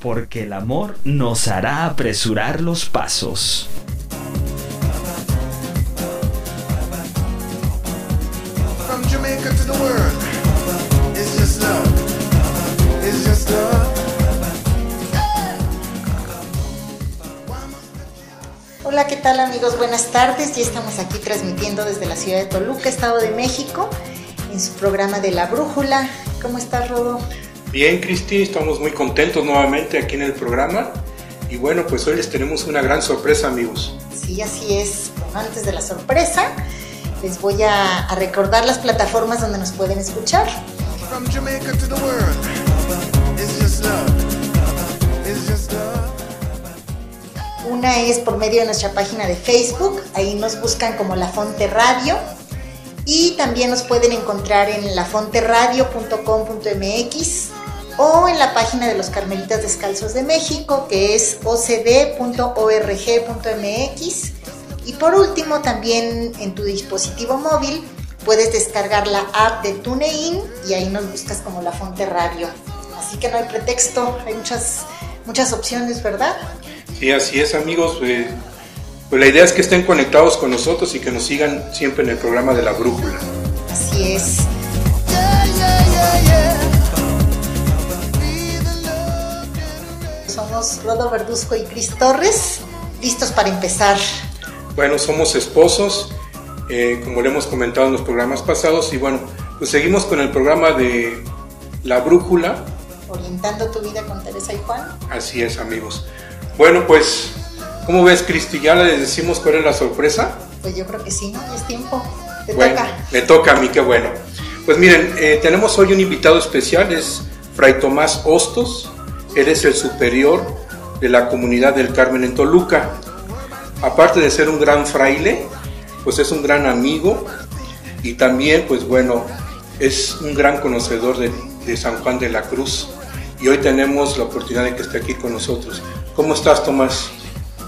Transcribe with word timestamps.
Porque 0.00 0.44
el 0.44 0.54
amor 0.54 0.96
nos 1.04 1.46
hará 1.48 1.84
apresurar 1.84 2.62
los 2.62 2.86
pasos. 2.86 3.68
Hola, 18.82 19.06
¿qué 19.06 19.16
tal 19.16 19.38
amigos? 19.38 19.76
Buenas 19.76 20.06
tardes. 20.10 20.56
Ya 20.56 20.62
estamos 20.62 20.98
aquí 20.98 21.18
transmitiendo 21.18 21.84
desde 21.84 22.06
la 22.06 22.16
ciudad 22.16 22.38
de 22.38 22.46
Toluca, 22.46 22.88
Estado 22.88 23.18
de 23.18 23.30
México, 23.30 23.88
en 24.52 24.60
su 24.60 24.72
programa 24.72 25.20
de 25.20 25.30
La 25.30 25.46
Brújula. 25.46 26.08
¿Cómo 26.42 26.58
estás, 26.58 26.88
Rodo? 26.88 27.20
Bien, 27.72 28.00
Cristi, 28.00 28.42
estamos 28.42 28.80
muy 28.80 28.90
contentos 28.90 29.44
nuevamente 29.44 29.96
aquí 29.98 30.16
en 30.16 30.22
el 30.22 30.32
programa. 30.32 30.90
Y 31.48 31.54
bueno, 31.56 31.86
pues 31.86 32.04
hoy 32.08 32.16
les 32.16 32.28
tenemos 32.28 32.64
una 32.64 32.82
gran 32.82 33.00
sorpresa, 33.00 33.46
amigos. 33.46 33.94
Sí, 34.12 34.42
así 34.42 34.76
es. 34.76 35.12
Bueno, 35.16 35.38
antes 35.46 35.64
de 35.64 35.70
la 35.72 35.80
sorpresa, 35.80 36.48
les 37.22 37.40
voy 37.40 37.62
a, 37.62 38.08
a 38.08 38.14
recordar 38.16 38.64
las 38.64 38.78
plataformas 38.78 39.40
donde 39.40 39.58
nos 39.58 39.70
pueden 39.70 40.00
escuchar. 40.00 40.48
From 41.08 41.24
Jamaica 41.30 41.70
to 41.72 41.86
the 41.86 41.94
world, 41.94 42.36
it's 43.38 43.56
just 43.60 43.84
love. 43.84 44.08
It's 45.24 45.46
just 45.48 45.70
love. 45.72 46.10
Una 47.70 48.00
es 48.02 48.18
por 48.18 48.36
medio 48.36 48.58
de 48.60 48.66
nuestra 48.66 48.90
página 48.90 49.28
de 49.28 49.36
Facebook, 49.36 50.02
ahí 50.14 50.34
nos 50.34 50.60
buscan 50.60 50.96
como 50.96 51.14
La 51.14 51.28
Fonte 51.28 51.68
Radio. 51.68 52.18
Y 53.06 53.36
también 53.36 53.70
nos 53.70 53.82
pueden 53.82 54.10
encontrar 54.12 54.68
en 54.68 54.94
lafonteradio.com.mx 54.96 57.50
o 58.02 58.26
en 58.28 58.38
la 58.38 58.54
página 58.54 58.88
de 58.88 58.96
los 58.96 59.10
Carmelitas 59.10 59.60
Descalzos 59.60 60.14
de 60.14 60.22
México, 60.22 60.86
que 60.88 61.14
es 61.14 61.36
ocd.org.mx. 61.44 62.32
Y 64.86 64.92
por 64.94 65.14
último, 65.14 65.60
también 65.60 66.32
en 66.40 66.54
tu 66.54 66.64
dispositivo 66.64 67.36
móvil 67.36 67.84
puedes 68.24 68.54
descargar 68.54 69.06
la 69.06 69.20
app 69.34 69.62
de 69.62 69.74
TuneIn 69.74 70.40
y 70.66 70.72
ahí 70.72 70.88
nos 70.88 71.10
buscas 71.10 71.42
como 71.42 71.60
La 71.60 71.72
Fonte 71.72 72.06
Radio. 72.06 72.48
Así 72.98 73.18
que 73.18 73.28
no 73.28 73.36
hay 73.36 73.44
pretexto, 73.44 74.18
hay 74.26 74.32
muchas, 74.32 74.86
muchas 75.26 75.52
opciones, 75.52 76.02
¿verdad? 76.02 76.34
Sí, 76.98 77.12
así 77.12 77.38
es, 77.38 77.54
amigos. 77.54 77.98
eh, 78.02 78.30
pues 79.10 79.20
la 79.20 79.26
idea 79.26 79.44
es 79.44 79.52
que 79.52 79.60
estén 79.60 79.82
conectados 79.84 80.38
con 80.38 80.50
nosotros 80.50 80.94
y 80.94 81.00
que 81.00 81.10
nos 81.10 81.24
sigan 81.24 81.74
siempre 81.74 82.02
en 82.04 82.10
el 82.10 82.16
programa 82.16 82.54
de 82.54 82.62
la 82.62 82.72
Brújula. 82.72 83.18
Así 83.70 84.14
es. 84.14 84.36
Yeah, 85.08 85.44
yeah, 85.44 85.84
yeah, 86.24 86.69
Somos 90.60 90.84
Rodo 90.84 91.08
Verduzco 91.08 91.56
y 91.56 91.62
Cris 91.62 91.88
Torres, 91.98 92.60
listos 93.00 93.32
para 93.32 93.48
empezar. 93.48 93.96
Bueno, 94.76 94.98
somos 94.98 95.34
esposos, 95.34 96.12
eh, 96.68 97.00
como 97.02 97.22
le 97.22 97.30
hemos 97.30 97.46
comentado 97.46 97.86
en 97.86 97.94
los 97.94 98.02
programas 98.02 98.42
pasados. 98.42 98.92
Y 98.92 98.98
bueno, 98.98 99.20
pues 99.58 99.70
seguimos 99.70 100.04
con 100.04 100.20
el 100.20 100.30
programa 100.30 100.72
de 100.72 101.24
la 101.82 102.00
Brújula. 102.00 102.62
Orientando 103.08 103.70
tu 103.70 103.80
vida 103.80 104.02
con 104.02 104.22
Teresa 104.22 104.52
y 104.52 104.58
Juan. 104.66 104.98
Así 105.10 105.40
es, 105.42 105.56
amigos. 105.56 106.04
Bueno, 106.58 106.86
pues, 106.86 107.30
¿cómo 107.86 108.04
ves, 108.04 108.22
Cristi? 108.22 108.60
¿Ya 108.60 108.74
les 108.74 109.00
decimos 109.00 109.40
cuál 109.40 109.54
es 109.54 109.64
la 109.64 109.72
sorpresa? 109.72 110.36
Pues 110.60 110.76
yo 110.76 110.86
creo 110.86 111.02
que 111.02 111.10
sí, 111.10 111.32
¿no? 111.32 111.40
Es 111.54 111.66
tiempo. 111.66 112.02
Te 112.44 112.52
Bueno, 112.52 112.74
toca. 112.74 112.98
me 113.12 113.22
toca 113.22 113.52
a 113.52 113.60
mí, 113.60 113.68
qué 113.68 113.80
bueno. 113.80 114.10
Pues 114.66 114.76
miren, 114.76 115.14
eh, 115.16 115.38
tenemos 115.40 115.78
hoy 115.78 115.94
un 115.94 116.00
invitado 116.00 116.38
especial, 116.38 116.92
es 116.92 117.22
Fray 117.56 117.80
Tomás 117.80 118.20
Hostos. 118.26 118.90
Él 119.34 119.48
es 119.48 119.64
el 119.64 119.74
superior 119.74 120.44
de 121.00 121.08
la 121.08 121.28
comunidad 121.28 121.74
del 121.74 121.92
Carmen 121.92 122.24
en 122.24 122.34
Toluca. 122.34 122.90
Aparte 123.82 124.20
de 124.20 124.30
ser 124.30 124.48
un 124.48 124.60
gran 124.60 124.86
fraile, 124.86 125.46
pues 126.04 126.18
es 126.18 126.30
un 126.32 126.42
gran 126.42 126.66
amigo 126.66 127.26
y 128.02 128.14
también, 128.14 128.64
pues 128.66 128.86
bueno, 128.86 129.24
es 129.78 130.16
un 130.20 130.34
gran 130.34 130.60
conocedor 130.60 131.16
de, 131.18 131.76
San 131.76 132.02
Juan 132.02 132.18
de 132.18 132.28
la 132.28 132.42
Cruz. 132.42 132.88
Y 133.40 133.48
hoy 133.48 133.58
tenemos 133.58 134.18
la 134.18 134.24
oportunidad 134.24 134.64
de 134.64 134.74
que 134.74 134.82
esté 134.82 134.98
aquí 134.98 135.14
con 135.14 135.32
nosotros. 135.32 135.80
¿Cómo 136.16 136.34
estás, 136.34 136.64
Tomás? 136.64 137.10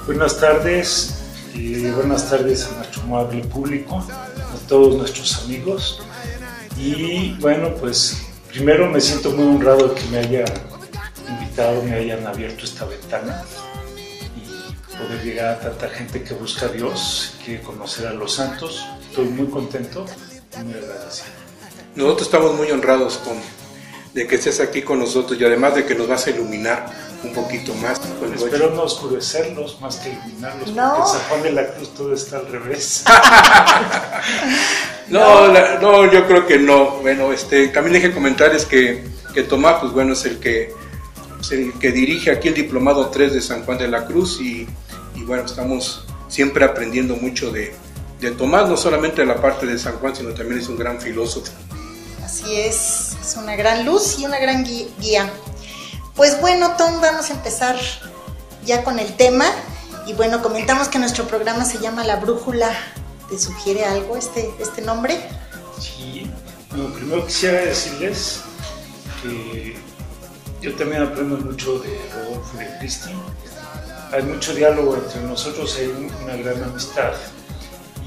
Buenas 0.07 0.39
tardes 0.39 1.15
y 1.55 1.87
buenas 1.91 2.29
tardes 2.29 2.67
a 2.67 2.77
nuestro 2.79 3.03
amable 3.03 3.45
público, 3.45 3.99
a 3.99 4.69
todos 4.69 4.97
nuestros 4.97 5.45
amigos. 5.45 6.03
Y 6.77 7.35
bueno, 7.41 7.75
pues 7.81 8.23
primero 8.49 8.91
me 8.91 9.01
siento 9.01 9.31
muy 9.31 9.47
honrado 9.47 9.95
que 9.95 10.03
me 10.11 10.19
hayan 10.19 10.72
invitado, 11.41 11.83
me 11.83 11.95
hayan 11.95 12.27
abierto 12.27 12.65
esta 12.65 12.85
ventana 12.85 13.43
y 14.37 14.97
poder 14.97 15.23
llegar 15.25 15.47
a 15.55 15.61
tanta 15.61 15.89
gente 15.89 16.23
que 16.23 16.35
busca 16.35 16.67
a 16.67 16.69
Dios, 16.69 17.35
que 17.39 17.45
quiere 17.45 17.63
conocer 17.63 18.07
a 18.07 18.13
los 18.13 18.35
santos. 18.35 18.85
Estoy 19.09 19.27
muy 19.27 19.47
contento 19.49 20.07
y 20.59 20.65
muy 20.65 20.75
agradecido. 20.75 21.29
Nosotros 21.95 22.29
estamos 22.29 22.55
muy 22.55 22.71
honrados 22.71 23.19
con, 23.19 23.37
de 24.15 24.27
que 24.27 24.37
estés 24.37 24.61
aquí 24.61 24.83
con 24.83 24.99
nosotros 24.99 25.39
y 25.41 25.45
además 25.45 25.75
de 25.75 25.85
que 25.85 25.95
nos 25.95 26.09
vas 26.09 26.27
a 26.27 26.31
iluminar 26.31 26.87
un 27.23 27.33
poquito 27.35 27.75
más. 27.75 27.99
con 28.01 28.33
el 28.33 28.39
Espero 28.39 28.71
no 28.71 28.83
oscurecerlos 28.83 29.81
más 29.81 29.97
que 29.97 30.09
iluminarlos, 30.11 30.71
No. 30.71 30.95
porque 30.97 31.03
en 31.03 31.07
San 31.19 31.29
Juan 31.29 31.43
de 31.43 31.53
la 31.53 31.67
Cruz 31.69 31.95
todo 31.95 32.15
está 32.15 32.39
al 32.39 32.47
revés. 32.49 33.05
No, 35.09 35.49
la- 35.49 35.79
no, 35.79 36.11
yo 36.11 36.27
creo 36.27 36.47
que 36.47 36.59
no. 36.59 36.93
Bueno, 37.03 37.33
este, 37.33 37.69
también 37.69 37.97
hay 37.97 38.03
que 38.03 38.13
comentar 38.15 38.55
es 38.55 38.65
que, 38.65 39.05
que 39.35 39.43
Tomás, 39.43 39.81
pues 39.81 39.93
bueno, 39.93 40.15
es 40.15 40.25
el 40.25 40.39
que, 40.39 40.73
el 41.51 41.73
que 41.79 41.91
dirige 41.91 42.31
aquí 42.31 42.49
el 42.49 42.55
Diplomado 42.55 43.09
3 43.09 43.33
de 43.33 43.41
San 43.41 43.65
Juan 43.65 43.79
de 43.79 43.89
la 43.89 44.07
Cruz 44.07 44.41
y, 44.41 44.67
y 45.15 45.23
bueno, 45.25 45.45
estamos 45.45 46.07
siempre 46.29 46.65
aprendiendo 46.65 47.17
mucho 47.17 47.51
de, 47.51 47.75
de 48.21 48.31
Tomás, 48.31 48.69
no 48.69 48.77
solamente 48.77 49.23
de 49.23 49.27
la 49.27 49.41
parte 49.41 49.67
de 49.67 49.79
San 49.79 49.95
Juan, 49.99 50.15
sino 50.15 50.31
también 50.31 50.61
es 50.61 50.69
un 50.69 50.79
gran 50.79 51.01
filósofo. 51.01 51.51
Así 52.25 52.55
es, 52.55 53.17
es 53.21 53.37
una 53.37 53.57
gran 53.57 53.85
luz 53.85 54.19
y 54.19 54.25
una 54.25 54.39
gran 54.39 54.65
guía. 54.65 55.31
Pues 56.15 56.41
bueno, 56.41 56.77
Tom, 56.79 57.01
vamos 57.01 57.31
a 57.31 57.35
empezar 57.35 57.77
ya 58.65 58.85
con 58.85 58.99
el 58.99 59.17
tema. 59.17 59.47
Y 60.07 60.15
bueno, 60.15 60.43
comentamos 60.43 60.89
que 60.89 60.99
nuestro 60.99 61.27
programa 61.27 61.65
se 61.65 61.79
llama 61.79 62.05
La 62.05 62.17
Brújula. 62.17 62.71
¿Te 63.29 63.39
sugiere 63.39 63.85
algo 63.85 64.17
este, 64.17 64.51
este 64.59 64.83
nombre? 64.83 65.19
Sí, 65.81 66.31
bueno, 66.71 66.93
primero 66.95 67.27
quisiera 67.27 67.61
decirles 67.61 68.41
que 69.23 69.77
yo 70.63 70.75
también 70.77 71.03
aprendo 71.03 71.37
mucho 71.39 71.79
de 71.81 71.99
Rodolfo 72.15 72.57
y 72.61 72.65
de 72.65 72.79
Cristi. 72.79 73.11
Hay 74.13 74.23
mucho 74.23 74.55
diálogo 74.55 74.97
entre 74.97 75.21
nosotros, 75.23 75.77
hay 75.79 75.87
un- 75.89 76.13
una 76.23 76.37
gran 76.37 76.63
amistad. 76.63 77.13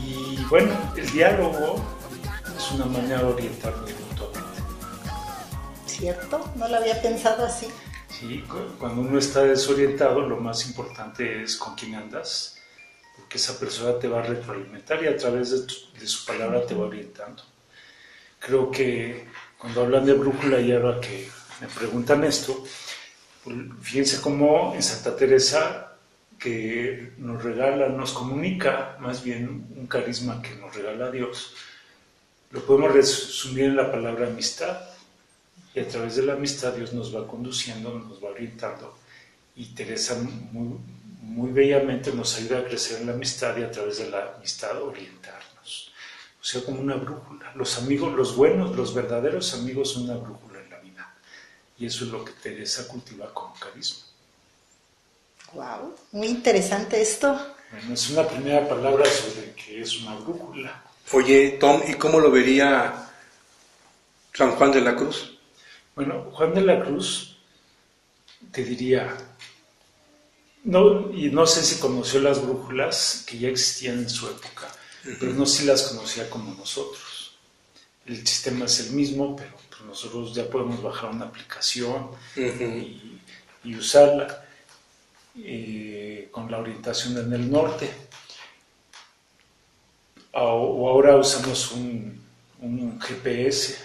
Y 0.03 0.37
bueno, 0.49 0.71
el 0.95 1.09
diálogo 1.11 1.83
es 2.57 2.71
una 2.71 2.85
manera 2.85 3.19
de 3.19 3.23
orientarnos 3.25 3.89
mutuamente. 4.09 4.61
¿Cierto? 5.85 6.51
No 6.55 6.67
lo 6.67 6.77
había 6.77 7.01
pensado 7.01 7.45
así. 7.45 7.67
Sí, 8.09 8.41
cu- 8.47 8.77
cuando 8.79 9.01
uno 9.01 9.19
está 9.19 9.41
desorientado, 9.43 10.21
lo 10.21 10.37
más 10.37 10.65
importante 10.67 11.43
es 11.43 11.57
con 11.57 11.75
quién 11.75 11.95
andas, 11.95 12.55
porque 13.17 13.37
esa 13.37 13.59
persona 13.59 13.97
te 13.99 14.07
va 14.07 14.19
a 14.19 14.23
retroalimentar 14.23 15.03
y 15.03 15.07
a 15.07 15.17
través 15.17 15.51
de, 15.51 15.59
tu- 15.67 15.99
de 15.99 16.07
su 16.07 16.25
palabra 16.25 16.65
te 16.65 16.75
va 16.75 16.85
orientando. 16.85 17.43
Creo 18.39 18.69
que 18.71 19.27
cuando 19.57 19.81
hablan 19.81 20.05
de 20.05 20.13
brújula 20.13 20.59
y 20.59 20.71
ahora 20.71 21.01
que 21.01 21.29
me 21.61 21.67
preguntan 21.67 22.23
esto, 22.23 22.63
fíjense 23.81 24.21
cómo 24.21 24.73
en 24.75 24.83
Santa 24.83 25.15
Teresa 25.15 25.97
que 26.39 27.13
nos 27.17 27.43
regala, 27.43 27.89
nos 27.89 28.11
comunica 28.11 28.97
más 28.99 29.23
bien 29.23 29.67
un 29.75 29.87
carisma 29.87 30.41
que 30.41 30.55
nos 30.55 30.75
regala 30.75 31.11
Dios, 31.11 31.53
lo 32.51 32.65
podemos 32.65 32.93
resumir 32.93 33.65
en 33.65 33.75
la 33.75 33.91
palabra 33.91 34.27
amistad. 34.27 34.79
Y 35.73 35.79
a 35.81 35.87
través 35.87 36.15
de 36.15 36.23
la 36.23 36.33
amistad 36.33 36.73
Dios 36.73 36.93
nos 36.93 37.13
va 37.13 37.27
conduciendo, 37.27 37.99
nos 37.99 38.23
va 38.23 38.29
orientando. 38.29 38.97
Y 39.55 39.73
Teresa 39.73 40.15
muy, 40.51 41.51
bellamente 41.51 42.13
nos 42.13 42.37
ayuda 42.37 42.59
a 42.59 42.63
crecer 42.63 43.01
en 43.01 43.07
la 43.07 43.13
amistad 43.13 43.57
y 43.57 43.63
a 43.63 43.71
través 43.71 43.97
de 43.97 44.09
la 44.09 44.35
amistad 44.37 44.81
orientarnos. 44.81 45.91
O 46.39 46.43
sea, 46.43 46.63
como 46.63 46.79
una 46.79 46.95
brújula. 46.95 47.51
Los 47.55 47.77
amigos, 47.77 48.13
los 48.13 48.35
buenos, 48.35 48.75
los 48.75 48.93
verdaderos 48.93 49.53
amigos 49.53 49.91
son 49.91 50.03
una 50.03 50.15
brújula. 50.15 50.54
Y 51.77 51.85
eso 51.87 52.05
es 52.05 52.11
lo 52.11 52.23
que 52.23 52.31
Teresa 52.33 52.87
cultiva 52.87 53.33
como 53.33 53.53
carisma. 53.55 54.05
Wow, 55.53 55.95
muy 56.11 56.27
interesante 56.27 57.01
esto. 57.01 57.55
Bueno, 57.71 57.93
es 57.93 58.09
una 58.09 58.27
primera 58.27 58.67
palabra 58.67 59.05
sobre 59.05 59.53
qué 59.53 59.81
es 59.81 60.01
una 60.01 60.15
brújula. 60.15 60.83
Oye, 61.11 61.57
Tom, 61.59 61.81
¿y 61.87 61.93
cómo 61.95 62.19
lo 62.19 62.31
vería 62.31 63.11
San 64.33 64.51
Juan 64.51 64.71
de 64.71 64.81
la 64.81 64.95
Cruz? 64.95 65.37
Bueno, 65.95 66.29
Juan 66.33 66.53
de 66.53 66.61
la 66.61 66.83
Cruz 66.83 67.37
te 68.51 68.63
diría, 68.63 69.15
no, 70.63 71.11
y 71.13 71.29
no 71.29 71.45
sé 71.45 71.63
si 71.63 71.79
conoció 71.79 72.19
las 72.21 72.41
brújulas 72.41 73.23
que 73.27 73.37
ya 73.37 73.49
existían 73.49 73.99
en 73.99 74.09
su 74.09 74.27
época, 74.27 74.67
pero 75.19 75.33
no 75.33 75.45
si 75.45 75.65
las 75.65 75.83
conocía 75.83 76.29
como 76.29 76.53
nosotros. 76.55 77.37
El 78.05 78.25
sistema 78.25 78.65
es 78.65 78.79
el 78.81 78.91
mismo, 78.91 79.35
pero 79.35 79.51
nosotros 79.85 80.33
ya 80.33 80.49
podemos 80.49 80.81
bajar 80.81 81.11
una 81.11 81.25
aplicación 81.25 82.09
y, 82.35 83.19
y 83.63 83.75
usarla 83.75 84.45
eh, 85.37 86.29
con 86.31 86.49
la 86.49 86.59
orientación 86.59 87.17
en 87.17 87.33
el 87.33 87.51
norte. 87.51 87.89
O 90.33 90.89
ahora 90.89 91.15
usamos 91.15 91.71
un, 91.71 92.21
un 92.59 92.99
GPS 92.99 93.77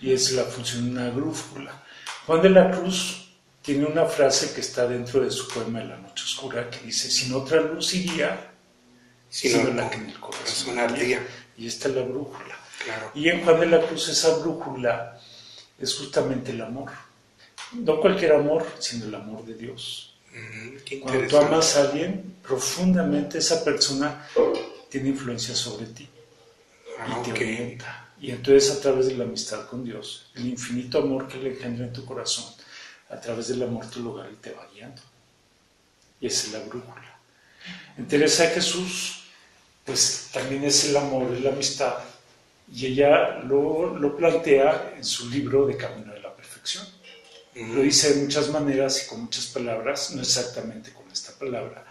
y 0.00 0.12
es 0.12 0.32
la 0.32 0.44
función 0.44 0.86
de 0.86 0.90
una 0.90 1.10
brújula. 1.10 1.82
Juan 2.26 2.42
de 2.42 2.50
la 2.50 2.70
Cruz 2.70 3.28
tiene 3.62 3.86
una 3.86 4.06
frase 4.06 4.54
que 4.54 4.60
está 4.60 4.86
dentro 4.86 5.22
de 5.22 5.30
su 5.30 5.48
poema 5.48 5.80
de 5.80 5.86
La 5.86 5.96
Noche 5.96 6.24
Oscura 6.24 6.68
que 6.70 6.80
dice, 6.80 7.10
sin 7.10 7.34
otra 7.34 7.60
luz 7.60 7.94
iría, 7.94 8.50
Sino 9.28 9.58
sino 9.58 9.74
la 9.74 9.90
que 9.90 9.96
en 9.96 10.10
el 10.10 10.20
corazón 10.20 10.76
corazón 10.76 10.78
ardía. 10.78 11.26
Y 11.56 11.66
esta 11.66 11.88
es 11.88 11.94
la 11.94 12.02
brújula. 12.02 12.56
Claro. 12.84 13.10
Y 13.14 13.28
en 13.28 13.44
Juan 13.44 13.60
de 13.60 13.66
la 13.66 13.80
Cruz 13.86 14.08
esa 14.08 14.36
brújula 14.38 15.18
es 15.78 15.94
justamente 15.94 16.52
el 16.52 16.60
amor. 16.62 16.90
No 17.72 18.00
cualquier 18.00 18.32
amor, 18.34 18.66
sino 18.78 19.06
el 19.06 19.14
amor 19.14 19.44
de 19.44 19.54
Dios. 19.54 20.14
Mm, 20.32 21.00
Cuando 21.00 21.26
tú 21.28 21.36
amas 21.38 21.76
a 21.76 21.82
alguien, 21.82 22.36
profundamente 22.42 23.38
esa 23.38 23.64
persona 23.64 24.26
tiene 24.88 25.08
influencia 25.10 25.54
sobre 25.54 25.86
ti 25.86 26.08
Ah, 26.98 27.18
y 27.20 27.24
te 27.24 27.30
orienta. 27.32 28.08
Y 28.20 28.30
entonces 28.30 28.70
a 28.70 28.80
través 28.80 29.06
de 29.06 29.16
la 29.16 29.24
amistad 29.24 29.66
con 29.66 29.84
Dios, 29.84 30.26
el 30.34 30.46
infinito 30.46 30.98
amor 30.98 31.26
que 31.28 31.38
le 31.38 31.50
engendra 31.50 31.84
en 31.86 31.92
tu 31.92 32.04
corazón, 32.04 32.44
a 33.10 33.20
través 33.20 33.48
del 33.48 33.62
amor 33.62 33.86
tu 33.90 34.00
lugar 34.00 34.30
y 34.32 34.36
te 34.36 34.52
va 34.52 34.66
guiando. 34.72 35.02
Y 36.20 36.26
esa 36.28 36.46
es 36.46 36.52
la 36.52 36.60
brújula. 36.60 37.18
En 37.98 38.06
Teresa 38.06 38.44
de 38.44 38.50
Jesús, 38.50 39.24
pues 39.84 40.30
también 40.32 40.64
es 40.64 40.84
el 40.84 40.96
amor, 40.96 41.32
es 41.32 41.42
la 41.42 41.50
amistad. 41.50 41.94
Y 42.72 42.86
ella 42.86 43.40
lo, 43.40 43.96
lo 43.98 44.16
plantea 44.16 44.94
en 44.96 45.04
su 45.04 45.28
libro 45.30 45.66
de 45.66 45.76
Camino 45.76 46.12
de 46.12 46.20
la 46.20 46.34
Perfección. 46.34 46.86
Lo 47.54 47.82
dice 47.82 48.12
de 48.12 48.22
muchas 48.22 48.48
maneras 48.48 49.04
y 49.04 49.08
con 49.08 49.22
muchas 49.22 49.46
palabras, 49.46 50.10
no 50.10 50.22
exactamente 50.22 50.92
con 50.92 51.08
esta 51.12 51.32
palabra, 51.38 51.84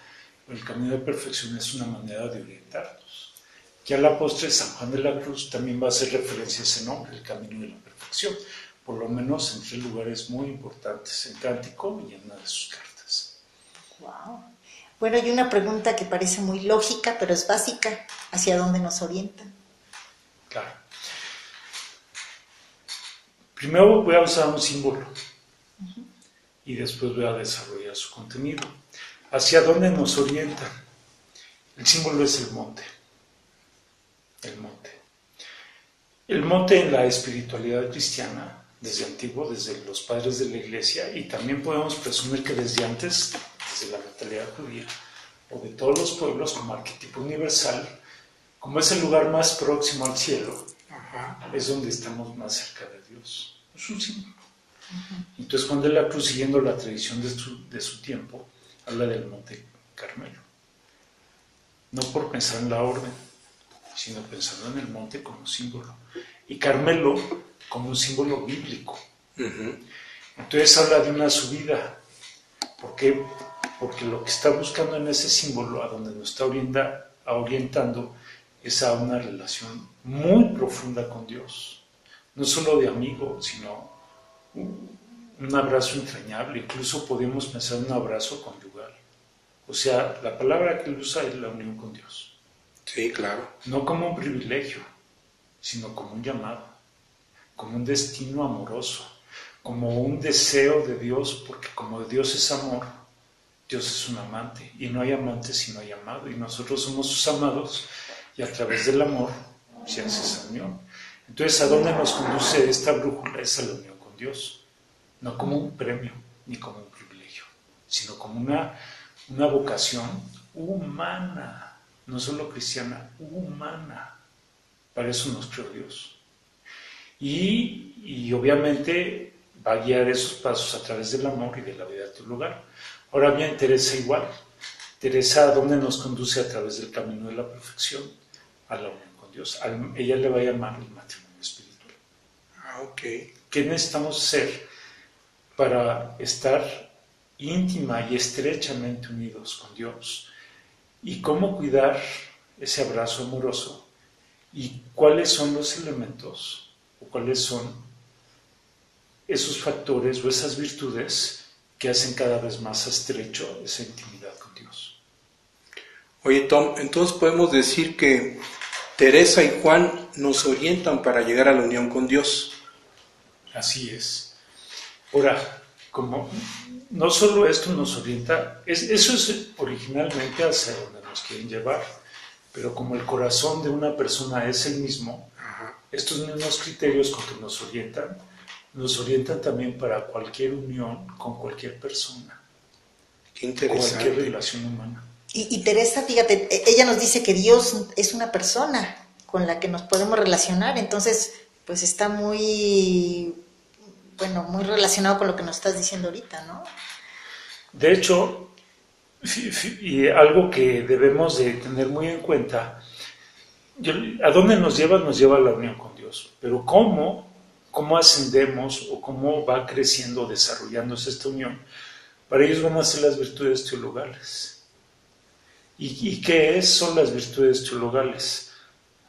pero 0.46 0.60
el 0.60 0.66
camino 0.66 0.92
de 0.92 1.00
perfección 1.00 1.58
es 1.58 1.74
una 1.76 1.86
manera 1.86 2.28
de 2.28 2.42
orientarnos. 2.42 3.34
Que 3.86 3.96
a 3.96 3.98
la 3.98 4.20
postre 4.20 4.52
San 4.52 4.70
Juan 4.76 4.92
de 4.92 5.00
la 5.00 5.22
Cruz 5.22 5.50
también 5.50 5.82
va 5.82 5.86
a 5.86 5.90
hacer 5.90 6.12
referencia 6.12 6.62
a 6.62 6.64
ese 6.64 6.84
nombre, 6.84 7.16
el 7.16 7.24
camino 7.24 7.62
de 7.62 7.70
la 7.70 7.78
perfección, 7.78 8.36
por 8.86 8.98
lo 8.98 9.08
menos 9.08 9.56
en 9.56 9.62
tres 9.62 9.84
lugares 9.84 10.30
muy 10.30 10.48
importantes, 10.48 11.28
en 11.28 11.36
Cántico 11.36 12.04
y 12.10 12.16
en 12.16 12.26
una 12.26 12.36
de 12.36 12.48
sus 12.48 12.68
cartas. 12.68 13.38
Wow. 14.00 14.44
Bueno, 15.00 15.18
y 15.18 15.32
una 15.32 15.50
pregunta 15.50 15.96
que 15.96 16.04
parece 16.04 16.42
muy 16.42 16.62
lógica, 16.62 17.16
pero 17.18 17.34
es 17.34 17.48
básica. 17.48 18.06
¿Hacia 18.32 18.58
dónde 18.58 18.80
nos 18.80 19.02
orientan? 19.02 19.54
Claro. 20.54 20.72
Primero 23.56 24.04
voy 24.04 24.16
a 24.16 24.22
usar 24.22 24.50
un 24.50 24.62
símbolo 24.62 25.04
y 26.64 26.76
después 26.76 27.16
voy 27.16 27.26
a 27.26 27.34
desarrollar 27.34 27.96
su 27.96 28.12
contenido. 28.12 28.62
¿Hacia 29.32 29.62
dónde 29.62 29.90
nos 29.90 30.16
orientan? 30.20 30.70
El 31.76 31.88
símbolo 31.88 32.24
es 32.24 32.40
el 32.42 32.52
monte. 32.52 32.84
El 34.44 34.58
monte. 34.58 34.92
El 36.28 36.44
monte 36.44 36.82
en 36.82 36.92
la 36.92 37.06
espiritualidad 37.06 37.90
cristiana, 37.90 38.64
desde 38.80 39.06
antiguo, 39.06 39.50
desde 39.50 39.84
los 39.86 40.04
padres 40.04 40.38
de 40.38 40.50
la 40.50 40.58
iglesia, 40.58 41.12
y 41.18 41.28
también 41.28 41.64
podemos 41.64 41.96
presumir 41.96 42.44
que 42.44 42.54
desde 42.54 42.86
antes, 42.86 43.34
desde 43.72 43.92
la 43.92 43.98
mentalidad 43.98 44.50
judía, 44.56 44.86
o 45.50 45.58
de 45.58 45.70
todos 45.70 45.98
los 45.98 46.12
pueblos 46.12 46.54
como 46.54 46.76
arquetipo 46.76 47.22
universal, 47.22 48.03
como 48.64 48.80
es 48.80 48.90
el 48.94 49.02
lugar 49.02 49.30
más 49.30 49.56
próximo 49.56 50.06
al 50.06 50.18
cielo, 50.18 50.66
Ajá. 50.90 51.50
es 51.52 51.68
donde 51.68 51.90
estamos 51.90 52.34
más 52.38 52.54
cerca 52.56 52.86
de 52.90 53.02
Dios. 53.10 53.58
Es 53.76 53.90
un 53.90 54.00
símbolo. 54.00 54.34
Entonces 55.38 55.68
Juan 55.68 55.82
de 55.82 55.90
la 55.90 56.08
Cruz, 56.08 56.28
siguiendo 56.28 56.62
la 56.62 56.78
tradición 56.78 57.22
de 57.22 57.30
su, 57.30 57.68
de 57.70 57.82
su 57.82 58.02
tiempo, 58.02 58.48
habla 58.88 59.06
del 59.08 59.26
Monte 59.26 59.66
Carmelo. 59.96 60.40
No 61.92 62.04
por 62.14 62.32
pensar 62.32 62.62
en 62.62 62.70
la 62.70 62.82
orden, 62.82 63.12
sino 63.98 64.22
pensando 64.22 64.72
en 64.72 64.80
el 64.80 64.92
monte 64.94 65.22
como 65.22 65.46
símbolo. 65.46 65.94
Y 66.48 66.58
Carmelo 66.58 67.16
como 67.68 67.90
un 67.90 67.98
símbolo 67.98 68.46
bíblico. 68.46 68.98
Ujú. 69.38 69.76
Entonces 70.38 70.78
habla 70.78 71.00
de 71.00 71.12
una 71.12 71.30
subida. 71.30 72.00
¿Por 72.80 72.96
qué? 72.96 73.22
Porque 73.78 74.06
lo 74.06 74.24
que 74.24 74.30
está 74.32 74.52
buscando 74.52 74.96
en 74.96 75.08
ese 75.10 75.30
símbolo, 75.30 75.84
a 75.84 75.90
donde 75.90 76.16
nos 76.16 76.30
está 76.30 76.46
orienta- 76.46 77.10
a 77.26 77.34
orientando, 77.34 78.16
es 78.64 78.82
a 78.82 78.94
una 78.94 79.20
relación 79.20 79.90
muy 80.06 80.46
profunda 80.56 81.10
con 81.10 81.28
Dios. 81.28 81.84
No 82.36 82.46
solo 82.46 82.80
de 82.80 82.88
amigo, 82.88 83.42
sino 83.42 83.92
un, 84.56 85.54
abrazo 85.54 86.00
entrañable. 86.00 86.62
Incluso 86.62 87.06
podemos 87.06 87.48
pensar 87.48 87.80
en 87.80 87.86
un 87.86 87.92
abrazo 87.92 88.42
conyugal. 88.42 88.94
O 89.68 89.74
sea, 89.74 90.20
la 90.24 90.38
palabra 90.38 90.82
que 90.82 90.90
él 90.90 90.98
usa 91.00 91.24
es 91.24 91.36
la 91.36 91.50
unión 91.50 91.76
con 91.76 91.92
Dios. 91.94 92.34
Sí, 92.86 93.12
claro. 93.12 93.48
No 93.66 93.84
como 93.86 94.10
un 94.10 94.16
privilegio, 94.16 94.82
sino 95.60 95.94
como 95.94 96.14
un 96.14 96.24
llamado, 96.24 96.66
como 97.56 97.76
un 97.76 97.86
destino 97.86 98.44
amoroso, 98.44 99.06
como 99.62 100.02
un 100.02 100.20
deseo 100.20 100.86
de 100.86 100.98
Dios, 100.98 101.44
porque 101.48 101.70
como 101.76 102.02
Dios 102.04 102.34
es 102.36 102.52
amor, 102.52 102.86
Dios 103.68 103.86
es 103.86 104.10
un 104.10 104.18
amante, 104.18 104.72
y 104.78 104.88
no 104.88 105.02
hay 105.02 105.14
amante 105.14 105.54
si 105.54 105.72
no 105.72 105.80
hay 105.80 105.92
amado, 105.92 106.30
y 106.30 106.36
nosotros 106.36 106.84
somos 106.84 107.08
sus 107.08 107.28
amados, 107.30 107.88
y 108.36 108.42
a 108.42 108.52
través 108.52 108.86
del 108.86 109.02
amor 109.02 109.32
hace 109.84 110.06
esa 110.06 110.50
unión. 110.50 110.80
Entonces, 111.28 111.62
¿a 111.62 111.68
dónde 111.68 111.92
nos 111.92 112.14
conduce 112.14 112.70
esta 112.70 112.92
brújula? 112.94 113.42
Es 113.42 113.60
a 113.60 113.64
la 113.64 113.74
unión 113.74 113.98
con 113.98 114.16
Dios, 114.18 114.66
no 115.22 115.38
como 115.38 115.58
un 115.58 115.78
premio, 115.78 116.12
ni 116.46 116.58
como 116.58 116.80
un 116.80 116.90
privilegio, 116.90 117.44
sino 117.88 118.18
como 118.18 118.40
una, 118.40 118.78
una 119.30 119.48
vocación 119.48 120.06
humana, 120.54 121.78
no 122.06 122.20
solo 122.20 122.50
cristiana, 122.50 123.10
humana. 123.20 124.16
Para 124.94 125.10
eso 125.10 125.30
nos 125.30 125.48
creó 125.48 125.70
Dios. 125.70 126.18
Y, 127.20 127.96
y 128.04 128.34
obviamente 128.34 129.34
va 129.66 129.74
a 129.74 129.78
guiar 129.78 130.10
esos 130.10 130.34
pasos 130.34 130.76
a 130.82 130.86
través 130.86 131.12
del 131.12 131.26
amor 131.26 131.58
y 131.58 131.62
de 131.62 131.76
la 131.76 131.86
vida 131.86 132.06
de 132.06 132.12
tu 132.12 132.26
lugar. 132.26 132.64
Ahora 133.12 133.32
bien, 133.32 133.56
Teresa 133.56 133.96
igual. 133.96 134.28
Teresa, 135.00 135.50
¿a 135.50 135.56
dónde 135.56 135.78
nos 135.78 135.98
conduce 135.98 136.42
a 136.42 136.50
través 136.50 136.80
del 136.80 136.92
camino 136.92 137.30
de 137.30 137.36
la 137.36 137.50
perfección? 137.50 138.04
A 138.70 138.76
la 138.76 138.90
unión 138.90 139.14
con 139.20 139.32
Dios. 139.32 139.60
Ella 139.96 140.16
le 140.16 140.30
va 140.30 140.40
a 140.40 140.44
llamar 140.44 140.80
el 140.80 140.90
matrimonio 140.90 141.42
espiritual. 141.42 141.96
Ah, 142.64 142.82
ok. 142.84 143.02
¿Qué 143.50 143.66
necesitamos 143.66 144.18
hacer 144.18 144.68
para 145.56 146.16
estar 146.20 146.92
íntima 147.38 148.08
y 148.10 148.16
estrechamente 148.16 149.10
unidos 149.10 149.58
con 149.62 149.76
Dios? 149.76 150.30
¿Y 151.04 151.22
cómo 151.22 151.58
cuidar 151.58 152.02
ese 152.60 152.84
abrazo 152.84 153.24
amoroso? 153.24 153.88
¿Y 154.54 154.82
cuáles 154.94 155.30
son 155.30 155.54
los 155.54 155.78
elementos 155.78 156.70
o 157.02 157.06
cuáles 157.06 157.42
son 157.42 157.74
esos 159.28 159.58
factores 159.58 160.24
o 160.24 160.30
esas 160.30 160.58
virtudes 160.58 161.46
que 161.78 161.90
hacen 161.90 162.14
cada 162.14 162.38
vez 162.40 162.62
más 162.62 162.88
estrecho 162.88 163.62
esa 163.64 163.84
intimidad 163.84 164.38
con 164.38 164.54
Dios? 164.56 164.93
Oye, 166.24 166.42
Tom, 166.42 166.76
entonces 166.78 167.16
podemos 167.18 167.52
decir 167.52 167.98
que 167.98 168.40
Teresa 168.96 169.44
y 169.44 169.60
Juan 169.62 170.10
nos 170.16 170.46
orientan 170.46 171.02
para 171.02 171.22
llegar 171.22 171.48
a 171.48 171.54
la 171.54 171.62
unión 171.64 171.90
con 171.90 172.08
Dios. 172.08 172.54
Así 173.54 173.90
es. 173.90 174.36
Ahora, 175.14 175.62
como 175.92 176.30
no 176.92 177.10
solo 177.10 177.48
esto 177.48 177.72
nos 177.72 177.98
orienta, 177.98 178.62
es- 178.66 178.84
eso 178.84 179.14
es 179.14 179.48
originalmente 179.58 180.44
hacia 180.44 180.74
donde 180.76 181.02
nos 181.02 181.22
quieren 181.22 181.50
llevar, 181.50 181.84
pero 182.52 182.74
como 182.74 182.96
el 182.96 183.04
corazón 183.06 183.62
de 183.64 183.70
una 183.70 183.96
persona 183.96 184.48
es 184.48 184.66
el 184.66 184.78
mismo, 184.78 185.30
estos 185.92 186.20
mismos 186.20 186.60
criterios 186.64 187.10
con 187.12 187.24
que 187.26 187.40
nos 187.42 187.62
orientan, 187.62 188.18
nos 188.74 188.98
orientan 189.00 189.40
también 189.42 189.78
para 189.78 190.06
cualquier 190.08 190.54
unión 190.54 191.06
con 191.18 191.38
cualquier 191.38 191.80
persona, 191.80 192.40
Qué 193.34 193.42
cualquier 193.54 193.70
interesante. 193.70 194.10
relación 194.16 194.66
humana. 194.66 195.04
Y, 195.36 195.64
Teresa, 195.64 196.04
fíjate, 196.04 196.48
e- 196.52 196.64
ella 196.68 196.86
nos 196.86 197.00
dice 197.00 197.24
que 197.24 197.34
Dios 197.34 197.88
es 197.98 198.14
una 198.14 198.32
persona 198.32 198.96
con 199.26 199.48
la 199.48 199.60
que 199.60 199.68
nos 199.68 199.82
podemos 199.82 200.20
relacionar, 200.20 200.78
entonces, 200.78 201.34
pues 201.66 201.82
está 201.82 202.08
muy, 202.08 203.34
bueno, 204.18 204.44
muy 204.44 204.64
relacionado 204.64 205.18
con 205.18 205.26
lo 205.26 205.36
que 205.36 205.42
nos 205.42 205.56
estás 205.58 205.76
diciendo 205.76 206.10
ahorita, 206.10 206.46
¿no? 206.46 206.64
De 207.72 207.92
hecho, 207.94 208.50
y 209.82 210.08
algo 210.08 210.52
que 210.52 210.84
debemos 210.84 211.40
de 211.40 211.54
tener 211.54 211.88
muy 211.88 212.10
en 212.10 212.20
cuenta, 212.20 212.80
¿a 214.24 214.30
dónde 214.30 214.56
nos 214.58 214.78
lleva? 214.78 215.00
Nos 215.00 215.18
lleva 215.18 215.38
a 215.38 215.40
la 215.40 215.54
unión 215.54 215.76
con 215.76 215.96
Dios. 215.96 216.32
Pero 216.40 216.64
¿cómo, 216.64 217.28
cómo 217.72 217.98
ascendemos 217.98 218.88
o 218.92 219.02
cómo 219.02 219.46
va 219.46 219.66
creciendo, 219.66 220.28
desarrollándose 220.28 221.10
esta 221.10 221.30
unión? 221.30 221.60
Para 222.30 222.46
ellos 222.46 222.62
van 222.62 222.78
a 222.78 222.84
ser 222.84 223.02
las 223.02 223.18
virtudes 223.18 223.66
teologales. 223.66 224.53
¿Y, 225.86 226.22
qué 226.22 226.62
son 226.62 226.96
las 226.96 227.14
virtudes 227.14 227.66
teologales? 227.66 228.54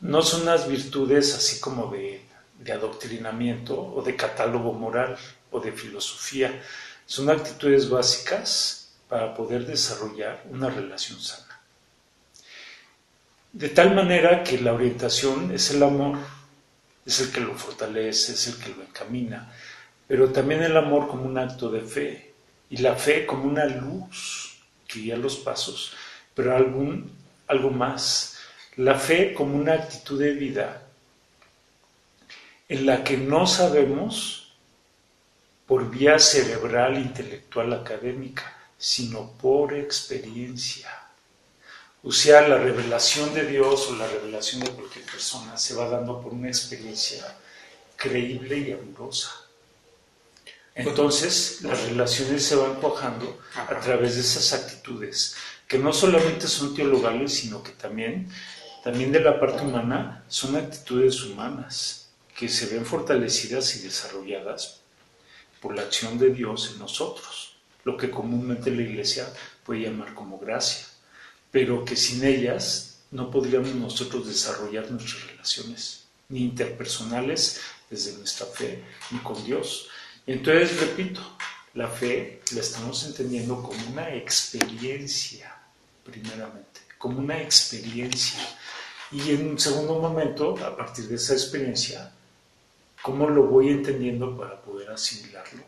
No 0.00 0.22
son 0.22 0.42
unas 0.42 0.66
virtudes 0.66 1.32
así 1.32 1.60
como 1.60 1.86
de, 1.92 2.20
de 2.58 2.72
adoctrinamiento 2.72 3.80
o 3.80 4.02
de 4.02 4.16
catálogo 4.16 4.72
moral 4.72 5.16
o 5.52 5.60
de 5.60 5.70
filosofía. 5.70 6.60
Son 7.06 7.30
actitudes 7.30 7.88
básicas 7.88 8.88
para 9.08 9.36
poder 9.36 9.64
desarrollar 9.66 10.42
una 10.50 10.68
relación 10.68 11.20
sana. 11.20 11.60
De 13.52 13.68
tal 13.68 13.94
manera 13.94 14.42
que 14.42 14.58
la 14.58 14.72
orientación 14.72 15.52
es 15.52 15.70
el 15.70 15.80
amor, 15.80 16.18
es 17.06 17.20
el 17.20 17.30
que 17.30 17.38
lo 17.38 17.54
fortalece, 17.54 18.32
es 18.32 18.48
el 18.48 18.56
que 18.56 18.70
lo 18.70 18.82
encamina, 18.82 19.52
pero 20.08 20.32
también 20.32 20.64
el 20.64 20.76
amor 20.76 21.06
como 21.06 21.22
un 21.22 21.38
acto 21.38 21.70
de 21.70 21.82
fe 21.82 22.34
y 22.68 22.78
la 22.78 22.96
fe 22.96 23.26
como 23.26 23.44
una 23.44 23.64
luz 23.64 24.58
que 24.88 24.98
guía 24.98 25.16
los 25.16 25.36
pasos, 25.36 25.92
pero 26.34 26.56
algo 26.56 27.70
más, 27.70 28.36
la 28.76 28.98
fe 28.98 29.34
como 29.34 29.56
una 29.56 29.74
actitud 29.74 30.18
de 30.18 30.32
vida 30.32 30.82
en 32.68 32.86
la 32.86 33.04
que 33.04 33.16
no 33.16 33.46
sabemos 33.46 34.52
por 35.66 35.90
vía 35.90 36.18
cerebral, 36.18 36.98
intelectual, 36.98 37.72
académica, 37.72 38.56
sino 38.76 39.30
por 39.32 39.74
experiencia. 39.74 40.90
O 42.02 42.12
sea, 42.12 42.46
la 42.46 42.58
revelación 42.58 43.32
de 43.32 43.46
Dios 43.46 43.88
o 43.88 43.96
la 43.96 44.06
revelación 44.06 44.62
de 44.62 44.70
cualquier 44.70 45.06
persona 45.06 45.56
se 45.56 45.74
va 45.74 45.88
dando 45.88 46.20
por 46.20 46.34
una 46.34 46.48
experiencia 46.48 47.24
creíble 47.96 48.58
y 48.58 48.72
amorosa. 48.72 49.43
Entonces, 50.74 51.60
las 51.62 51.80
relaciones 51.88 52.44
se 52.44 52.56
van 52.56 52.74
cuajando 52.76 53.40
a 53.54 53.78
través 53.78 54.16
de 54.16 54.22
esas 54.22 54.52
actitudes, 54.52 55.36
que 55.68 55.78
no 55.78 55.92
solamente 55.92 56.48
son 56.48 56.74
teologales, 56.74 57.32
sino 57.34 57.62
que 57.62 57.72
también, 57.72 58.28
también 58.82 59.12
de 59.12 59.20
la 59.20 59.38
parte 59.38 59.62
humana 59.62 60.24
son 60.28 60.56
actitudes 60.56 61.22
humanas, 61.22 62.08
que 62.36 62.48
se 62.48 62.66
ven 62.66 62.84
fortalecidas 62.84 63.76
y 63.76 63.80
desarrolladas 63.80 64.80
por 65.60 65.76
la 65.76 65.82
acción 65.82 66.18
de 66.18 66.30
Dios 66.30 66.72
en 66.72 66.80
nosotros, 66.80 67.56
lo 67.84 67.96
que 67.96 68.10
comúnmente 68.10 68.70
la 68.70 68.82
iglesia 68.82 69.32
puede 69.64 69.82
llamar 69.82 70.12
como 70.12 70.38
gracia, 70.38 70.86
pero 71.50 71.84
que 71.84 71.96
sin 71.96 72.24
ellas 72.24 72.98
no 73.12 73.30
podríamos 73.30 73.74
nosotros 73.76 74.26
desarrollar 74.26 74.90
nuestras 74.90 75.26
relaciones, 75.28 76.06
ni 76.28 76.40
interpersonales 76.40 77.60
desde 77.88 78.12
nuestra 78.18 78.46
fe, 78.46 78.82
ni 79.12 79.18
con 79.20 79.42
Dios. 79.44 79.88
Entonces, 80.26 80.80
repito, 80.80 81.20
la 81.74 81.88
fe 81.88 82.40
la 82.52 82.60
estamos 82.60 83.04
entendiendo 83.04 83.62
como 83.62 83.78
una 83.88 84.14
experiencia, 84.14 85.54
primeramente, 86.02 86.80
como 86.98 87.18
una 87.18 87.40
experiencia. 87.40 88.40
Y 89.12 89.30
en 89.30 89.50
un 89.50 89.58
segundo 89.58 89.98
momento, 89.98 90.56
a 90.64 90.76
partir 90.76 91.08
de 91.08 91.16
esa 91.16 91.34
experiencia, 91.34 92.12
¿cómo 93.02 93.28
lo 93.28 93.44
voy 93.44 93.68
entendiendo 93.68 94.36
para 94.36 94.60
poder 94.62 94.90
asimilarlo 94.90 95.62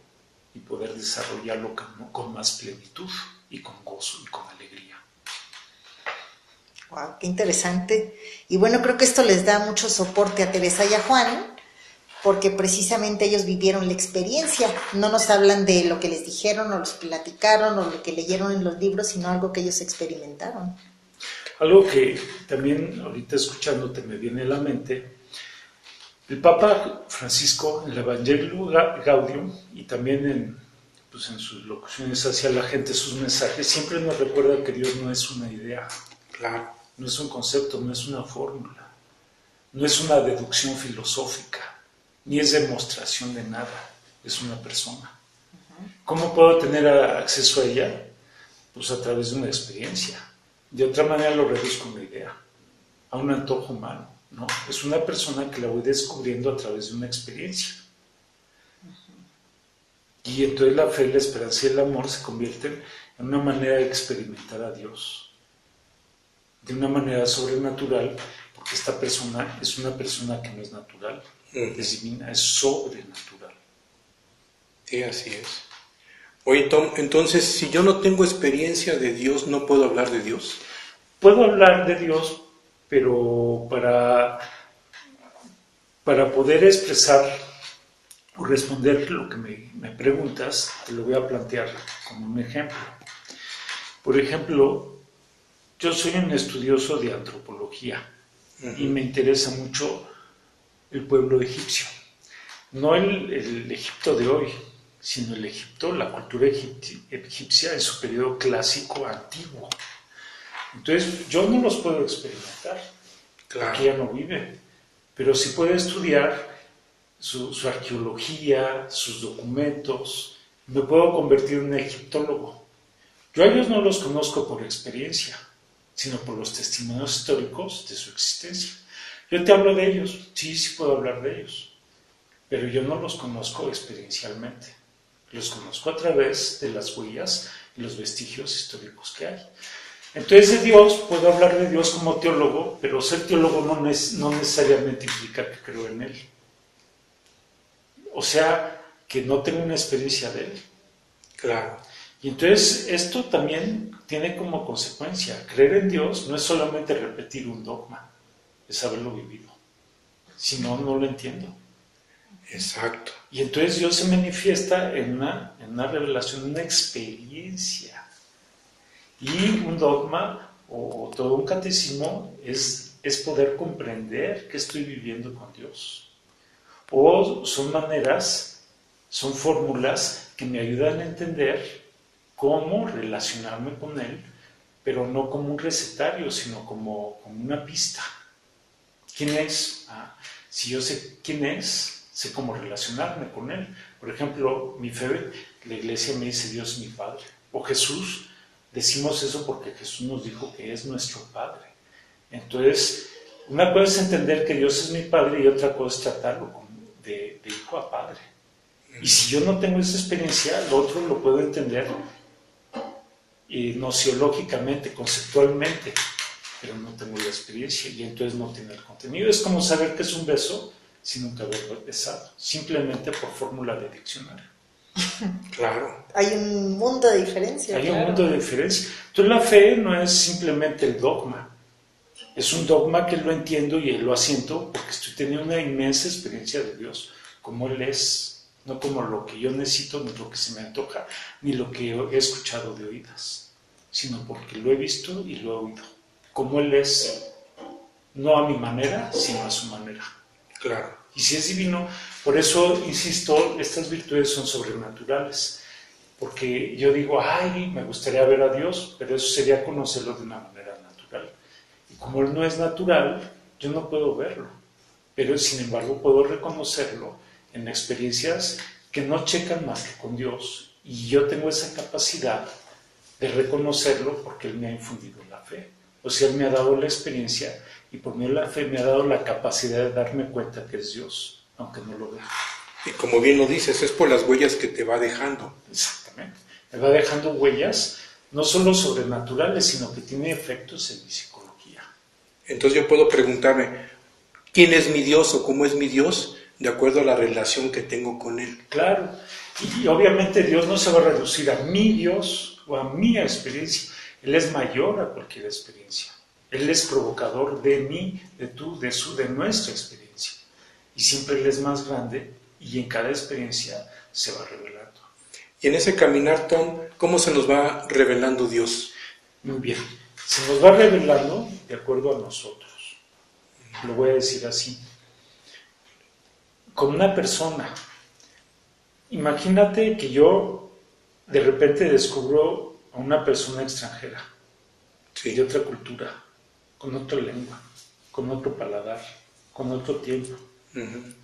y 0.55 0.61
poder 0.61 0.95
desarrollarlo 0.95 1.75
con 2.11 2.33
más 2.33 2.53
plenitud 2.53 3.11
y 3.51 3.61
con 3.61 3.85
gozo 3.85 4.19
y 4.23 4.27
con 4.27 4.49
alegría? 4.49 4.97
Wow, 6.91 7.19
qué 7.21 7.27
interesante. 7.27 8.19
Y 8.49 8.57
bueno, 8.57 8.81
creo 8.81 8.97
que 8.97 9.05
esto 9.05 9.23
les 9.23 9.45
da 9.45 9.59
mucho 9.61 9.89
soporte 9.89 10.43
a 10.43 10.53
Teresa 10.53 10.85
y 10.85 10.95
a 10.95 11.03
Juan, 11.03 11.56
porque 12.23 12.51
precisamente 12.51 13.27
ellos 13.27 13.45
vivieron 13.45 13.87
la 13.87 13.93
experiencia. 13.93 14.69
No 14.95 15.11
nos 15.11 15.31
hablan 15.31 15.65
de 15.65 15.85
lo 15.85 16.01
que 16.01 16.09
les 16.09 16.25
dijeron 16.25 16.73
o 16.73 16.79
los 16.79 16.93
platicaron 16.95 17.79
o 17.79 17.91
lo 17.91 18.03
que 18.03 18.13
leyeron 18.13 18.53
en 18.53 18.65
los 18.65 18.79
libros, 18.79 19.09
sino 19.09 19.29
algo 19.29 19.53
que 19.53 19.61
ellos 19.61 19.81
experimentaron. 19.81 20.75
Algo 21.61 21.87
que 21.87 22.21
también 22.47 23.01
ahorita 23.01 23.37
escuchándote 23.37 24.03
me 24.03 24.17
viene 24.17 24.43
a 24.43 24.47
la 24.47 24.59
mente, 24.61 25.17
el 26.29 26.41
Papa 26.41 27.05
Francisco 27.09 27.85
en 27.87 27.93
el 27.93 27.99
Evangelio 27.99 28.67
Gaudium 29.05 29.53
y 29.73 29.85
también 29.85 30.27
en, 30.29 30.59
pues 31.11 31.31
en 31.31 31.39
sus 31.39 31.65
locuciones 31.65 32.27
hacia 32.27 32.51
la 32.51 32.63
gente, 32.63 32.93
sus 32.93 33.15
mensajes, 33.15 33.67
siempre 33.67 34.01
nos 34.01 34.19
recuerda 34.19 34.63
que 34.65 34.73
Dios 34.73 34.97
no 34.97 35.11
es 35.11 35.31
una 35.31 35.51
idea, 35.51 35.87
Claro. 36.33 36.69
no 36.99 37.07
es 37.07 37.19
un 37.21 37.29
concepto, 37.29 37.81
no 37.81 37.93
es 37.93 38.07
una 38.09 38.23
fórmula, 38.25 38.89
no 39.73 39.87
es 39.87 40.01
una 40.01 40.17
deducción 40.21 40.75
filosófica, 40.77 41.76
ni 42.27 42.39
es 42.39 42.53
demostración 42.53 43.35
de 43.35 43.45
nada, 43.45 43.91
es 44.23 44.43
una 44.43 44.61
persona. 44.61 45.11
¿Cómo 46.05 46.35
puedo 46.35 46.59
tener 46.59 46.87
acceso 46.87 47.63
a 47.63 47.65
ella? 47.65 48.07
Pues 48.75 48.91
a 48.91 49.01
través 49.01 49.31
de 49.31 49.39
una 49.39 49.47
experiencia. 49.47 50.19
De 50.71 50.85
otra 50.85 51.05
manera 51.05 51.35
lo 51.35 51.49
reduzco 51.49 51.89
a 51.89 51.93
una 51.93 52.03
idea, 52.03 52.37
a 53.11 53.17
un 53.17 53.31
antojo 53.31 53.73
humano. 53.73 54.09
¿no? 54.31 54.47
Es 54.69 54.85
una 54.85 55.05
persona 55.05 55.51
que 55.51 55.61
la 55.61 55.69
voy 55.69 55.83
descubriendo 55.83 56.53
a 56.53 56.57
través 56.57 56.89
de 56.89 56.97
una 56.97 57.07
experiencia. 57.07 57.75
Y 60.25 60.45
entonces 60.45 60.75
la 60.75 60.89
fe, 60.89 61.09
la 61.09 61.19
esperanza 61.19 61.67
y 61.67 61.71
el 61.71 61.79
amor 61.79 62.09
se 62.09 62.23
convierten 62.23 62.83
en 63.19 63.27
una 63.27 63.39
manera 63.39 63.77
de 63.77 63.87
experimentar 63.87 64.63
a 64.63 64.73
Dios 64.73 65.27
de 66.67 66.75
una 66.75 66.89
manera 66.89 67.25
sobrenatural, 67.27 68.17
porque 68.55 68.75
esta 68.75 68.99
persona 68.99 69.59
es 69.63 69.79
una 69.79 69.97
persona 69.97 70.43
que 70.43 70.51
no 70.51 70.63
es 70.63 70.73
natural, 70.73 71.23
Ujú. 71.53 71.81
es 71.81 72.03
divina, 72.03 72.31
es 72.31 72.41
sobrenatural. 72.41 73.55
Sí, 74.85 75.03
así 75.03 75.31
es. 75.31 75.63
Oye, 76.45 76.63
Tom, 76.65 76.91
entonces, 76.97 77.45
si 77.45 77.71
yo 77.71 77.83
no 77.83 77.99
tengo 77.99 78.25
experiencia 78.25 78.97
de 78.97 79.13
Dios, 79.13 79.49
¿no 79.49 79.67
puedo 79.67 79.85
hablar 79.85 80.11
de 80.11 80.21
Dios? 80.21 80.59
Puedo 81.19 81.45
hablar 81.45 81.87
de 81.87 81.97
Dios, 81.97 82.43
pero 82.89 83.67
para, 83.69 84.39
para 86.05 86.31
poder 86.31 86.63
expresar 86.63 87.37
o 88.37 88.45
responder 88.45 89.11
lo 89.11 89.29
que 89.29 89.37
me, 89.37 89.71
me 89.75 89.91
preguntas, 89.91 90.71
te 90.87 90.93
lo 90.93 91.03
voy 91.03 91.15
a 91.15 91.27
plantear 91.27 91.75
como 92.07 92.27
un 92.27 92.39
ejemplo. 92.39 92.77
Por 94.05 94.21
ejemplo, 94.21 95.01
yo 95.81 95.93
soy 95.93 96.15
un 96.15 96.31
estudioso 96.31 96.99
de 96.99 97.13
antropología 97.13 98.09
y 98.79 98.87
me 98.87 99.01
interesa 99.01 99.51
mucho 99.51 100.09
el 100.97 101.07
pueblo 101.07 101.41
egipcio. 101.41 101.87
No 102.73 102.95
el, 102.95 103.33
el 103.33 103.71
Egipto 103.71 104.17
de 104.17 104.29
hoy, 104.29 104.53
sino 105.01 105.37
el 105.37 105.45
Egipto, 105.45 105.93
la 105.93 106.11
cultura 106.11 106.49
egipcia 106.49 107.73
en 107.73 107.81
su 107.81 108.01
periodo 108.01 108.39
clásico 108.39 109.07
antiguo. 109.07 109.69
Entonces, 110.75 111.29
yo 111.29 111.49
no 111.49 111.63
los 111.63 111.77
puedo 111.77 112.03
experimentar, 112.03 112.83
porque 113.53 113.85
ya 113.85 113.97
no 113.97 114.09
viven, 114.09 114.59
pero 115.15 115.35
sí 115.35 115.51
puedo 115.51 115.73
estudiar 115.73 116.57
su, 117.19 117.55
su 117.55 117.69
arqueología, 117.69 118.91
sus 118.91 119.23
documentos, 119.23 120.37
me 120.67 120.83
puedo 120.83 121.13
convertir 121.13 121.59
en 121.59 121.67
un 121.67 121.75
egiptólogo. 121.79 122.67
Yo 123.33 123.45
a 123.45 123.47
ellos 123.47 123.69
no 123.69 123.81
los 123.81 123.99
conozco 123.99 124.49
por 124.49 124.63
experiencia, 124.63 125.39
sino 125.95 126.19
por 126.19 126.37
los 126.37 126.53
testimonios 126.53 127.17
históricos 127.17 127.87
de 127.89 127.95
su 127.95 128.11
existencia. 128.11 128.73
Yo 129.31 129.43
te 129.45 129.53
hablo 129.53 129.75
de 129.75 129.87
ellos, 129.91 130.29
sí, 130.35 130.57
sí 130.57 130.75
puedo 130.77 130.97
hablar 130.97 131.21
de 131.23 131.41
ellos, 131.41 131.73
pero 132.49 132.69
yo 132.69 132.83
no 132.83 133.01
los 133.01 133.17
conozco 133.17 133.69
experiencialmente. 133.69 134.75
Los 135.33 135.51
conozco 135.51 135.91
a 135.91 135.97
través 135.97 136.61
de 136.61 136.69
las 136.71 136.97
huellas 136.97 137.51
y 137.77 137.81
los 137.81 137.97
vestigios 137.97 138.55
históricos 138.55 139.15
que 139.19 139.27
hay. 139.27 139.47
Entonces 140.15 140.53
de 140.53 140.59
Dios, 140.67 141.05
puedo 141.09 141.33
hablar 141.33 141.59
de 141.59 141.69
Dios 141.69 141.91
como 141.91 142.17
teólogo, 142.17 142.79
pero 142.81 143.03
ser 143.03 143.27
teólogo 143.27 143.63
no, 143.63 143.81
nes- 143.83 144.13
no 144.13 144.31
necesariamente 144.31 145.05
implica 145.07 145.51
que 145.51 145.59
creo 145.59 145.89
en 145.89 146.03
Él. 146.03 146.23
O 148.15 148.23
sea, 148.23 148.81
que 149.09 149.23
no 149.23 149.43
tengo 149.43 149.63
una 149.63 149.75
experiencia 149.75 150.31
de 150.33 150.45
Él. 150.45 150.63
Claro. 151.37 151.77
Y 152.23 152.29
entonces 152.29 152.87
esto 152.89 153.25
también 153.25 153.95
tiene 154.07 154.37
como 154.37 154.65
consecuencia, 154.65 155.45
creer 155.53 155.75
en 155.75 155.89
Dios 155.91 156.29
no 156.29 156.37
es 156.37 156.43
solamente 156.43 156.95
repetir 156.95 157.47
un 157.49 157.63
dogma, 157.63 158.11
es 158.69 158.85
haberlo 158.85 159.13
vivido. 159.13 159.51
Si 160.37 160.59
no, 160.59 160.77
no 160.79 160.97
lo 160.97 161.07
entiendo. 161.07 161.47
Exacto. 162.51 163.13
Y 163.31 163.43
entonces 163.43 163.79
Dios 163.79 163.97
se 163.97 164.09
manifiesta 164.09 164.97
en 164.97 165.17
una, 165.17 165.55
en 165.61 165.71
una 165.71 165.87
revelación, 165.87 166.51
una 166.51 166.63
experiencia. 166.63 168.07
Y 169.21 169.65
un 169.67 169.79
dogma 169.79 170.51
o, 170.69 171.07
o 171.07 171.11
todo 171.11 171.35
un 171.35 171.45
catecismo 171.45 172.37
es, 172.45 172.97
es 173.03 173.19
poder 173.19 173.57
comprender 173.57 174.49
que 174.49 174.59
estoy 174.59 174.85
viviendo 174.85 175.35
con 175.35 175.53
Dios. 175.53 176.11
O 176.91 177.45
son 177.45 177.73
maneras, 177.73 178.67
son 179.09 179.33
fórmulas 179.33 180.33
que 180.37 180.45
me 180.45 180.61
ayudan 180.61 181.01
a 181.01 181.05
entender 181.05 181.85
cómo 182.37 182.87
relacionarme 182.87 183.75
con 183.75 183.99
Él 183.99 184.23
pero 184.87 185.05
no 185.05 185.29
como 185.29 185.53
un 185.53 185.59
recetario, 185.59 186.31
sino 186.31 186.65
como, 186.65 187.19
como 187.25 187.43
una 187.43 187.67
pista. 187.67 188.05
¿Quién 189.17 189.31
es? 189.31 189.87
Ah, 189.89 190.15
si 190.51 190.71
yo 190.71 190.83
sé 190.83 191.19
quién 191.23 191.45
es, 191.45 192.05
sé 192.13 192.33
cómo 192.33 192.55
relacionarme 192.55 193.31
con 193.31 193.51
él. 193.51 193.67
Por 193.99 194.11
ejemplo, 194.11 194.77
mi 194.79 194.91
fe, 194.91 195.31
la 195.65 195.75
iglesia 195.75 196.15
me 196.19 196.27
dice 196.27 196.51
Dios 196.51 196.73
es 196.75 196.79
mi 196.81 196.89
Padre. 196.89 197.25
O 197.51 197.63
Jesús, 197.63 198.29
decimos 198.73 199.23
eso 199.23 199.47
porque 199.47 199.73
Jesús 199.73 200.07
nos 200.07 200.25
dijo 200.25 200.55
que 200.55 200.73
es 200.73 200.85
nuestro 200.85 201.23
Padre. 201.33 201.63
Entonces, 202.31 203.09
una 203.49 203.73
cosa 203.73 203.85
es 203.85 203.99
entender 203.99 204.45
que 204.45 204.55
Dios 204.55 204.85
es 204.85 204.91
mi 204.91 205.03
Padre 205.03 205.43
y 205.43 205.47
otra 205.47 205.75
cosa 205.75 205.97
es 205.97 206.03
tratarlo 206.03 206.53
como 206.53 206.69
de, 207.03 207.41
hijo 207.45 207.79
a 207.79 207.91
Padre. 207.91 208.19
Y 209.01 209.07
si 209.07 209.31
yo 209.31 209.41
no 209.41 209.59
tengo 209.59 209.79
esa 209.79 209.99
experiencia, 209.99 210.61
lo 210.71 210.79
otro 210.79 211.01
lo 211.07 211.23
puedo 211.23 211.41
entender 211.41 211.87
y 213.49 213.75
nociológicamente, 213.75 214.93
conceptualmente, 214.93 215.95
pero 216.61 216.75
no 216.77 216.91
tengo 216.91 217.19
la 217.19 217.25
experiencia 217.25 217.91
y 217.91 218.03
entonces 218.03 218.39
no 218.39 218.53
tiene 218.53 218.75
el 218.75 218.83
contenido. 218.83 219.29
Es 219.29 219.41
como 219.41 219.61
saber 219.61 219.95
que 219.95 220.03
es 220.03 220.13
un 220.15 220.27
beso 220.27 220.73
sin 221.03 221.23
nunca 221.23 221.45
haberlo 221.45 221.83
besado, 221.85 222.31
simplemente 222.37 223.13
por 223.13 223.31
fórmula 223.31 223.77
de 223.77 223.89
diccionario. 223.89 224.47
Claro. 225.51 226.07
Hay 226.15 226.27
un 226.35 226.77
mundo 226.79 227.09
de 227.09 227.25
diferencia. 227.25 227.77
Hay 227.77 227.85
claro. 227.85 227.99
un 227.99 228.07
mundo 228.07 228.29
de 228.29 228.37
diferencia. 228.37 228.89
Entonces 229.09 229.29
la 229.29 229.41
fe 229.41 229.77
no 229.77 230.01
es 230.01 230.11
simplemente 230.11 230.87
el 230.87 231.01
dogma, 231.01 231.57
es 232.35 232.53
un 232.53 232.67
dogma 232.67 233.07
que 233.07 233.17
lo 233.17 233.33
entiendo 233.33 233.79
y 233.79 233.97
lo 233.99 234.13
asiento 234.13 234.71
porque 234.73 234.91
estoy 234.91 235.15
teniendo 235.15 235.45
una 235.45 235.61
inmensa 235.61 236.09
experiencia 236.09 236.61
de 236.61 236.77
Dios, 236.77 237.13
como 237.41 237.69
Él 237.69 237.81
es, 237.81 238.49
no 238.67 238.79
como 238.79 239.01
lo 239.03 239.25
que 239.25 239.39
yo 239.39 239.51
necesito, 239.51 240.01
ni 240.01 240.13
lo 240.13 240.29
que 240.29 240.37
se 240.37 240.53
me 240.53 240.61
antoja, 240.61 241.07
ni 241.41 241.55
lo 241.55 241.71
que 241.71 241.95
he 241.95 242.17
escuchado 242.17 242.75
de 242.75 242.85
oídas, 242.85 243.53
sino 243.91 244.23
porque 244.27 244.57
lo 244.57 244.71
he 244.71 244.77
visto 244.77 245.25
y 245.27 245.37
lo 245.37 245.53
he 245.53 245.65
oído, 245.65 245.83
como 246.37 246.61
Él 246.61 246.75
es, 246.75 247.33
no 248.13 248.37
a 248.37 248.47
mi 248.47 248.59
manera, 248.59 249.11
sino 249.11 249.43
a 249.43 249.51
su 249.51 249.69
manera. 249.69 250.05
Claro. 250.61 250.95
Y 251.15 251.21
si 251.21 251.37
es 251.37 251.49
divino, 251.49 251.89
por 252.23 252.37
eso, 252.37 252.79
insisto, 252.87 253.57
estas 253.59 253.89
virtudes 253.89 254.35
son 254.35 254.47
sobrenaturales. 254.47 255.63
Porque 256.19 256.77
yo 256.77 256.93
digo, 256.93 257.23
ay, 257.23 257.71
me 257.71 257.85
gustaría 257.85 258.23
ver 258.27 258.43
a 258.43 258.53
Dios, 258.53 258.97
pero 258.99 259.17
eso 259.17 259.27
sería 259.29 259.65
conocerlo 259.65 260.13
de 260.13 260.25
una 260.25 260.41
manera 260.41 260.79
natural. 260.83 261.31
Y 261.89 261.95
como 261.95 262.21
Él 262.21 262.35
no 262.35 262.45
es 262.45 262.59
natural, 262.59 263.33
yo 263.59 263.71
no 263.71 263.89
puedo 263.89 264.15
verlo. 264.15 264.49
Pero 265.15 265.39
sin 265.39 265.61
embargo 265.61 266.03
puedo 266.03 266.23
reconocerlo 266.23 267.17
en 267.55 267.67
experiencias 267.67 268.59
que 268.93 269.01
no 269.01 269.25
checan 269.25 269.65
más 269.65 269.85
que 269.85 270.03
con 270.03 270.15
Dios. 270.15 270.75
Y 270.85 271.09
yo 271.09 271.29
tengo 271.29 271.49
esa 271.49 271.75
capacidad 271.75 272.47
de 273.21 273.29
reconocerlo 273.29 274.23
porque 274.23 274.49
Él 274.49 274.59
me 274.59 274.67
ha 274.67 274.73
infundido 274.73 275.25
la 275.31 275.41
fe. 275.41 275.76
O 276.07 276.11
sea, 276.11 276.29
Él 276.29 276.35
me 276.35 276.45
ha 276.47 276.51
dado 276.51 276.77
la 276.77 276.85
experiencia 276.85 277.61
y 277.91 277.97
por 277.97 278.15
medio 278.15 278.33
de 278.35 278.41
la 278.43 278.47
fe 278.47 278.67
me 278.67 278.79
ha 278.79 278.85
dado 278.85 279.05
la 279.05 279.25
capacidad 279.25 279.79
de 279.79 279.91
darme 279.91 280.27
cuenta 280.27 280.65
que 280.65 280.77
es 280.77 280.95
Dios, 280.95 281.45
aunque 281.59 281.81
no 281.81 281.99
lo 281.99 282.13
vea. 282.13 282.25
Y 282.85 282.91
como 282.91 283.21
bien 283.21 283.39
lo 283.39 283.47
dices, 283.47 283.83
es 283.83 283.91
por 283.91 284.09
las 284.09 284.23
huellas 284.23 284.55
que 284.55 284.69
te 284.69 284.85
va 284.85 285.01
dejando. 285.01 285.53
Exactamente. 285.69 286.39
Me 286.73 286.79
va 286.79 286.91
dejando 286.91 287.33
huellas, 287.33 287.99
no 288.31 288.45
solo 288.45 288.73
sobrenaturales, 288.73 289.67
sino 289.67 289.93
que 289.93 290.01
tiene 290.01 290.31
efectos 290.31 290.93
en 290.93 291.05
mi 291.05 291.11
psicología. 291.11 291.83
Entonces 292.47 292.83
yo 292.83 292.87
puedo 292.87 293.09
preguntarme, 293.09 293.89
¿quién 294.53 294.75
es 294.75 294.89
mi 294.91 295.03
Dios 295.03 295.35
o 295.35 295.43
cómo 295.43 295.67
es 295.67 295.75
mi 295.75 295.89
Dios? 295.89 296.37
De 296.61 296.69
acuerdo 296.69 297.01
a 297.01 297.05
la 297.05 297.17
relación 297.17 297.73
que 297.73 297.83
tengo 297.83 298.17
con 298.17 298.39
Él. 298.39 298.61
Claro. 298.69 299.11
Y 299.83 299.89
obviamente 299.89 300.45
Dios 300.45 300.69
no 300.69 300.77
se 300.77 300.93
va 300.93 301.01
a 301.01 301.11
reducir 301.11 301.51
a 301.51 301.65
mi 301.65 301.95
Dios 301.95 302.63
o 302.69 302.77
a 302.77 302.95
mi 302.95 303.19
experiencia. 303.19 303.96
Él 304.23 304.35
es 304.35 304.53
mayor 304.53 305.01
a 305.01 305.13
cualquier 305.13 305.45
experiencia. 305.45 306.13
Él 306.51 306.69
es 306.71 306.87
provocador 306.87 307.63
de 307.63 307.81
mí, 307.81 308.23
de 308.39 308.49
tú, 308.49 308.79
de 308.79 308.93
su, 308.93 309.17
de 309.17 309.29
nuestra 309.29 309.73
experiencia. 309.73 310.33
Y 310.95 311.01
siempre 311.01 311.41
Él 311.41 311.47
es 311.47 311.61
más 311.61 311.87
grande 311.87 312.33
y 312.61 312.79
en 312.79 312.89
cada 312.89 313.11
experiencia 313.11 313.91
se 314.13 314.33
va 314.33 314.45
revelando. 314.47 315.01
Y 315.61 315.69
en 315.69 315.75
ese 315.75 315.95
caminar, 315.95 316.49
Tom, 316.49 316.81
¿cómo 316.97 317.19
se 317.19 317.33
nos 317.33 317.49
va 317.49 317.87
revelando 317.89 318.47
Dios? 318.47 318.93
Muy 319.43 319.59
bien. 319.59 319.79
Se 320.27 320.47
nos 320.49 320.63
va 320.63 320.77
revelando 320.77 321.49
de 321.69 321.75
acuerdo 321.75 322.17
a 322.17 322.19
nosotros. 322.19 322.97
Lo 323.87 323.95
voy 323.95 324.11
a 324.11 324.15
decir 324.15 324.47
así. 324.47 324.79
Con 326.75 326.95
una 326.95 327.15
persona. 327.15 327.73
Imagínate 329.11 329.97
que 329.97 330.11
yo 330.11 330.71
de 331.27 331.41
repente 331.41 331.85
descubro 331.85 332.66
a 332.97 332.99
una 333.01 333.25
persona 333.25 333.63
extranjera, 333.63 334.23
Sí. 335.15 335.35
de 335.35 335.43
otra 335.43 335.61
cultura, 335.63 336.23
con 336.79 336.95
otra 336.95 337.19
lengua, 337.19 337.61
con 338.11 338.31
otro 338.31 338.55
paladar, 338.57 339.01
con 339.53 339.71
otro 339.73 339.97
tiempo, 339.97 340.37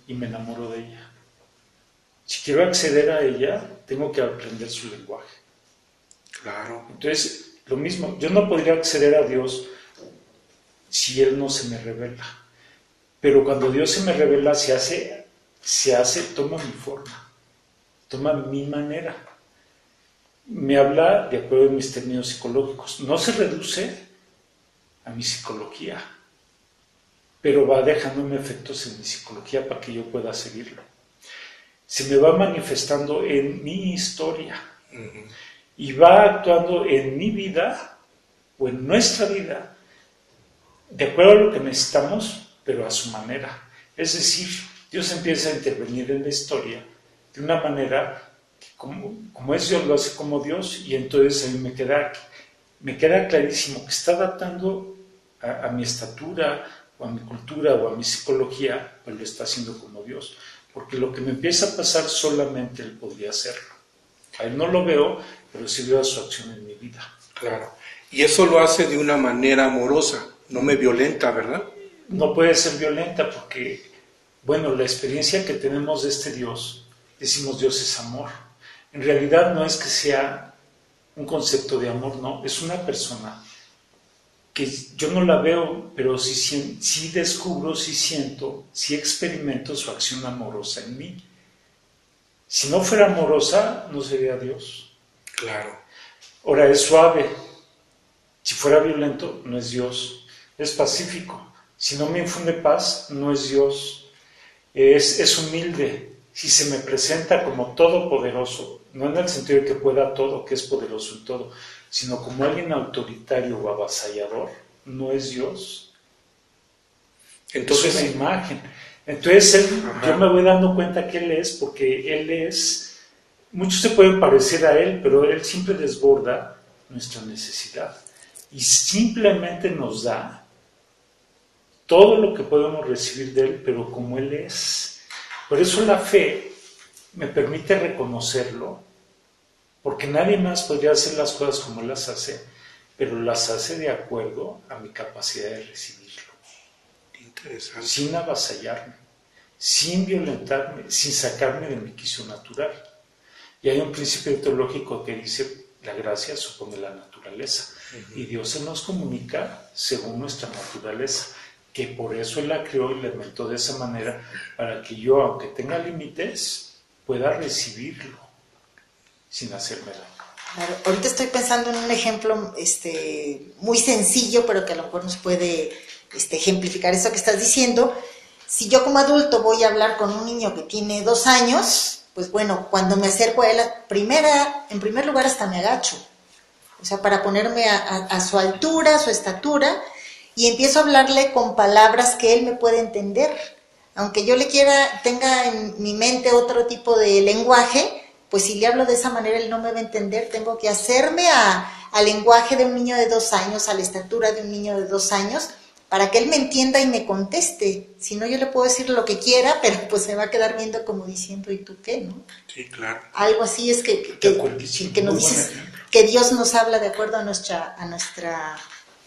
y 0.07 0.13
me 0.13 0.27
enamoro 0.27 0.69
de 0.69 0.79
ella. 0.79 1.09
Si 2.25 2.41
quiero 2.41 2.63
acceder 2.63 3.11
a 3.11 3.21
ella, 3.21 3.69
tengo 3.85 4.11
que 4.11 4.21
aprender 4.21 4.69
su 4.69 4.87
lenguaje. 4.89 5.35
Claro. 6.41 6.85
Entonces, 6.89 7.51
lo 7.67 7.77
mismo, 7.77 8.17
yo 8.19 8.29
no 8.29 8.49
podría 8.49 8.73
acceder 8.73 9.15
a 9.15 9.27
Dios 9.27 9.67
si 10.89 11.21
Él 11.21 11.37
no 11.37 11.49
se 11.49 11.67
me 11.69 11.77
revela. 11.77 12.25
Pero 13.19 13.43
cuando 13.43 13.71
Dios 13.71 13.91
se 13.91 14.01
me 14.01 14.13
revela, 14.13 14.55
se 14.55 14.73
hace, 14.73 15.27
se 15.61 15.95
hace, 15.95 16.21
toma 16.35 16.57
mi 16.57 16.71
forma, 16.71 17.31
toma 18.07 18.33
mi 18.33 18.65
manera. 18.65 19.15
Me 20.45 20.77
habla 20.77 21.27
de 21.29 21.37
acuerdo 21.37 21.69
a 21.69 21.71
mis 21.71 21.93
términos 21.93 22.27
psicológicos. 22.27 22.99
No 23.01 23.17
se 23.17 23.31
reduce 23.31 23.97
a 25.05 25.11
mi 25.11 25.23
psicología, 25.23 26.03
pero 27.41 27.67
va 27.67 27.81
dejándome 27.81 28.35
efectos 28.35 28.87
en 28.87 28.97
mi 28.97 29.03
psicología 29.03 29.67
para 29.67 29.79
que 29.79 29.93
yo 29.93 30.03
pueda 30.03 30.33
seguirlo. 30.33 30.81
Se 31.85 32.05
me 32.05 32.17
va 32.17 32.37
manifestando 32.37 33.23
en 33.23 33.63
mi 33.63 33.93
historia 33.93 34.61
y 35.77 35.93
va 35.93 36.23
actuando 36.23 36.85
en 36.85 37.17
mi 37.17 37.31
vida 37.31 37.97
o 38.57 38.67
en 38.67 38.85
nuestra 38.85 39.27
vida 39.27 39.75
de 40.89 41.05
acuerdo 41.05 41.31
a 41.31 41.35
lo 41.35 41.51
que 41.51 41.59
necesitamos, 41.59 42.47
pero 42.63 42.85
a 42.85 42.91
su 42.91 43.09
manera. 43.09 43.69
Es 43.97 44.13
decir, 44.13 44.49
Dios 44.91 45.11
empieza 45.11 45.49
a 45.49 45.53
intervenir 45.53 46.11
en 46.11 46.21
la 46.21 46.29
historia 46.29 46.83
de 47.33 47.41
una 47.41 47.61
manera 47.61 48.32
como, 48.83 49.13
como 49.31 49.55
es 49.55 49.69
Dios, 49.69 49.85
lo 49.85 49.93
hace 49.93 50.13
como 50.17 50.41
Dios 50.41 50.83
y 50.85 50.95
entonces 50.95 51.47
a 51.47 51.51
mí 51.53 51.57
me 51.57 51.73
queda, 51.73 52.11
me 52.81 52.97
queda 52.97 53.29
clarísimo 53.29 53.85
que 53.85 53.91
está 53.91 54.11
adaptando 54.11 54.97
a, 55.41 55.67
a 55.67 55.71
mi 55.71 55.83
estatura 55.83 56.67
o 56.99 57.05
a 57.05 57.09
mi 57.09 57.21
cultura 57.21 57.75
o 57.75 57.87
a 57.87 57.95
mi 57.95 58.03
psicología, 58.03 58.99
pues 59.05 59.15
lo 59.15 59.23
está 59.23 59.45
haciendo 59.45 59.79
como 59.79 60.03
Dios. 60.03 60.35
Porque 60.73 60.97
lo 60.97 61.13
que 61.13 61.21
me 61.21 61.29
empieza 61.29 61.67
a 61.67 61.77
pasar 61.77 62.03
solamente 62.09 62.81
Él 62.81 62.97
podría 62.99 63.29
hacerlo. 63.29 63.73
A 64.39 64.43
Él 64.43 64.57
no 64.57 64.67
lo 64.67 64.83
veo, 64.83 65.21
pero 65.53 65.65
sí 65.65 65.83
veo 65.83 66.03
su 66.03 66.19
acción 66.19 66.51
en 66.51 66.67
mi 66.67 66.73
vida. 66.73 67.01
Claro. 67.35 67.71
Y 68.11 68.23
eso 68.23 68.45
lo 68.45 68.59
hace 68.59 68.87
de 68.87 68.97
una 68.97 69.15
manera 69.15 69.67
amorosa, 69.67 70.27
no 70.49 70.61
me 70.61 70.75
violenta, 70.75 71.31
¿verdad? 71.31 71.63
No 72.09 72.33
puede 72.33 72.53
ser 72.53 72.77
violenta 72.77 73.29
porque, 73.29 73.81
bueno, 74.43 74.75
la 74.75 74.83
experiencia 74.83 75.45
que 75.45 75.53
tenemos 75.53 76.03
de 76.03 76.09
este 76.09 76.33
Dios, 76.33 76.85
decimos 77.17 77.61
Dios 77.61 77.81
es 77.81 77.97
amor. 78.01 78.29
En 78.93 79.01
realidad 79.01 79.53
no 79.53 79.65
es 79.65 79.75
que 79.77 79.89
sea 79.89 80.53
un 81.15 81.25
concepto 81.25 81.79
de 81.79 81.89
amor, 81.89 82.17
no, 82.17 82.43
es 82.45 82.61
una 82.61 82.75
persona 82.85 83.43
que 84.53 84.67
yo 84.95 85.09
no 85.11 85.23
la 85.25 85.37
veo, 85.41 85.91
pero 85.95 86.17
sí, 86.17 86.35
sien- 86.35 86.79
sí 86.81 87.09
descubro, 87.09 87.75
sí 87.75 87.93
siento, 87.95 88.65
sí 88.71 88.93
experimento 88.93 89.75
su 89.75 89.89
acción 89.89 90.23
amorosa 90.25 90.81
en 90.81 90.97
mí. 90.97 91.17
Si 92.47 92.69
no 92.69 92.83
fuera 92.83 93.07
amorosa, 93.07 93.87
no 93.91 93.99
sería 94.01 94.37
Dios. 94.37 94.91
Claro. 95.35 95.75
Ahora 96.45 96.69
es 96.69 96.81
suave. 96.81 97.27
Si 98.43 98.53
fuera 98.53 98.79
violento, 98.79 99.41
no 99.45 99.57
es 99.57 99.71
Dios. 99.71 100.27
Es 100.59 100.73
pacífico. 100.73 101.51
Si 101.75 101.95
no 101.95 102.05
me 102.07 102.19
infunde 102.19 102.53
paz, 102.53 103.07
no 103.09 103.33
es 103.33 103.49
Dios. 103.49 104.05
Es, 104.75 105.19
es 105.19 105.35
humilde. 105.39 106.13
Si 106.31 106.47
se 106.47 106.65
me 106.65 106.77
presenta 106.77 107.43
como 107.43 107.73
todopoderoso, 107.73 108.81
no 108.93 109.07
en 109.09 109.17
el 109.17 109.27
sentido 109.29 109.61
de 109.61 109.67
que 109.67 109.75
pueda 109.75 110.13
todo, 110.13 110.45
que 110.45 110.53
es 110.55 110.63
poderoso 110.63 111.15
en 111.15 111.25
todo, 111.25 111.51
sino 111.89 112.21
como 112.21 112.43
alguien 112.45 112.71
autoritario 112.71 113.57
o 113.57 113.69
avasallador, 113.69 114.49
no 114.85 115.11
es 115.11 115.31
Dios. 115.31 115.93
es 117.49 117.55
Entonces, 117.55 117.95
una 117.95 118.11
imagen. 118.11 118.61
Entonces 119.05 119.55
él- 119.55 119.83
yo 120.07 120.17
me 120.17 120.29
voy 120.29 120.43
dando 120.43 120.73
cuenta 120.75 121.07
que 121.07 121.17
él 121.17 121.31
es, 121.31 121.51
porque 121.53 122.13
él 122.19 122.29
es, 122.29 122.99
muchos 123.51 123.81
se 123.81 123.89
pueden 123.91 124.19
parecer 124.19 124.65
a 124.65 124.79
él, 124.79 124.99
pero 125.03 125.23
él 125.29 125.43
siempre 125.43 125.73
desborda 125.75 126.57
nuestra 126.89 127.21
necesidad 127.23 127.95
y 128.51 128.61
simplemente 128.61 129.69
nos 129.69 130.03
da 130.03 130.45
todo 131.85 132.15
lo 132.17 132.33
que 132.33 132.43
podemos 132.43 132.87
recibir 132.87 133.33
de 133.33 133.41
él, 133.41 133.61
pero 133.65 133.91
como 133.91 134.17
él 134.17 134.33
es. 134.33 135.01
Por 135.49 135.59
eso 135.59 135.83
la 135.85 135.99
fe 135.99 136.52
me 137.13 137.27
permite 137.27 137.77
reconocerlo, 137.79 138.81
porque 139.81 140.07
nadie 140.07 140.37
más 140.37 140.63
podría 140.63 140.91
hacer 140.91 141.17
las 141.17 141.33
cosas 141.33 141.63
como 141.63 141.81
él 141.81 141.87
las 141.87 142.09
hace, 142.09 142.43
pero 142.97 143.19
las 143.19 143.49
hace 143.49 143.77
de 143.77 143.89
acuerdo 143.89 144.61
a 144.69 144.79
mi 144.79 144.89
capacidad 144.89 145.49
de 145.49 145.63
recibirlo, 145.65 146.33
Interesante. 147.19 147.87
sin 147.87 148.15
avasallarme, 148.15 148.93
sin 149.57 150.05
violentarme, 150.05 150.89
sin 150.89 151.11
sacarme 151.11 151.67
de 151.67 151.75
mi 151.75 151.91
quicio 151.91 152.25
natural. 152.25 152.71
Y 153.61 153.69
hay 153.69 153.79
un 153.79 153.91
principio 153.91 154.39
teológico 154.41 155.03
que 155.03 155.15
dice, 155.15 155.65
la 155.83 155.93
gracia 155.93 156.35
supone 156.37 156.77
la 156.77 156.91
naturaleza, 156.91 157.73
y 158.15 158.25
Dios 158.25 158.49
se 158.49 158.61
nos 158.61 158.81
comunica 158.81 159.69
según 159.73 160.19
nuestra 160.19 160.49
naturaleza, 160.49 161.27
que 161.71 161.87
por 161.87 162.15
eso 162.15 162.39
Él 162.39 162.49
la 162.49 162.63
creó 162.63 162.91
y 162.91 163.01
la 163.01 163.09
inventó 163.09 163.47
de 163.47 163.55
esa 163.55 163.77
manera, 163.77 164.21
para 164.55 164.81
que 164.81 164.95
yo, 164.95 165.21
aunque 165.21 165.47
tenga 165.47 165.77
límites, 165.77 166.72
pueda 167.05 167.31
recibirlo 167.33 168.17
sin 169.29 169.53
hacerme 169.53 169.91
daño. 169.91 170.03
Claro, 170.55 170.75
ahorita 170.85 171.07
estoy 171.07 171.27
pensando 171.27 171.71
en 171.71 171.77
un 171.77 171.89
ejemplo 171.91 172.53
este, 172.57 173.53
muy 173.57 173.77
sencillo, 173.79 174.45
pero 174.45 174.65
que 174.65 174.73
a 174.73 174.75
lo 174.75 174.83
mejor 174.83 175.03
nos 175.03 175.17
puede 175.17 175.71
este, 176.13 176.35
ejemplificar 176.37 176.93
eso 176.93 177.09
que 177.09 177.17
estás 177.17 177.39
diciendo. 177.39 177.95
Si 178.45 178.69
yo 178.69 178.83
como 178.83 178.99
adulto 178.99 179.41
voy 179.41 179.63
a 179.63 179.69
hablar 179.69 179.97
con 179.97 180.11
un 180.13 180.25
niño 180.25 180.53
que 180.53 180.61
tiene 180.61 181.01
dos 181.01 181.25
años, 181.25 182.01
pues 182.13 182.29
bueno, 182.31 182.67
cuando 182.69 182.95
me 182.97 183.07
acerco 183.07 183.41
a 183.41 183.49
él, 183.49 183.59
primera, 183.87 184.67
en 184.69 184.79
primer 184.79 185.07
lugar 185.07 185.25
hasta 185.25 185.47
me 185.47 185.57
agacho, 185.57 185.97
o 186.79 186.85
sea, 186.85 187.01
para 187.01 187.23
ponerme 187.23 187.65
a, 187.67 187.77
a- 187.77 188.05
a 188.05 188.21
su 188.21 188.37
altura, 188.37 188.95
a 188.95 188.99
su 188.99 189.09
estatura, 189.09 189.81
y 190.35 190.47
empiezo 190.49 190.79
a 190.79 190.81
hablarle 190.83 191.31
con 191.31 191.55
palabras 191.55 192.13
que 192.15 192.33
él 192.33 192.45
me 192.45 192.53
puede 192.53 192.79
entender. 192.79 193.31
Aunque 193.95 194.25
yo 194.25 194.35
le 194.35 194.47
quiera, 194.47 195.01
tenga 195.03 195.47
en 195.47 195.75
mi 195.81 195.93
mente 195.93 196.31
otro 196.31 196.65
tipo 196.65 196.97
de 196.97 197.21
lenguaje, 197.21 198.01
pues 198.29 198.43
si 198.43 198.55
le 198.55 198.67
hablo 198.67 198.85
de 198.85 198.93
esa 198.95 199.09
manera 199.11 199.37
él 199.37 199.49
no 199.49 199.59
me 199.59 199.71
va 199.71 199.77
a 199.77 199.81
entender, 199.81 200.29
tengo 200.31 200.57
que 200.57 200.67
hacerme 200.69 201.29
a- 201.29 201.89
al 201.91 202.05
lenguaje 202.05 202.55
de 202.55 202.65
un 202.65 202.73
niño 202.73 202.95
de 202.95 203.07
dos 203.07 203.33
años, 203.33 203.69
a 203.69 203.75
la 203.75 203.81
estatura 203.81 204.31
de 204.31 204.41
un 204.41 204.51
niño 204.51 204.75
de 204.79 204.87
dos 204.87 205.11
años, 205.11 205.49
para 205.89 206.09
que 206.09 206.17
él 206.17 206.25
me 206.27 206.37
entienda 206.37 206.79
y 206.79 206.87
me 206.87 207.05
conteste. 207.05 207.91
Si 207.99 208.15
no, 208.15 208.25
yo 208.25 208.39
le 208.39 208.47
puedo 208.47 208.63
decir 208.67 208.89
lo 208.89 209.05
que 209.05 209.19
quiera, 209.19 209.59
pero 209.61 209.87
pues 209.87 210.01
se 210.03 210.15
va 210.15 210.23
a 210.23 210.29
quedar 210.31 210.57
viendo 210.57 210.83
como 210.85 211.05
diciendo, 211.05 211.51
¿y 211.51 211.59
tú 211.59 211.77
qué? 211.83 212.01
¿no? 212.01 212.23
Sí, 212.51 212.65
claro. 212.69 212.99
Algo 213.13 213.43
así 213.43 213.69
es 213.69 213.83
que, 213.83 214.01
que, 214.01 214.17
que- 214.17 215.01
nos 215.03 215.13
dices 215.17 215.51
que 215.91 216.01
Dios 216.07 216.31
nos 216.31 216.55
habla 216.55 216.79
de 216.79 216.87
acuerdo 216.87 217.17
a 217.17 217.23
nuestra, 217.23 217.75
a 217.77 217.85
nuestra, 217.85 218.57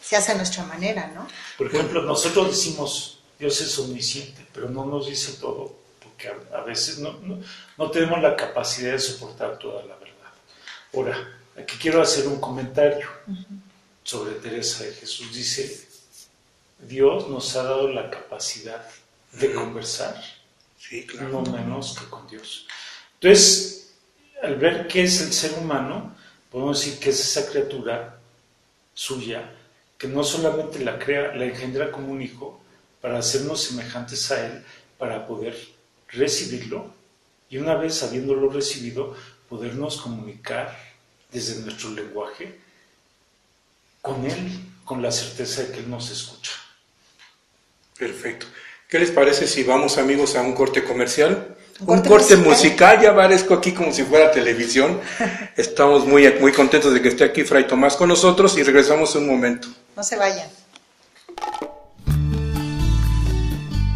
se 0.00 0.14
hace 0.14 0.30
a 0.30 0.34
nuestra 0.36 0.62
manera, 0.62 1.10
¿no? 1.12 1.26
Por 1.58 1.66
ejemplo, 1.66 2.02
nosotros 2.02 2.50
decimos, 2.50 3.15
Dios 3.38 3.60
es 3.60 3.78
omnisciente, 3.78 4.46
pero 4.52 4.68
no 4.70 4.84
nos 4.86 5.06
dice 5.08 5.34
todo, 5.40 5.74
porque 6.02 6.28
a, 6.28 6.58
a 6.58 6.62
veces 6.62 6.98
no, 6.98 7.12
no, 7.20 7.38
no 7.76 7.90
tenemos 7.90 8.20
la 8.22 8.34
capacidad 8.36 8.92
de 8.92 8.98
soportar 8.98 9.58
toda 9.58 9.84
la 9.84 9.96
verdad. 9.96 10.32
Ahora, 10.94 11.38
aquí 11.58 11.76
quiero 11.78 12.00
hacer 12.00 12.26
un 12.26 12.40
comentario 12.40 13.06
sobre 14.02 14.32
Teresa 14.36 14.84
de 14.84 14.92
Jesús. 14.92 15.34
Dice, 15.34 15.86
Dios 16.78 17.28
nos 17.28 17.54
ha 17.56 17.62
dado 17.64 17.88
la 17.88 18.10
capacidad 18.10 18.84
de 19.32 19.52
conversar, 19.52 20.22
Sí, 20.78 21.04
claro. 21.06 21.28
no 21.28 21.42
menos 21.52 21.98
que 21.98 22.06
con 22.08 22.26
Dios. 22.28 22.66
Entonces, 23.20 23.94
al 24.42 24.56
ver 24.56 24.86
qué 24.86 25.02
es 25.02 25.20
el 25.20 25.32
ser 25.32 25.54
humano, 25.58 26.14
podemos 26.50 26.78
decir 26.80 26.98
que 27.00 27.10
es 27.10 27.20
esa 27.20 27.50
criatura 27.50 28.18
suya, 28.94 29.50
que 29.98 30.06
no 30.08 30.22
solamente 30.22 30.78
la 30.80 30.98
crea, 30.98 31.34
la 31.34 31.44
engendra 31.46 31.90
como 31.90 32.12
un 32.12 32.22
hijo, 32.22 32.60
para 33.06 33.20
hacernos 33.20 33.62
semejantes 33.62 34.32
a 34.32 34.46
Él, 34.46 34.64
para 34.98 35.28
poder 35.28 35.56
recibirlo, 36.08 36.92
y 37.48 37.56
una 37.58 37.76
vez 37.76 38.02
habiéndolo 38.02 38.48
recibido, 38.50 39.14
podernos 39.48 39.98
comunicar 39.98 40.76
desde 41.30 41.60
nuestro 41.60 41.90
lenguaje 41.90 42.58
con 44.02 44.26
Él, 44.26 44.58
con 44.84 45.02
la 45.02 45.12
certeza 45.12 45.62
de 45.62 45.70
que 45.70 45.78
Él 45.78 45.88
nos 45.88 46.10
escucha. 46.10 46.50
Perfecto. 47.96 48.46
¿Qué 48.88 48.98
les 48.98 49.12
parece 49.12 49.46
si 49.46 49.62
vamos 49.62 49.98
amigos 49.98 50.34
a 50.34 50.42
un 50.42 50.52
corte 50.52 50.82
comercial? 50.82 51.56
Un 51.78 51.90
Un 51.90 51.96
corte 51.98 52.08
corte, 52.08 52.36
musical. 52.38 52.96
musical. 52.96 53.02
ya 53.02 53.14
parezco 53.14 53.54
aquí 53.54 53.70
como 53.70 53.92
si 53.92 54.02
fuera 54.02 54.32
televisión. 54.32 55.00
Estamos 55.56 56.04
muy, 56.04 56.28
muy 56.40 56.50
contentos 56.50 56.92
de 56.92 57.00
que 57.00 57.10
esté 57.10 57.22
aquí 57.22 57.44
Fray 57.44 57.68
Tomás 57.68 57.94
con 57.94 58.08
nosotros 58.08 58.58
y 58.58 58.64
regresamos 58.64 59.14
en 59.14 59.22
un 59.22 59.28
momento. 59.28 59.68
No 59.94 60.02
se 60.02 60.16
vayan. 60.16 60.50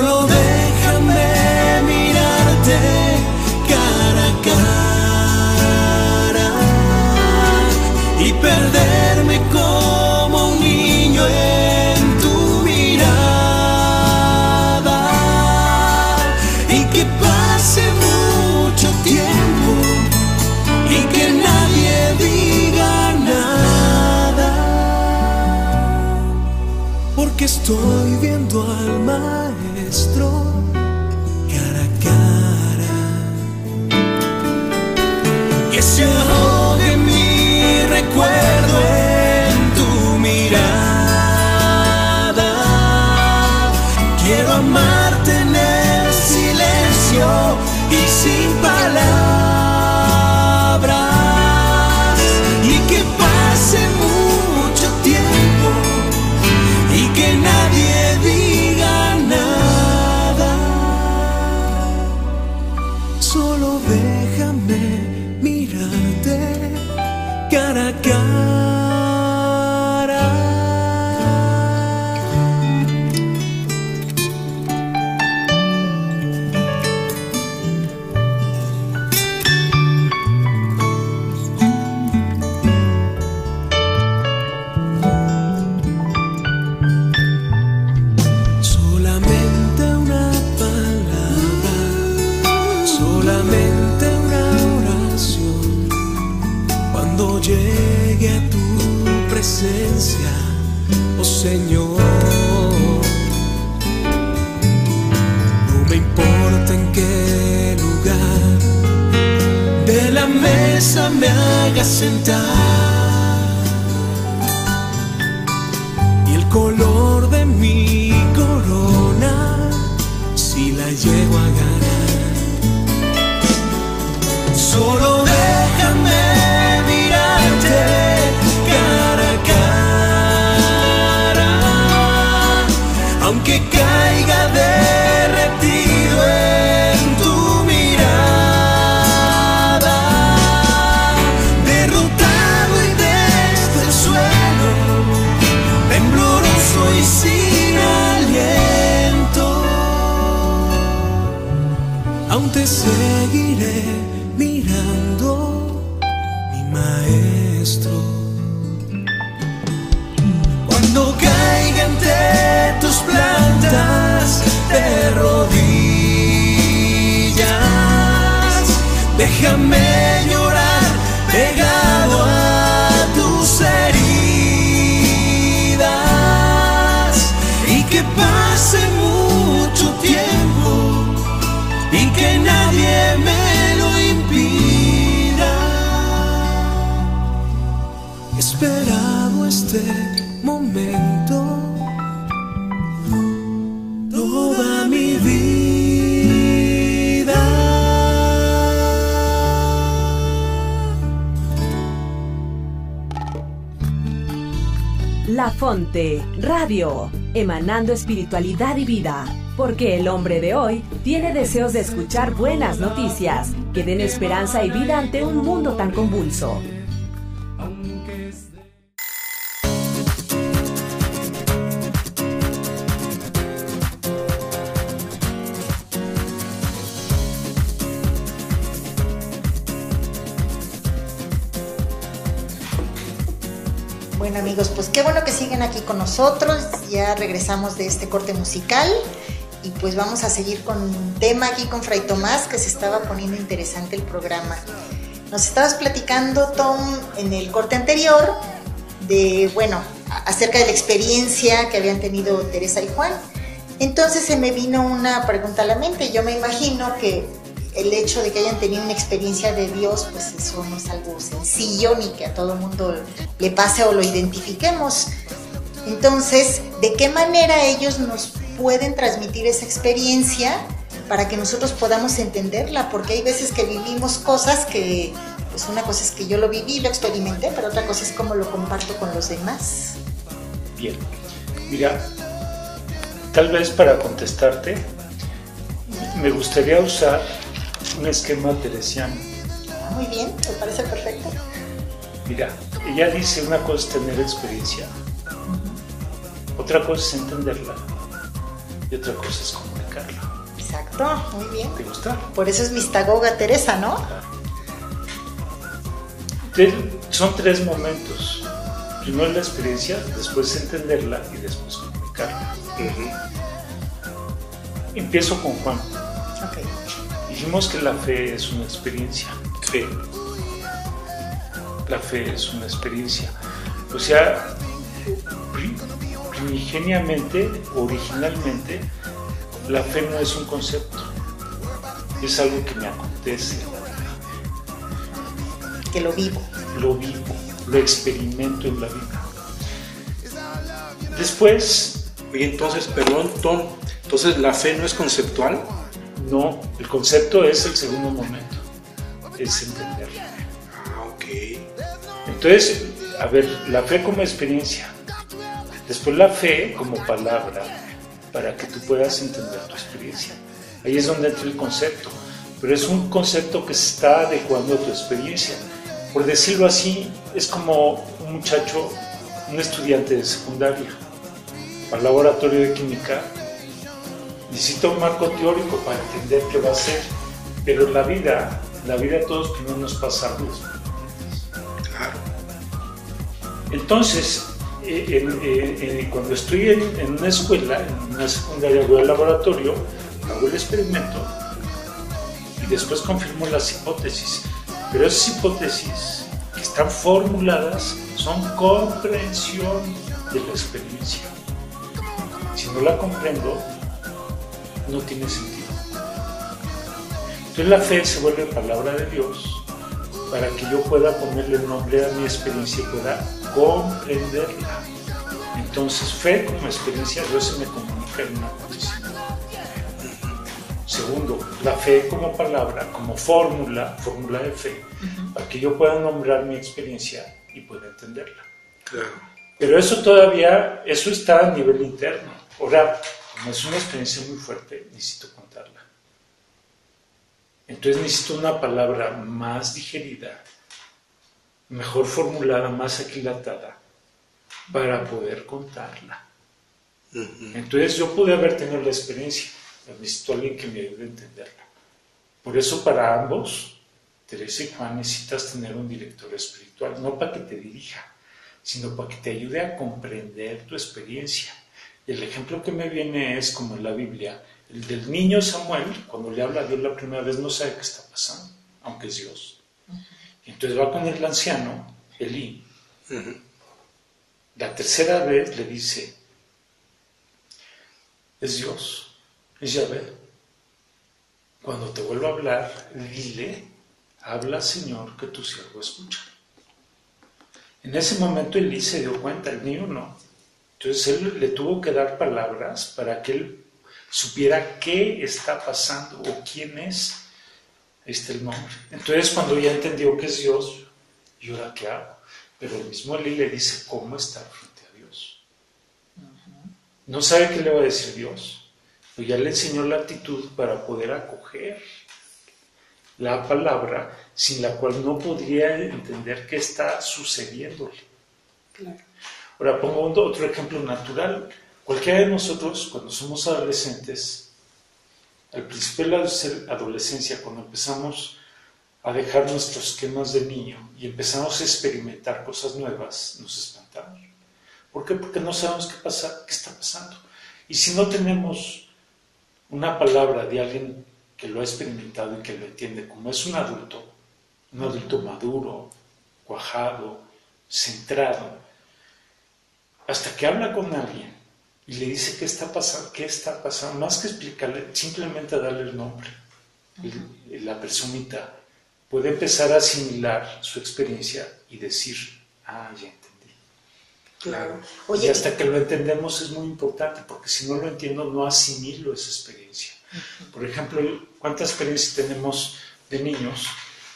Solo 0.00 0.20
déjame 0.22 0.29
sentar. 111.78 112.40
y 116.26 116.34
el 116.34 116.48
color 116.48 117.30
de 117.30 117.46
mi 117.46 118.12
corona 118.34 119.70
si 120.34 120.72
la 120.72 120.90
llego 120.90 121.38
a 121.38 121.46
ganar. 121.46 121.79
Fonte 205.60 206.22
Radio, 206.38 207.10
emanando 207.34 207.92
espiritualidad 207.92 208.78
y 208.78 208.86
vida. 208.86 209.26
Porque 209.58 209.98
el 209.98 210.08
hombre 210.08 210.40
de 210.40 210.54
hoy 210.54 210.82
tiene 211.04 211.34
deseos 211.34 211.74
de 211.74 211.80
escuchar 211.80 212.32
buenas 212.32 212.78
noticias 212.80 213.52
que 213.74 213.82
den 213.82 214.00
esperanza 214.00 214.64
y 214.64 214.70
vida 214.70 214.98
ante 214.98 215.22
un 215.22 215.36
mundo 215.36 215.74
tan 215.74 215.90
convulso. 215.90 216.62
Amigos, 234.40 234.70
pues 234.74 234.88
qué 234.88 235.02
bueno 235.02 235.22
que 235.22 235.32
siguen 235.32 235.60
aquí 235.60 235.80
con 235.80 235.98
nosotros. 235.98 236.64
Ya 236.90 237.14
regresamos 237.14 237.76
de 237.76 237.86
este 237.86 238.08
corte 238.08 238.32
musical 238.32 238.90
y 239.62 239.68
pues 239.68 239.94
vamos 239.96 240.24
a 240.24 240.30
seguir 240.30 240.64
con 240.64 240.80
un 240.80 241.14
tema 241.20 241.46
aquí 241.46 241.66
con 241.66 241.82
Fray 241.82 242.00
Tomás 242.00 242.48
que 242.48 242.58
se 242.58 242.68
estaba 242.68 243.00
poniendo 243.00 243.36
interesante 243.36 243.96
el 243.96 244.02
programa. 244.02 244.56
Nos 245.30 245.46
estabas 245.46 245.74
platicando, 245.74 246.48
Tom, 246.52 246.80
en 247.18 247.34
el 247.34 247.50
corte 247.50 247.76
anterior 247.76 248.34
de, 249.06 249.50
bueno, 249.52 249.78
acerca 250.24 250.58
de 250.58 250.64
la 250.64 250.72
experiencia 250.72 251.68
que 251.68 251.76
habían 251.76 252.00
tenido 252.00 252.38
Teresa 252.46 252.80
y 252.80 252.88
Juan. 252.88 253.12
Entonces 253.78 254.24
se 254.24 254.36
me 254.36 254.52
vino 254.52 254.86
una 254.86 255.26
pregunta 255.26 255.62
a 255.62 255.66
la 255.66 255.76
mente. 255.76 256.12
Yo 256.12 256.22
me 256.22 256.32
imagino 256.32 256.96
que 256.98 257.28
el 257.74 257.92
hecho 257.92 258.22
de 258.22 258.32
que 258.32 258.40
hayan 258.40 258.58
tenido 258.58 258.82
una 258.82 258.92
experiencia 258.92 259.52
de 259.52 259.68
Dios, 259.68 260.08
pues 260.12 260.32
eso 260.36 260.64
no 260.64 260.76
es 260.76 260.88
algo 260.88 261.20
sencillo 261.20 261.96
ni 261.96 262.08
que 262.10 262.26
a 262.26 262.34
todo 262.34 262.56
mundo 262.56 262.94
le 263.38 263.50
pase 263.50 263.84
o 263.84 263.92
lo 263.92 264.02
identifiquemos. 264.02 265.08
Entonces, 265.86 266.60
¿de 266.80 266.92
qué 266.94 267.08
manera 267.08 267.64
ellos 267.64 267.98
nos 267.98 268.32
pueden 268.58 268.94
transmitir 268.94 269.46
esa 269.46 269.64
experiencia 269.64 270.58
para 271.08 271.28
que 271.28 271.36
nosotros 271.36 271.72
podamos 271.72 272.18
entenderla? 272.18 272.90
Porque 272.90 273.14
hay 273.14 273.22
veces 273.22 273.52
que 273.52 273.64
vivimos 273.64 274.18
cosas 274.18 274.66
que, 274.66 275.12
pues 275.50 275.66
una 275.68 275.82
cosa 275.82 276.04
es 276.04 276.10
que 276.10 276.26
yo 276.26 276.38
lo 276.38 276.48
viví, 276.48 276.80
lo 276.80 276.88
experimenté, 276.88 277.52
pero 277.54 277.68
otra 277.68 277.86
cosa 277.86 278.04
es 278.04 278.12
cómo 278.12 278.34
lo 278.34 278.50
comparto 278.50 278.96
con 278.96 279.14
los 279.14 279.28
demás. 279.28 279.94
Bien, 280.76 280.96
mira, 281.70 282.04
tal 283.32 283.48
vez 283.48 283.70
para 283.70 283.98
contestarte, 283.98 284.76
me 286.20 286.30
gustaría 286.30 286.80
usar 286.80 287.22
un 288.00 288.06
esquema 288.06 288.52
teresiano. 288.62 289.14
Ah, 289.68 289.90
Muy 289.94 290.06
bien, 290.06 290.34
me 290.48 290.54
parece 290.58 290.82
perfecto. 290.84 291.30
Mira, 292.26 292.48
ella 292.86 293.10
dice 293.10 293.42
una 293.46 293.58
cosa 293.58 293.86
es 293.86 293.92
tener 293.92 294.18
experiencia, 294.20 294.86
otra 296.56 296.84
cosa 296.86 297.02
es 297.02 297.14
entenderla 297.22 297.74
y 298.90 298.94
otra 298.94 299.14
cosa 299.14 299.28
es 299.42 299.52
comunicarla. 299.52 300.20
Exacto, 300.56 301.30
muy 301.34 301.46
bien. 301.48 301.74
¿Te 301.74 301.82
gusta? 301.82 302.14
Por 302.34 302.48
eso 302.48 302.62
es 302.62 302.70
mistagoga 302.70 303.36
Teresa, 303.36 303.76
¿no? 303.76 304.06
Son 307.10 307.34
tres 307.36 307.64
momentos. 307.64 308.44
Primero 309.02 309.32
la 309.32 309.38
experiencia, 309.38 309.98
después 310.16 310.54
entenderla 310.56 311.20
y 311.34 311.38
después 311.38 311.76
comunicarla. 311.76 312.54
Empiezo 314.94 315.42
con 315.42 315.52
Juan. 315.60 315.80
Dijimos 317.40 317.68
que 317.68 317.80
la 317.80 317.94
fe 317.94 318.34
es 318.34 318.52
una 318.52 318.64
experiencia. 318.64 319.28
Fe. 319.62 319.88
La 321.88 321.98
fe 321.98 322.34
es 322.34 322.52
una 322.52 322.66
experiencia. 322.66 323.32
O 323.94 323.98
sea, 323.98 324.54
pri- 325.50 325.74
primigeniamente, 326.32 327.50
originalmente, 327.74 328.82
la 329.70 329.82
fe 329.82 330.02
no 330.10 330.18
es 330.18 330.36
un 330.36 330.44
concepto. 330.44 330.98
Es 332.22 332.38
algo 332.40 332.62
que 332.62 332.74
me 332.74 332.88
acontece, 332.88 333.56
Que 335.94 336.02
lo 336.02 336.12
vivo. 336.12 336.42
lo 336.78 336.94
vivo, 336.94 337.24
lo 337.68 337.78
experimento 337.78 338.68
en 338.68 338.80
la 338.82 338.86
vida. 338.88 339.22
Después, 341.16 342.04
Oye, 342.34 342.44
entonces, 342.44 342.86
perdón, 342.86 343.30
Tom, 343.40 343.62
entonces 344.04 344.36
la 344.36 344.52
fe 344.52 344.76
no 344.76 344.84
es 344.84 344.92
conceptual. 344.92 345.58
No, 346.30 346.60
el 346.78 346.88
concepto 346.88 347.44
es 347.44 347.66
el 347.66 347.76
segundo 347.76 348.10
momento, 348.10 348.56
es 349.38 349.62
entenderlo. 349.62 350.20
Ah, 350.86 351.06
ok. 351.14 351.24
Entonces, 352.28 352.84
a 353.18 353.26
ver, 353.26 353.48
la 353.68 353.82
fe 353.82 354.02
como 354.02 354.22
experiencia, 354.22 354.88
después 355.88 356.16
la 356.16 356.28
fe 356.28 356.74
como 356.76 356.94
palabra, 357.06 357.62
para 358.32 358.56
que 358.56 358.66
tú 358.66 358.80
puedas 358.80 359.20
entender 359.20 359.60
tu 359.66 359.72
experiencia. 359.72 360.34
Ahí 360.84 360.96
es 360.96 361.06
donde 361.06 361.28
entra 361.28 361.44
el 361.44 361.56
concepto, 361.56 362.10
pero 362.60 362.74
es 362.74 362.84
un 362.84 363.10
concepto 363.10 363.66
que 363.66 363.74
se 363.74 363.94
está 363.94 364.20
adecuando 364.20 364.74
a 364.74 364.78
tu 364.78 364.88
experiencia. 364.88 365.54
por 366.12 366.24
decirlo 366.26 366.66
así, 366.66 367.08
es 367.36 367.46
como 367.46 368.04
un 368.18 368.32
muchacho, 368.32 368.90
un 369.48 369.60
estudiante 369.60 370.16
de 370.16 370.24
secundaria, 370.24 370.90
al 371.92 372.02
laboratorio 372.02 372.60
de 372.60 372.72
química, 372.72 373.22
necesita 374.50 374.88
un 374.88 375.00
marco 375.00 375.28
teórico 375.30 375.76
para 375.78 375.98
entender 376.00 376.42
qué 376.50 376.58
va 376.60 376.70
a 376.70 376.72
hacer, 376.72 377.00
pero 377.64 377.86
en 377.86 377.94
la 377.94 378.02
vida, 378.02 378.60
la 378.86 378.96
vida 378.96 379.18
a 379.18 379.26
todos 379.26 379.50
primero 379.52 379.76
nos 379.78 379.94
pasamos. 379.94 380.62
Claro. 381.90 382.18
Entonces, 383.70 384.44
eh, 384.84 385.20
en- 385.22 385.40
eh, 385.42 385.76
eh, 385.80 386.08
cuando 386.10 386.34
estoy 386.34 386.70
en, 386.70 387.00
en 387.00 387.18
una 387.18 387.28
escuela, 387.28 387.80
en 387.86 388.14
una 388.14 388.28
secundaria, 388.28 388.86
voy 388.86 389.00
al 389.02 389.06
laboratorio, 389.06 389.74
hago 390.28 390.46
el 390.46 390.54
experimento 390.54 391.18
y 392.62 392.66
después 392.66 393.00
confirmo 393.02 393.46
las 393.46 393.72
hipótesis. 393.72 394.42
Pero 394.92 395.06
esas 395.06 395.36
hipótesis 395.36 396.24
que 396.54 396.62
están 396.62 396.90
formuladas 396.90 397.94
son 398.16 398.42
comprensión 398.56 399.82
de 400.32 400.40
la 400.40 400.50
experiencia. 400.50 401.22
Si 402.56 402.66
no 402.68 402.80
la 402.80 402.98
comprendo, 402.98 403.56
no 404.90 404.98
tiene 405.00 405.28
sentido. 405.28 405.68
Entonces 407.40 407.68
la 407.68 407.80
fe 407.80 408.04
se 408.04 408.20
vuelve 408.20 408.46
palabra 408.46 408.92
de 408.92 409.06
Dios 409.06 409.62
para 410.30 410.48
que 410.50 410.62
yo 410.70 410.80
pueda 410.82 411.16
ponerle 411.18 411.58
nombre 411.58 412.04
a 412.04 412.08
mi 412.12 412.24
experiencia 412.24 412.84
y 412.84 412.96
pueda 412.96 413.20
comprenderla. 413.54 414.82
Entonces, 415.56 416.12
fe 416.12 416.44
como 416.46 416.66
experiencia, 416.66 417.22
Dios 417.30 417.48
se 417.48 417.58
me 417.58 417.64
comunica 417.66 418.22
en 418.22 418.38
una 418.38 418.48
condición. 418.48 419.02
Segundo, 420.86 421.38
la 421.64 421.72
fe 421.74 422.08
como 422.08 422.36
palabra, 422.36 422.90
como 422.92 423.16
fórmula, 423.16 423.96
fórmula 423.98 424.40
de 424.40 424.52
fe, 424.52 424.84
para 425.34 425.48
que 425.48 425.60
yo 425.60 425.76
pueda 425.76 425.98
nombrar 426.00 426.44
mi 426.44 426.56
experiencia 426.56 427.36
y 427.54 427.60
pueda 427.60 427.86
entenderla. 427.86 428.42
Claro. 428.84 429.08
Pero 429.58 429.78
eso 429.78 430.02
todavía, 430.02 430.82
eso 430.86 431.10
está 431.10 431.46
a 431.46 431.50
nivel 431.50 431.82
interno. 431.82 432.32
Ahora, 432.58 433.00
como 433.40 433.52
es 433.52 433.64
una 433.64 433.76
experiencia 433.76 434.22
muy 434.28 434.36
fuerte, 434.36 434.88
necesito 434.92 435.34
contarla. 435.34 435.80
Entonces 437.66 438.02
necesito 438.02 438.34
una 438.34 438.60
palabra 438.60 439.12
más 439.12 439.74
digerida, 439.74 440.44
mejor 441.70 442.04
formulada, 442.04 442.68
más 442.68 443.00
aquilatada, 443.00 443.78
para 444.70 445.04
poder 445.04 445.46
contarla. 445.46 446.26
Entonces 447.54 447.96
yo 447.96 448.14
pude 448.14 448.34
haber 448.34 448.56
tenido 448.56 448.82
la 448.82 448.88
experiencia, 448.88 449.50
pero 449.86 449.98
necesito 449.98 450.32
a 450.32 450.34
alguien 450.34 450.56
que 450.56 450.66
me 450.66 450.80
ayude 450.80 451.02
a 451.02 451.06
entenderla. 451.06 451.64
Por 452.42 452.58
eso 452.58 452.84
para 452.84 453.22
ambos, 453.22 453.80
Teresa 454.26 454.64
y 454.64 454.68
Juan, 454.76 454.96
necesitas 454.96 455.52
tener 455.52 455.74
un 455.74 455.88
director 455.88 456.32
espiritual, 456.34 457.02
no 457.02 457.18
para 457.18 457.32
que 457.32 457.40
te 457.40 457.56
dirija, 457.56 458.04
sino 458.62 458.94
para 458.94 459.08
que 459.08 459.16
te 459.16 459.30
ayude 459.30 459.60
a 459.60 459.76
comprender 459.76 460.66
tu 460.66 460.74
experiencia. 460.74 461.54
Y 462.06 462.12
el 462.12 462.22
ejemplo 462.22 462.62
que 462.62 462.72
me 462.72 462.88
viene 462.88 463.38
es 463.38 463.52
como 463.52 463.76
en 463.76 463.82
la 463.82 463.92
Biblia, 463.92 464.42
el 464.70 464.86
del 464.86 465.10
niño 465.10 465.42
Samuel, 465.42 466.04
cuando 466.06 466.30
le 466.30 466.42
habla 466.42 466.62
a 466.62 466.64
Dios 466.64 466.80
la 466.80 466.94
primera 466.94 467.22
vez, 467.22 467.38
no 467.38 467.50
sabe 467.50 467.74
qué 467.74 467.80
está 467.80 468.08
pasando, 468.08 468.52
aunque 468.82 469.08
es 469.08 469.16
Dios. 469.16 469.60
Y 470.44 470.50
entonces 470.50 470.78
va 470.78 470.92
con 470.92 471.06
el 471.06 471.24
anciano, 471.24 471.94
Elí, 472.18 472.64
la 474.56 474.74
tercera 474.74 475.24
vez 475.24 475.56
le 475.56 475.64
dice, 475.64 476.14
es 478.40 478.56
Dios, 478.58 479.16
es 479.60 479.72
Yahvé. 479.72 480.12
Cuando 481.62 481.90
te 481.90 482.02
vuelva 482.02 482.28
a 482.28 482.32
hablar, 482.32 482.92
dile, 482.94 483.64
habla 484.22 484.60
Señor, 484.60 485.16
que 485.16 485.26
tu 485.26 485.44
siervo 485.44 485.80
escucha. 485.80 486.20
En 487.82 487.94
ese 487.96 488.18
momento 488.18 488.58
Elí 488.58 488.80
se 488.80 489.00
dio 489.00 489.20
cuenta, 489.20 489.50
el 489.50 489.64
niño 489.64 489.86
no. 489.86 490.16
Entonces 490.80 491.08
él 491.08 491.38
le 491.38 491.48
tuvo 491.48 491.78
que 491.78 491.92
dar 491.92 492.16
palabras 492.16 492.94
para 492.96 493.20
que 493.20 493.32
él 493.32 493.64
supiera 494.10 494.80
qué 494.80 495.22
está 495.22 495.62
pasando 495.62 496.22
o 496.22 496.42
quién 496.50 496.78
es. 496.78 497.16
Está 498.06 498.32
el 498.32 498.42
nombre. 498.42 498.72
Entonces 498.90 499.30
cuando 499.30 499.58
ya 499.58 499.72
entendió 499.72 500.16
que 500.16 500.24
es 500.24 500.38
Dios, 500.38 500.86
¿y 501.38 501.50
ahora 501.50 501.74
qué 501.74 501.86
hago? 501.86 502.16
Pero 502.58 502.76
el 502.76 502.84
mismo 502.84 503.14
Elí 503.16 503.36
le 503.36 503.50
dice 503.50 503.84
cómo 503.88 504.16
estar 504.16 504.42
frente 504.44 504.80
a 504.90 504.96
Dios. 504.96 505.42
No 507.06 507.20
sabe 507.20 507.50
qué 507.50 507.60
le 507.60 507.70
va 507.70 507.80
a 507.80 507.84
decir 507.84 508.14
Dios, 508.14 508.70
pero 509.14 509.28
ya 509.28 509.36
le 509.36 509.50
enseñó 509.50 509.84
la 509.84 509.96
actitud 509.96 510.48
para 510.56 510.86
poder 510.86 511.12
acoger 511.12 511.82
la 513.18 513.46
palabra 513.46 514.18
sin 514.34 514.62
la 514.62 514.76
cual 514.76 515.04
no 515.04 515.18
podría 515.18 515.76
entender 515.76 516.46
qué 516.46 516.56
está 516.56 517.02
sucediéndole. 517.02 518.00
Ahora 519.60 519.78
pongo 519.78 520.00
otro 520.24 520.46
ejemplo 520.46 520.80
natural. 520.80 521.50
Cualquiera 521.84 522.20
de 522.20 522.26
nosotros, 522.26 522.88
cuando 522.90 523.10
somos 523.10 523.46
adolescentes, 523.46 524.52
al 525.52 525.66
principio 525.66 526.06
de 526.06 526.10
la 526.12 526.24
adolesc- 526.24 526.68
adolescencia, 526.70 527.42
cuando 527.42 527.60
empezamos 527.60 528.38
a 529.02 529.12
dejar 529.12 529.50
nuestros 529.50 529.90
esquemas 529.90 530.32
de 530.32 530.46
niño 530.46 530.90
y 530.98 531.06
empezamos 531.06 531.60
a 531.60 531.64
experimentar 531.64 532.42
cosas 532.42 532.74
nuevas, 532.76 533.36
nos 533.40 533.58
espantamos. 533.58 534.18
¿Por 534.92 535.04
qué? 535.04 535.14
Porque 535.14 535.40
no 535.40 535.52
sabemos 535.52 535.88
qué, 535.88 535.96
pasa, 536.02 536.44
qué 536.46 536.52
está 536.54 536.70
pasando. 536.74 537.16
Y 537.68 537.74
si 537.74 537.92
no 537.94 538.06
tenemos 538.08 538.88
una 539.68 539.98
palabra 539.98 540.46
de 540.46 540.58
alguien 540.60 541.04
que 541.36 541.48
lo 541.48 541.60
ha 541.60 541.64
experimentado 541.64 542.38
y 542.38 542.42
que 542.42 542.56
lo 542.56 542.64
entiende, 542.64 543.06
como 543.06 543.30
es 543.30 543.44
un 543.44 543.56
adulto, 543.56 544.02
un 544.72 544.84
adulto 544.84 545.18
maduro, 545.18 545.90
cuajado, 546.44 547.20
centrado, 547.68 548.69
hasta 550.10 550.34
que 550.36 550.46
habla 550.46 550.72
con 550.72 550.92
alguien 550.94 551.34
y 551.86 551.94
le 551.94 552.06
dice 552.06 552.36
qué 552.38 552.44
está 552.44 552.72
pasando, 552.72 553.12
qué 553.12 553.24
está 553.24 553.62
pasando, 553.62 553.98
más 553.98 554.18
que 554.18 554.28
explicarle, 554.28 554.88
simplemente 554.92 555.58
darle 555.58 555.82
el 555.82 555.96
nombre. 555.96 556.28
Y 557.50 557.58
la 557.60 557.80
personita 557.80 558.54
puede 559.08 559.30
empezar 559.30 559.72
a 559.72 559.76
asimilar 559.76 560.58
su 560.60 560.78
experiencia 560.78 561.48
y 561.68 561.78
decir, 561.78 562.16
ah, 562.66 562.90
ya 562.94 563.08
entendí. 563.08 563.54
Claro. 564.40 564.80
y 564.80 565.12
Oye, 565.12 565.30
hasta 565.30 565.56
que 565.56 565.64
lo 565.64 565.76
entendemos 565.76 566.42
es 566.42 566.50
muy 566.50 566.66
importante, 566.66 567.22
porque 567.26 567.48
si 567.48 567.66
no 567.66 567.76
lo 567.76 567.88
entiendo, 567.88 568.24
no 568.24 568.46
asimilo 568.46 569.12
esa 569.12 569.28
experiencia. 569.28 569.92
Por 570.52 570.64
ejemplo, 570.64 571.00
¿cuántas 571.38 571.70
experiencias 571.70 572.14
tenemos 572.14 572.78
de 573.08 573.20
niños? 573.20 573.66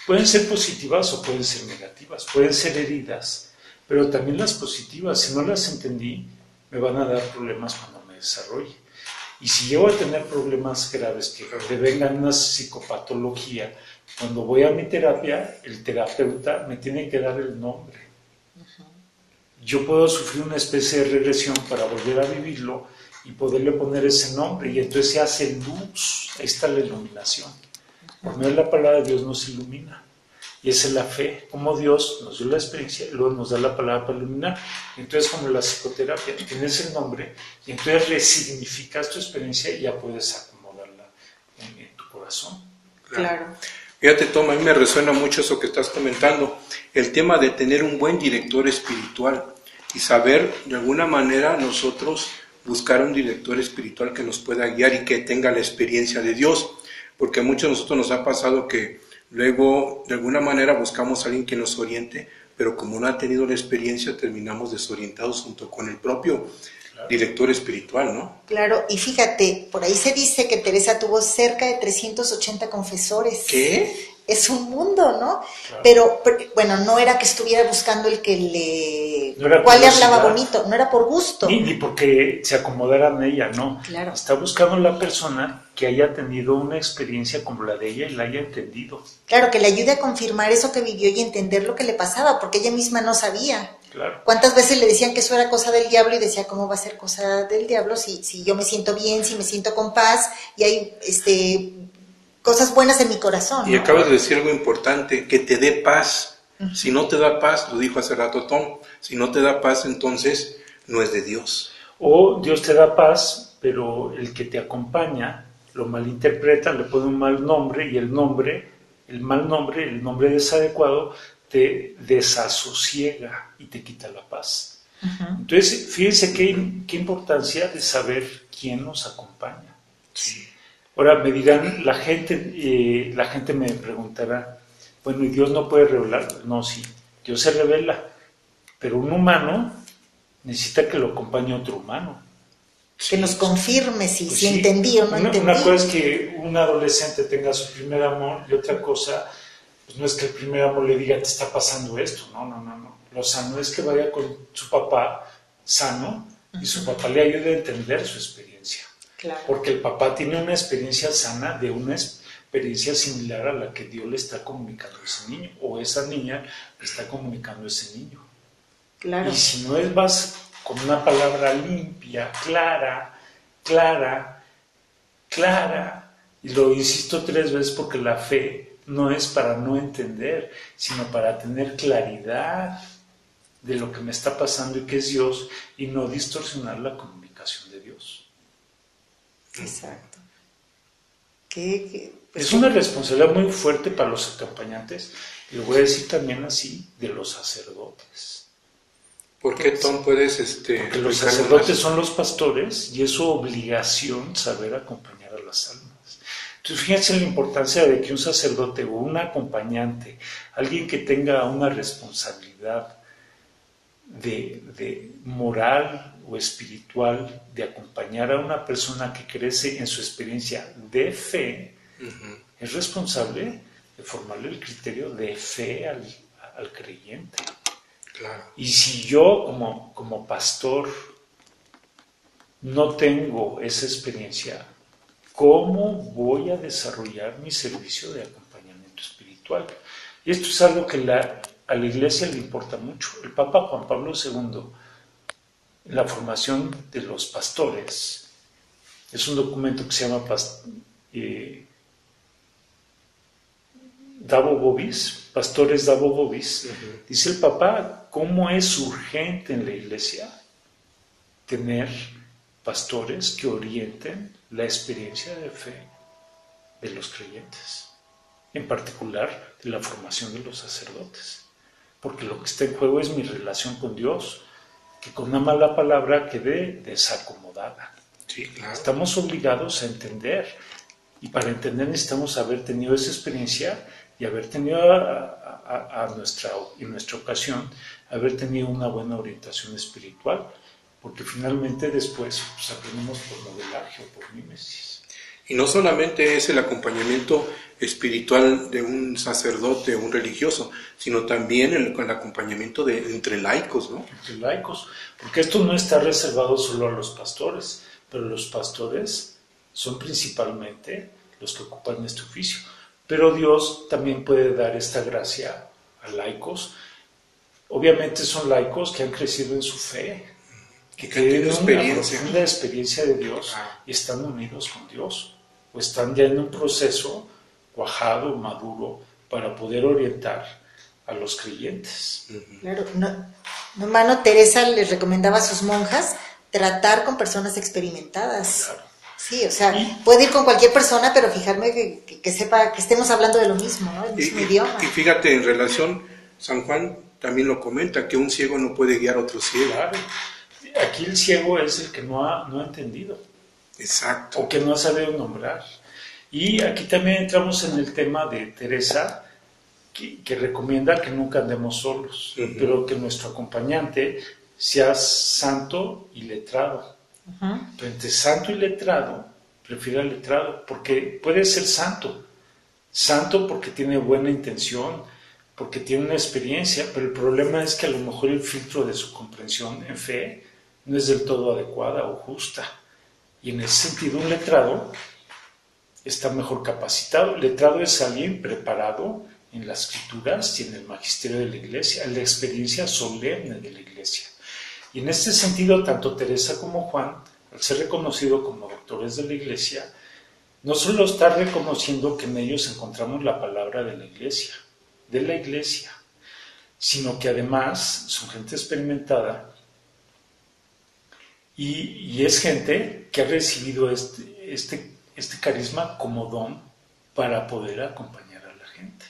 Pueden 0.06 0.26
ser 0.26 0.48
positivas 0.48 1.12
o 1.12 1.22
pueden 1.22 1.44
ser 1.44 1.64
negativas, 1.64 2.26
pueden 2.32 2.52
ser 2.52 2.76
heridas, 2.76 3.53
pero 3.86 4.08
también 4.10 4.38
las 4.38 4.54
positivas, 4.54 5.20
si 5.20 5.34
no 5.34 5.42
las 5.42 5.72
entendí, 5.72 6.26
me 6.70 6.78
van 6.78 6.96
a 6.96 7.04
dar 7.04 7.22
problemas 7.30 7.74
cuando 7.74 8.06
me 8.06 8.14
desarrolle. 8.14 8.76
Y 9.40 9.48
si 9.48 9.68
llego 9.68 9.88
a 9.88 9.96
tener 9.96 10.24
problemas 10.24 10.90
graves 10.92 11.30
que 11.30 11.46
devengan 11.74 12.16
una 12.16 12.32
psicopatología, 12.32 13.74
cuando 14.18 14.42
voy 14.42 14.62
a 14.62 14.70
mi 14.70 14.84
terapia, 14.84 15.58
el 15.64 15.82
terapeuta 15.82 16.66
me 16.68 16.76
tiene 16.78 17.08
que 17.08 17.20
dar 17.20 17.38
el 17.40 17.58
nombre 17.60 18.04
yo 19.64 19.86
puedo 19.86 20.06
sufrir 20.08 20.44
una 20.44 20.56
especie 20.56 21.00
de 21.00 21.10
regresión 21.10 21.56
para 21.68 21.86
volver 21.86 22.20
a 22.20 22.26
vivirlo 22.26 22.86
y 23.24 23.32
poderle 23.32 23.72
poner 23.72 24.04
ese 24.04 24.36
nombre. 24.36 24.70
Y 24.70 24.78
entonces 24.78 25.12
se 25.12 25.20
hace 25.20 25.56
luz. 25.56 26.30
Ahí 26.38 26.44
está 26.44 26.68
la 26.68 26.80
iluminación. 26.80 27.50
Por 28.22 28.36
medio 28.36 28.50
de 28.50 28.62
la 28.62 28.70
palabra 28.70 29.00
de 29.00 29.10
Dios 29.10 29.22
nos 29.22 29.48
ilumina. 29.48 30.03
Y 30.64 30.70
esa 30.70 30.88
es 30.88 30.94
la 30.94 31.04
fe. 31.04 31.46
Como 31.50 31.76
Dios 31.78 32.20
nos 32.24 32.38
dio 32.38 32.48
la 32.48 32.56
experiencia 32.56 33.06
y 33.06 33.10
luego 33.10 33.34
nos 33.34 33.50
da 33.50 33.58
la 33.58 33.76
palabra 33.76 34.06
para 34.06 34.18
iluminar. 34.18 34.58
Entonces, 34.96 35.30
como 35.30 35.48
la 35.50 35.60
psicoterapia, 35.60 36.34
tienes 36.36 36.86
el 36.86 36.94
nombre 36.94 37.34
y 37.66 37.72
entonces 37.72 38.08
resignificas 38.08 39.10
tu 39.10 39.18
experiencia 39.18 39.76
y 39.76 39.82
ya 39.82 39.94
puedes 39.94 40.34
acomodarla 40.34 41.10
en, 41.58 41.78
en 41.80 41.96
tu 41.96 42.08
corazón. 42.10 42.64
claro. 43.08 43.54
Fíjate, 44.00 44.26
Tom, 44.26 44.50
a 44.50 44.54
mí 44.54 44.62
me 44.62 44.74
resuena 44.74 45.12
mucho 45.12 45.40
eso 45.40 45.58
que 45.58 45.68
estás 45.68 45.88
comentando, 45.88 46.58
el 46.92 47.10
tema 47.10 47.38
de 47.38 47.50
tener 47.50 47.82
un 47.82 47.98
buen 47.98 48.18
director 48.18 48.68
espiritual 48.68 49.46
y 49.94 49.98
saber 49.98 50.52
de 50.66 50.74
alguna 50.74 51.06
manera 51.06 51.56
nosotros 51.56 52.28
buscar 52.66 53.02
un 53.02 53.14
director 53.14 53.58
espiritual 53.58 54.12
que 54.12 54.22
nos 54.22 54.38
pueda 54.40 54.66
guiar 54.66 54.92
y 54.92 55.04
que 55.06 55.18
tenga 55.18 55.50
la 55.50 55.58
experiencia 55.58 56.20
de 56.20 56.34
Dios, 56.34 56.70
porque 57.16 57.40
a 57.40 57.42
muchos 57.44 57.62
de 57.62 57.68
nosotros 57.70 57.96
nos 57.96 58.10
ha 58.10 58.22
pasado 58.22 58.68
que 58.68 59.00
luego 59.34 60.04
de 60.08 60.14
alguna 60.14 60.40
manera 60.40 60.72
buscamos 60.74 61.24
a 61.24 61.26
alguien 61.26 61.44
que 61.44 61.56
nos 61.56 61.78
oriente, 61.78 62.28
pero 62.56 62.76
como 62.76 62.98
no 62.98 63.06
ha 63.06 63.18
tenido 63.18 63.44
la 63.44 63.52
experiencia 63.52 64.16
terminamos 64.16 64.72
desorientados 64.72 65.42
junto 65.42 65.70
con 65.70 65.88
el 65.88 65.96
propio 65.96 66.46
director 67.08 67.50
espiritual, 67.50 68.14
¿no? 68.14 68.42
Claro, 68.46 68.84
y 68.88 68.96
fíjate, 68.96 69.68
por 69.70 69.82
ahí 69.82 69.94
se 69.94 70.12
dice 70.12 70.46
que 70.46 70.58
Teresa 70.58 70.98
tuvo 70.98 71.20
cerca 71.20 71.66
de 71.66 71.74
380 71.74 72.70
confesores. 72.70 73.44
¿Qué? 73.48 74.13
Es 74.26 74.48
un 74.48 74.70
mundo, 74.70 75.18
¿no? 75.20 75.42
Pero, 75.82 76.22
pero, 76.24 76.38
bueno, 76.54 76.78
no 76.78 76.98
era 76.98 77.18
que 77.18 77.26
estuviera 77.26 77.68
buscando 77.68 78.08
el 78.08 78.22
que 78.22 78.36
le 78.36 79.34
No 79.38 79.46
era 79.46 79.62
cual 79.62 79.80
le 79.80 79.86
hablaba 79.86 80.22
bonito, 80.22 80.64
no 80.66 80.74
era 80.74 80.88
por 80.88 81.04
gusto. 81.04 81.46
Ni, 81.46 81.60
ni 81.60 81.74
porque 81.74 82.40
se 82.42 82.54
acomodaran 82.54 83.22
a 83.22 83.26
ella, 83.26 83.50
no. 83.54 83.82
Claro. 83.86 84.14
Está 84.14 84.34
buscando 84.34 84.76
la 84.76 84.98
persona 84.98 85.66
que 85.74 85.86
haya 85.86 86.14
tenido 86.14 86.54
una 86.54 86.76
experiencia 86.76 87.44
como 87.44 87.64
la 87.64 87.76
de 87.76 87.88
ella 87.88 88.06
y 88.06 88.14
la 88.14 88.24
haya 88.24 88.40
entendido. 88.40 89.02
Claro, 89.26 89.50
que 89.50 89.58
le 89.58 89.66
ayude 89.66 89.92
a 89.92 89.98
confirmar 89.98 90.52
eso 90.52 90.72
que 90.72 90.80
vivió 90.80 91.10
y 91.10 91.20
entender 91.20 91.64
lo 91.64 91.74
que 91.74 91.84
le 91.84 91.94
pasaba, 91.94 92.38
porque 92.40 92.58
ella 92.58 92.70
misma 92.70 93.00
no 93.00 93.12
sabía. 93.12 93.76
Claro. 93.90 94.22
¿Cuántas 94.24 94.54
veces 94.54 94.78
le 94.78 94.86
decían 94.86 95.14
que 95.14 95.20
eso 95.20 95.34
era 95.34 95.50
cosa 95.50 95.70
del 95.70 95.88
diablo 95.88 96.16
y 96.16 96.18
decía, 96.18 96.44
¿cómo 96.44 96.66
va 96.66 96.74
a 96.74 96.78
ser 96.78 96.96
cosa 96.96 97.44
del 97.44 97.66
diablo 97.66 97.96
si, 97.96 98.24
si 98.24 98.42
yo 98.42 98.54
me 98.54 98.64
siento 98.64 98.94
bien, 98.94 99.24
si 99.24 99.34
me 99.36 99.44
siento 99.44 99.74
con 99.74 99.92
paz 99.92 100.30
y 100.56 100.64
hay 100.64 100.94
este, 101.02 101.72
cosas 102.44 102.74
buenas 102.74 103.00
en 103.00 103.08
mi 103.08 103.18
corazón? 103.18 103.68
Y 103.68 103.72
¿no? 103.72 103.80
acabas 103.80 104.04
de 104.06 104.12
decir 104.12 104.36
algo 104.36 104.50
importante, 104.50 105.26
que 105.26 105.40
te 105.40 105.56
dé 105.56 105.72
paz. 105.72 106.30
Si 106.72 106.92
no 106.92 107.08
te 107.08 107.18
da 107.18 107.40
paz, 107.40 107.68
lo 107.72 107.78
dijo 107.78 107.98
hace 107.98 108.14
rato 108.14 108.46
Tom, 108.46 108.78
si 109.00 109.16
no 109.16 109.32
te 109.32 109.42
da 109.42 109.60
paz, 109.60 109.84
entonces 109.86 110.60
no 110.86 111.02
es 111.02 111.12
de 111.12 111.22
Dios. 111.22 111.72
O 111.98 112.40
Dios 112.40 112.62
te 112.62 112.72
da 112.72 112.94
paz, 112.94 113.56
pero 113.60 114.14
el 114.14 114.32
que 114.32 114.44
te 114.44 114.58
acompaña 114.58 115.46
lo 115.74 115.86
malinterpreta, 115.86 116.72
le 116.72 116.84
pone 116.84 117.06
un 117.06 117.18
mal 117.18 117.44
nombre 117.44 117.90
y 117.90 117.98
el 117.98 118.12
nombre, 118.12 118.70
el 119.08 119.20
mal 119.20 119.48
nombre, 119.48 119.88
el 119.88 120.02
nombre 120.02 120.30
desadecuado, 120.30 121.14
te 121.48 121.96
desasosiega 121.98 123.50
y 123.58 123.66
te 123.66 123.82
quita 123.82 124.08
la 124.08 124.26
paz. 124.26 124.84
Entonces, 125.02 125.92
fíjense 125.92 126.32
qué, 126.32 126.82
qué 126.86 126.96
importancia 126.96 127.68
de 127.68 127.80
saber 127.80 128.46
quién 128.48 128.84
nos 128.84 129.06
acompaña. 129.06 129.76
Ahora 130.96 131.16
me 131.18 131.32
dirán, 131.32 131.84
la 131.84 131.94
gente, 131.94 132.52
eh, 132.56 133.12
la 133.14 133.24
gente 133.26 133.52
me 133.52 133.68
preguntará, 133.70 134.58
bueno, 135.02 135.24
¿y 135.24 135.28
Dios 135.28 135.50
no 135.50 135.68
puede 135.68 135.86
revelar? 135.86 136.28
No, 136.44 136.62
sí, 136.62 136.82
Dios 137.24 137.40
se 137.40 137.50
revela, 137.50 138.04
pero 138.78 138.98
un 138.98 139.12
humano 139.12 139.72
necesita 140.44 140.88
que 140.88 140.98
lo 140.98 141.08
acompañe 141.08 141.52
otro 141.54 141.76
humano. 141.76 142.22
Que 143.08 143.16
nos 143.18 143.34
confirme 143.34 144.06
si, 144.06 144.26
Pues 144.26 144.38
si 144.38 144.46
sí. 144.48 144.54
entendí 144.56 144.98
o 144.98 145.02
no 145.04 145.08
una, 145.08 145.18
entendí. 145.18 145.38
una 145.40 145.54
cosa 145.54 145.74
es 145.74 145.84
que 145.84 146.36
un 146.38 146.56
adolescente 146.56 147.24
tenga 147.24 147.52
su 147.52 147.72
primer 147.72 148.02
amor 148.04 148.44
y 148.48 148.54
otra 148.54 148.80
cosa, 148.80 149.28
pues 149.84 149.98
no 149.98 150.06
es 150.06 150.14
que 150.14 150.26
el 150.26 150.32
primer 150.32 150.62
amor 150.62 150.84
le 150.84 150.96
diga 150.96 151.16
te 151.16 151.24
está 151.24 151.50
pasando 151.50 151.98
esto, 151.98 152.28
no, 152.32 152.46
no, 152.46 152.62
no, 152.62 152.78
no. 152.78 152.96
Lo 153.12 153.22
sano 153.22 153.58
es 153.58 153.70
que 153.74 153.82
vaya 153.82 154.10
con 154.12 154.24
su 154.52 154.70
papá 154.70 155.28
sano 155.64 156.26
y 156.60 156.64
su 156.66 156.84
papá 156.84 157.08
le 157.08 157.22
ayude 157.22 157.54
a 157.54 157.58
entender 157.58 158.06
su 158.06 158.16
experiencia. 158.18 158.53
Claro. 159.24 159.40
Porque 159.46 159.70
el 159.70 159.80
papá 159.80 160.14
tiene 160.14 160.36
una 160.36 160.52
experiencia 160.52 161.10
sana 161.10 161.56
de 161.56 161.70
una 161.70 161.94
experiencia 161.94 162.94
similar 162.94 163.48
a 163.48 163.52
la 163.54 163.72
que 163.72 163.84
Dios 163.84 164.06
le 164.06 164.16
está 164.16 164.44
comunicando 164.44 164.98
a 164.98 165.04
ese 165.04 165.30
niño 165.30 165.50
o 165.62 165.80
esa 165.80 166.06
niña 166.06 166.44
le 166.78 166.84
está 166.84 167.08
comunicando 167.08 167.64
a 167.64 167.68
ese 167.68 167.96
niño. 167.96 168.20
Claro. 168.98 169.30
Y 169.30 169.34
si 169.34 169.66
no 169.66 169.78
es 169.78 169.94
vas 169.94 170.50
con 170.62 170.78
una 170.80 171.02
palabra 171.02 171.54
limpia, 171.54 172.30
clara, 172.44 173.18
clara, 173.62 174.44
clara, 175.30 176.14
y 176.42 176.50
lo 176.50 176.74
insisto 176.74 177.24
tres 177.24 177.50
veces 177.50 177.72
porque 177.72 177.96
la 177.96 178.16
fe 178.16 178.76
no 178.86 179.10
es 179.10 179.26
para 179.28 179.56
no 179.56 179.78
entender, 179.78 180.52
sino 180.76 181.04
para 181.04 181.38
tener 181.38 181.76
claridad 181.76 182.78
de 183.62 183.76
lo 183.76 183.90
que 183.90 184.00
me 184.00 184.10
está 184.10 184.36
pasando 184.36 184.78
y 184.78 184.82
que 184.82 184.98
es 184.98 185.08
Dios 185.08 185.48
y 185.78 185.86
no 185.86 186.06
distorsionar 186.08 186.78
la 186.78 186.98
comunicación 186.98 187.14
de 187.14 187.20
Dios. 187.20 187.23
Exacto. 189.58 190.18
Pues, 191.52 192.46
Es 192.46 192.52
una 192.52 192.68
responsabilidad 192.68 193.32
muy 193.32 193.52
fuerte 193.52 193.90
para 193.90 194.10
los 194.10 194.34
acompañantes, 194.34 195.12
y 195.52 195.56
lo 195.56 195.62
voy 195.64 195.76
a 195.76 195.80
decir 195.80 196.08
también 196.08 196.44
así, 196.44 196.88
de 196.98 197.08
los 197.08 197.30
sacerdotes. 197.30 198.46
¿Por 199.40 199.54
qué 199.54 199.72
Tom 199.72 200.02
puedes 200.02 200.40
este, 200.40 200.80
Porque 200.80 200.98
los 200.98 201.18
sacerdotes 201.18 201.68
más? 201.68 201.78
son 201.78 201.96
los 201.96 202.10
pastores 202.10 202.92
y 202.94 203.02
es 203.02 203.10
su 203.10 203.28
obligación 203.28 204.34
saber 204.34 204.74
acompañar 204.74 205.34
a 205.34 205.38
las 205.44 205.68
almas. 205.70 206.18
Entonces, 206.56 206.86
fíjense 206.86 207.16
la 207.18 207.24
importancia 207.24 207.84
de 207.84 208.00
que 208.00 208.10
un 208.12 208.18
sacerdote 208.18 208.84
o 208.84 208.92
un 208.92 209.18
acompañante, 209.18 210.18
alguien 210.54 210.88
que 210.88 210.98
tenga 210.98 211.44
una 211.44 211.68
responsabilidad 211.68 212.98
de, 214.06 214.62
de 214.76 215.12
moral 215.24 216.16
o 216.26 216.36
espiritual, 216.36 217.42
de 217.54 217.64
acompañar 217.64 218.32
a 218.32 218.38
una 218.38 218.64
persona 218.64 219.12
que 219.12 219.26
crece 219.26 219.78
en 219.78 219.86
su 219.86 220.00
experiencia 220.00 220.72
de 220.90 221.12
fe, 221.12 221.74
es 222.60 222.72
responsable 222.72 223.60
de 223.96 224.02
formarle 224.02 224.48
el 224.48 224.60
criterio 224.60 225.10
de 225.10 225.36
fe 225.36 225.88
al, 225.88 226.02
al 226.56 226.72
creyente. 226.72 227.42
Claro. 228.18 228.44
Y 228.56 228.68
si 228.68 229.02
yo 229.02 229.44
como, 229.46 229.92
como 229.94 230.26
pastor 230.26 230.88
no 232.62 232.94
tengo 232.96 233.60
esa 233.60 233.84
experiencia, 233.86 234.64
¿cómo 235.32 235.92
voy 236.12 236.50
a 236.50 236.56
desarrollar 236.56 237.38
mi 237.40 237.50
servicio 237.50 238.12
de 238.12 238.22
acompañamiento 238.22 239.02
espiritual? 239.02 239.66
Y 240.24 240.30
esto 240.30 240.48
es 240.48 240.62
algo 240.62 240.86
que 240.86 240.98
la- 240.98 241.42
a 241.66 241.74
la 241.74 241.86
iglesia 241.86 242.28
le 242.28 242.38
importa 242.38 242.76
mucho. 242.76 243.10
El 243.22 243.32
Papa 243.32 243.66
Juan 243.68 243.86
Pablo 243.86 244.12
II, 244.12 244.60
la 245.86 246.04
formación 246.04 246.74
de 246.90 247.00
los 247.02 247.26
pastores, 247.26 248.28
es 249.12 249.28
un 249.28 249.36
documento 249.36 249.86
que 249.86 249.92
se 249.92 250.08
llama 250.08 250.24
eh, 251.12 251.66
Davo 254.20 254.58
Bobis, 254.58 255.30
Pastores 255.32 255.86
Davo 255.86 256.10
Bobis, 256.10 256.68
dice 257.08 257.30
el 257.30 257.36
Papa, 257.36 258.08
¿cómo 258.10 258.50
es 258.50 258.78
urgente 258.78 259.52
en 259.52 259.64
la 259.64 259.72
iglesia 259.72 260.28
tener 261.46 261.88
pastores 262.62 263.32
que 263.32 263.46
orienten 263.46 264.34
la 264.50 264.64
experiencia 264.64 265.34
de 265.34 265.50
fe 265.50 265.74
de 266.80 266.90
los 266.90 267.10
creyentes, 267.10 267.88
en 268.52 268.66
particular 268.66 269.54
de 269.62 269.70
la 269.70 269.80
formación 269.80 270.32
de 270.32 270.40
los 270.40 270.58
sacerdotes? 270.58 271.43
Porque 272.04 272.24
lo 272.24 272.38
que 272.38 272.44
está 272.44 272.64
en 272.66 272.76
juego 272.76 273.00
es 273.00 273.08
mi 273.16 273.22
relación 273.24 273.74
con 273.76 273.96
Dios, 273.96 274.42
que 275.00 275.10
con 275.10 275.30
una 275.30 275.40
mala 275.40 275.74
palabra 275.74 276.28
quede 276.28 276.80
desacomodada. 276.84 277.94
Sí, 278.28 278.46
claro. 278.48 278.72
Estamos 278.72 279.16
obligados 279.18 279.82
a 279.82 279.86
entender 279.86 280.46
y 281.20 281.28
para 281.28 281.48
entender 281.48 281.88
necesitamos 281.88 282.36
haber 282.38 282.64
tenido 282.64 282.94
esa 282.94 283.10
experiencia 283.10 283.88
y 284.18 284.24
haber 284.26 284.48
tenido 284.48 284.80
a, 284.92 285.62
a- 285.66 286.04
a 286.04 286.14
nuestra, 286.16 286.50
en 286.78 286.90
nuestra 286.92 287.16
ocasión, 287.18 287.68
haber 288.10 288.36
tenido 288.36 288.68
una 288.68 288.86
buena 288.86 289.16
orientación 289.18 289.74
espiritual, 289.74 290.46
porque 291.02 291.24
finalmente 291.24 291.90
después 291.90 292.42
pues, 292.54 292.70
aprendemos 292.70 293.18
por 293.18 293.38
modelaje 293.52 294.04
o 294.04 294.06
por 294.14 294.32
mimesis. 294.34 294.93
Y 295.48 295.54
no 295.54 295.66
solamente 295.66 296.36
es 296.36 296.48
el 296.48 296.58
acompañamiento 296.58 297.46
espiritual 297.78 298.70
de 298.70 298.82
un 298.82 299.18
sacerdote 299.18 299.94
o 299.94 300.00
un 300.00 300.12
religioso, 300.12 300.70
sino 300.96 301.26
también 301.26 301.74
el, 301.74 301.88
el 301.98 302.10
acompañamiento 302.10 302.82
de, 302.84 302.98
entre 303.14 303.40
laicos, 303.42 303.90
¿no? 303.90 304.06
entre 304.20 304.36
laicos, 304.38 304.86
porque 305.20 305.40
esto 305.40 305.58
no 305.64 305.74
está 305.74 305.98
reservado 305.98 306.56
solo 306.56 306.88
a 306.88 306.92
los 306.92 307.10
pastores, 307.10 307.82
pero 308.10 308.24
los 308.24 308.46
pastores 308.46 309.36
son 309.72 309.98
principalmente 309.98 311.10
los 311.40 311.52
que 311.52 311.64
ocupan 311.64 312.04
este 312.06 312.22
oficio. 312.22 312.60
Pero 313.06 313.34
Dios 313.34 313.86
también 313.90 314.24
puede 314.24 314.54
dar 314.54 314.74
esta 314.76 315.02
gracia 315.02 315.68
a 316.02 316.08
laicos. 316.10 316.74
Obviamente 317.68 318.24
son 318.24 318.48
laicos 318.48 318.92
que 318.92 319.02
han 319.02 319.10
crecido 319.10 319.54
en 319.54 319.62
su 319.62 319.76
fe, 319.76 320.32
que 320.96 321.08
Que 321.08 321.20
tienen 321.20 321.42
una 321.42 321.50
experiencia. 321.50 322.18
profunda 322.18 322.40
experiencia 322.40 323.04
de 323.04 323.14
Dios 323.16 323.52
Ah. 323.56 323.82
y 323.84 323.90
están 323.90 324.24
unidos 324.24 324.68
con 324.68 324.86
Dios, 324.88 325.33
o 325.74 325.78
están 325.78 326.14
ya 326.14 326.24
en 326.24 326.38
un 326.38 326.48
proceso 326.50 327.26
cuajado, 327.74 328.36
maduro, 328.36 329.00
para 329.28 329.54
poder 329.56 329.84
orientar 329.84 330.46
a 331.06 331.12
los 331.14 331.36
creyentes. 331.36 332.26
Claro, 332.60 332.84
no, 332.94 333.26
no, 333.76 333.84
hermano 333.84 334.20
Teresa 334.20 334.68
les 334.68 334.88
recomendaba 334.90 335.38
a 335.38 335.42
sus 335.42 335.62
monjas 335.62 336.16
tratar 336.50 337.04
con 337.04 337.16
personas 337.16 337.56
experimentadas. 337.56 338.64
Claro. 338.66 338.82
Sí, 339.16 339.44
o 339.44 339.50
sea, 339.50 339.76
Y- 339.76 340.00
puede 340.04 340.24
ir 340.24 340.30
con 340.30 340.44
cualquier 340.44 340.72
persona, 340.72 341.12
pero 341.12 341.30
fijarme 341.30 341.72
que, 341.72 342.02
que- 342.06 342.20
que 342.20 342.30
sepa 342.32 342.72
que 342.72 342.80
estemos 342.80 343.10
hablando 343.10 343.38
de 343.38 343.48
lo 343.48 343.54
mismo, 343.54 343.90
¿no? 343.92 344.04
El 344.06 344.14
mismo 344.14 344.40
y- 344.40 344.42
idioma. 344.44 344.76
y 344.82 344.86
fíjate, 344.86 345.34
en 345.34 345.42
relación, 345.44 346.02
San 346.38 346.62
Juan 346.62 346.96
también 347.18 347.48
lo 347.48 347.58
comenta, 347.58 348.06
que 348.06 348.16
un 348.18 348.30
ciego 348.30 348.58
no 348.58 348.74
puede 348.74 348.98
guiar 348.98 349.16
a 349.16 349.20
otro 349.20 349.40
ciego. 349.40 349.72
Claro. 349.72 349.98
Aquí 350.88 351.06
el 351.06 351.16
ciego 351.16 351.58
es 351.58 351.78
el 351.80 351.90
que 351.90 352.02
no 352.02 352.24
ha, 352.28 352.46
no 352.48 352.60
ha 352.60 352.64
entendido 352.66 353.18
Exacto. 353.78 354.40
o 354.40 354.48
que 354.48 354.60
no 354.60 354.74
ha 354.74 354.76
sabido 354.76 355.12
nombrar. 355.12 355.64
Y 356.30 356.62
aquí 356.62 356.84
también 356.84 357.22
entramos 357.22 357.64
en 357.64 357.78
el 357.78 357.92
tema 357.92 358.26
de 358.26 358.46
Teresa, 358.46 359.24
que, 359.92 360.22
que 360.22 360.34
recomienda 360.34 361.00
que 361.00 361.10
nunca 361.10 361.40
andemos 361.40 361.76
solos, 361.76 362.34
pero 362.58 362.84
que 362.84 362.96
nuestro 362.96 363.30
acompañante 363.30 364.20
sea 364.56 364.94
santo 364.94 366.08
y 366.14 366.22
letrado. 366.22 366.96
Pero 367.40 367.90
entre 367.92 368.10
santo 368.10 368.52
y 368.52 368.56
letrado, 368.56 369.26
prefiero 369.66 370.00
al 370.00 370.08
letrado, 370.08 370.64
porque 370.66 371.20
puede 371.22 371.44
ser 371.44 371.64
santo. 371.64 372.26
Santo 372.90 373.46
porque 373.46 373.70
tiene 373.70 373.96
buena 373.98 374.30
intención, 374.30 375.02
porque 375.54 375.80
tiene 375.80 376.04
una 376.04 376.14
experiencia, 376.14 376.86
pero 376.92 377.06
el 377.06 377.12
problema 377.12 377.62
es 377.62 377.74
que 377.74 377.86
a 377.86 377.90
lo 377.90 377.98
mejor 377.98 378.30
el 378.30 378.40
filtro 378.40 378.84
de 378.84 378.94
su 378.94 379.12
comprensión 379.12 379.84
en 379.86 379.96
fe 379.96 380.44
no 380.86 380.96
es 380.98 381.06
del 381.06 381.24
todo 381.24 381.54
adecuada 381.54 382.04
o 382.04 382.16
justa. 382.16 382.64
Y 383.44 383.50
en 383.50 383.60
ese 383.60 383.90
sentido 383.90 384.18
un 384.18 384.30
letrado 384.30 384.90
está 386.02 386.30
mejor 386.30 386.62
capacitado. 386.62 387.34
El 387.34 387.42
letrado 387.42 387.78
es 387.80 388.00
alguien 388.00 388.40
preparado 388.40 389.26
en 389.52 389.68
las 389.68 389.82
escrituras 389.82 390.58
y 390.58 390.68
en 390.68 390.74
el 390.76 390.84
magisterio 390.86 391.40
de 391.40 391.50
la 391.50 391.56
iglesia, 391.56 392.04
en 392.04 392.14
la 392.14 392.20
experiencia 392.20 392.88
solemne 392.88 393.60
de 393.60 393.70
la 393.70 393.80
iglesia. 393.80 394.28
Y 394.94 395.00
en 395.00 395.10
este 395.10 395.30
sentido, 395.30 395.84
tanto 395.84 396.16
Teresa 396.16 396.58
como 396.58 396.84
Juan, 396.90 397.16
al 397.52 397.60
ser 397.60 397.78
reconocidos 397.80 398.42
como 398.42 398.66
doctores 398.66 399.16
de 399.16 399.24
la 399.24 399.34
iglesia, 399.34 399.92
no 400.62 400.74
solo 400.74 401.04
está 401.04 401.28
reconociendo 401.28 402.16
que 402.16 402.24
en 402.24 402.38
ellos 402.38 402.70
encontramos 402.70 403.22
la 403.22 403.38
palabra 403.38 403.84
de 403.84 403.94
la 403.98 404.06
iglesia, 404.06 404.54
de 405.08 405.20
la 405.20 405.34
iglesia, 405.34 405.92
sino 406.78 407.18
que 407.18 407.28
además 407.28 408.06
son 408.08 408.30
gente 408.30 408.56
experimentada 408.56 409.53
y, 411.56 412.24
es 412.24 412.40
gente 412.40 413.08
que 413.12 413.22
ha 413.22 413.26
recibido 413.26 413.90
este, 413.90 414.52
este, 414.52 414.90
este 415.14 415.38
carisma 415.38 415.98
como 415.98 416.26
don 416.26 416.60
para 417.14 417.46
poder 417.46 417.82
acompañar 417.82 418.44
a 418.44 418.54
la 418.56 418.66
gente. 418.68 419.04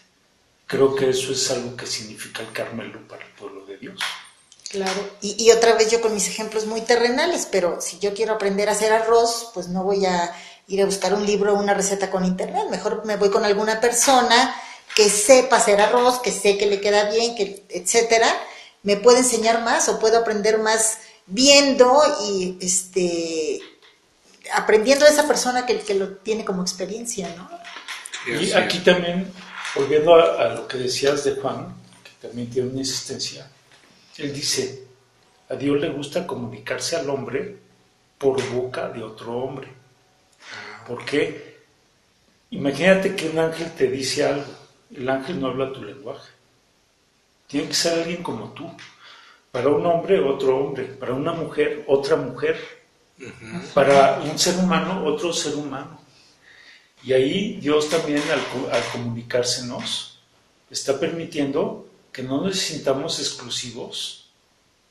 Creo 0.67 0.95
que 0.95 1.11
eso 1.11 1.33
es 1.33 1.51
algo 1.51 1.77
que 1.77 1.87
significa 1.87 2.43
el 2.43 2.53
Carmelo 2.53 3.07
para 3.09 3.25
el 3.25 3.33
pueblo 3.33 3.65
de 3.65 3.79
Dios. 3.79 4.01
Claro, 4.71 5.09
y, 5.21 5.51
otra 5.53 5.75
vez 5.75 5.91
yo 5.91 6.01
con 6.01 6.13
mis 6.13 6.27
ejemplos 6.27 6.67
muy 6.67 6.81
terrenales, 6.81 7.47
pero 7.51 7.81
si 7.81 7.99
yo 8.01 8.13
quiero 8.13 8.35
aprender 8.35 8.69
a 8.69 8.73
hacer 8.73 8.93
arroz, 8.93 9.51
pues 9.55 9.69
no 9.69 9.85
voy 9.85 10.05
a 10.05 10.35
ir 10.67 10.83
a 10.83 10.87
buscar 10.87 11.15
un 11.15 11.25
libro 11.25 11.55
o 11.55 11.61
una 11.61 11.75
receta 11.75 12.11
con 12.11 12.25
internet, 12.25 12.65
mejor 12.71 13.05
me 13.05 13.17
voy 13.17 13.31
con 13.31 13.45
alguna 13.45 13.81
persona 13.81 14.55
que 14.97 15.09
sepa 15.09 15.57
hacer 15.57 15.81
arroz, 15.81 16.19
que 16.19 16.33
sé 16.33 16.59
que 16.59 16.67
le 16.67 16.81
queda 16.81 17.11
bien, 17.11 17.37
que 17.37 17.65
etcétera, 17.69 18.29
me 18.83 18.97
puede 18.97 19.19
enseñar 19.19 19.63
más 19.63 19.89
o 19.89 19.99
puedo 19.99 20.19
aprender 20.19 20.59
más 20.59 20.99
viendo 21.27 22.01
y 22.29 22.59
este 22.61 23.61
aprendiendo 24.53 25.05
de 25.05 25.11
esa 25.11 25.27
persona 25.27 25.64
que, 25.66 25.79
que 25.81 25.95
lo 25.95 26.09
tiene 26.16 26.45
como 26.45 26.62
experiencia, 26.62 27.35
¿no? 27.37 27.49
Y 28.27 28.53
aquí 28.53 28.79
también, 28.79 29.31
volviendo 29.75 30.14
a, 30.14 30.55
lo 30.55 30.66
que 30.66 30.79
decías 30.79 31.25
de 31.25 31.35
Juan, 31.37 31.75
que 32.03 32.27
también 32.29 32.49
tiene 32.51 32.70
una 32.70 32.81
insistencia, 32.81 33.51
él 34.16 34.33
dice, 34.33 34.85
a 35.49 35.55
Dios 35.55 35.81
le 35.81 35.91
gusta 35.91 36.27
comunicarse 36.27 36.97
al 36.97 37.11
hombre 37.11 37.57
por 38.16 38.43
boca 38.51 38.89
de 38.89 39.03
otro 39.03 39.37
hombre. 39.37 39.68
¿Por 40.87 41.05
qué? 41.05 41.59
Imagínate 42.51 43.14
que 43.14 43.29
un 43.29 43.39
ángel 43.39 43.70
te 43.72 43.89
dice 43.89 44.25
algo, 44.25 44.53
el 44.95 45.09
ángel 45.09 45.41
no 45.41 45.49
habla 45.49 45.72
tu 45.72 45.83
lenguaje. 45.83 46.31
Tiene 47.47 47.68
que 47.68 47.75
ser 47.75 48.01
alguien 48.01 48.22
como 48.22 48.53
tú. 48.53 48.70
Para 49.55 49.69
un 49.69 49.87
hombre, 49.87 50.19
otro 50.19 50.59
hombre. 50.59 50.83
Para 50.83 51.15
una 51.15 51.33
mujer, 51.33 51.85
otra 51.87 52.17
mujer. 52.17 52.59
Para 53.73 54.19
un 54.19 54.37
ser 54.37 54.57
humano, 54.59 55.05
otro 55.07 55.33
ser 55.33 55.55
humano. 55.55 56.01
Y 57.05 57.13
ahí 57.13 57.61
Dios 57.61 57.89
también 57.89 58.21
al, 58.33 58.83
comunicársenos 58.91 60.19
está 60.69 60.99
permitiendo 60.99 61.87
que 62.11 62.25
no 62.25 62.41
nos 62.41 62.59
sintamos 62.59 63.21
exclusivos 63.21 64.29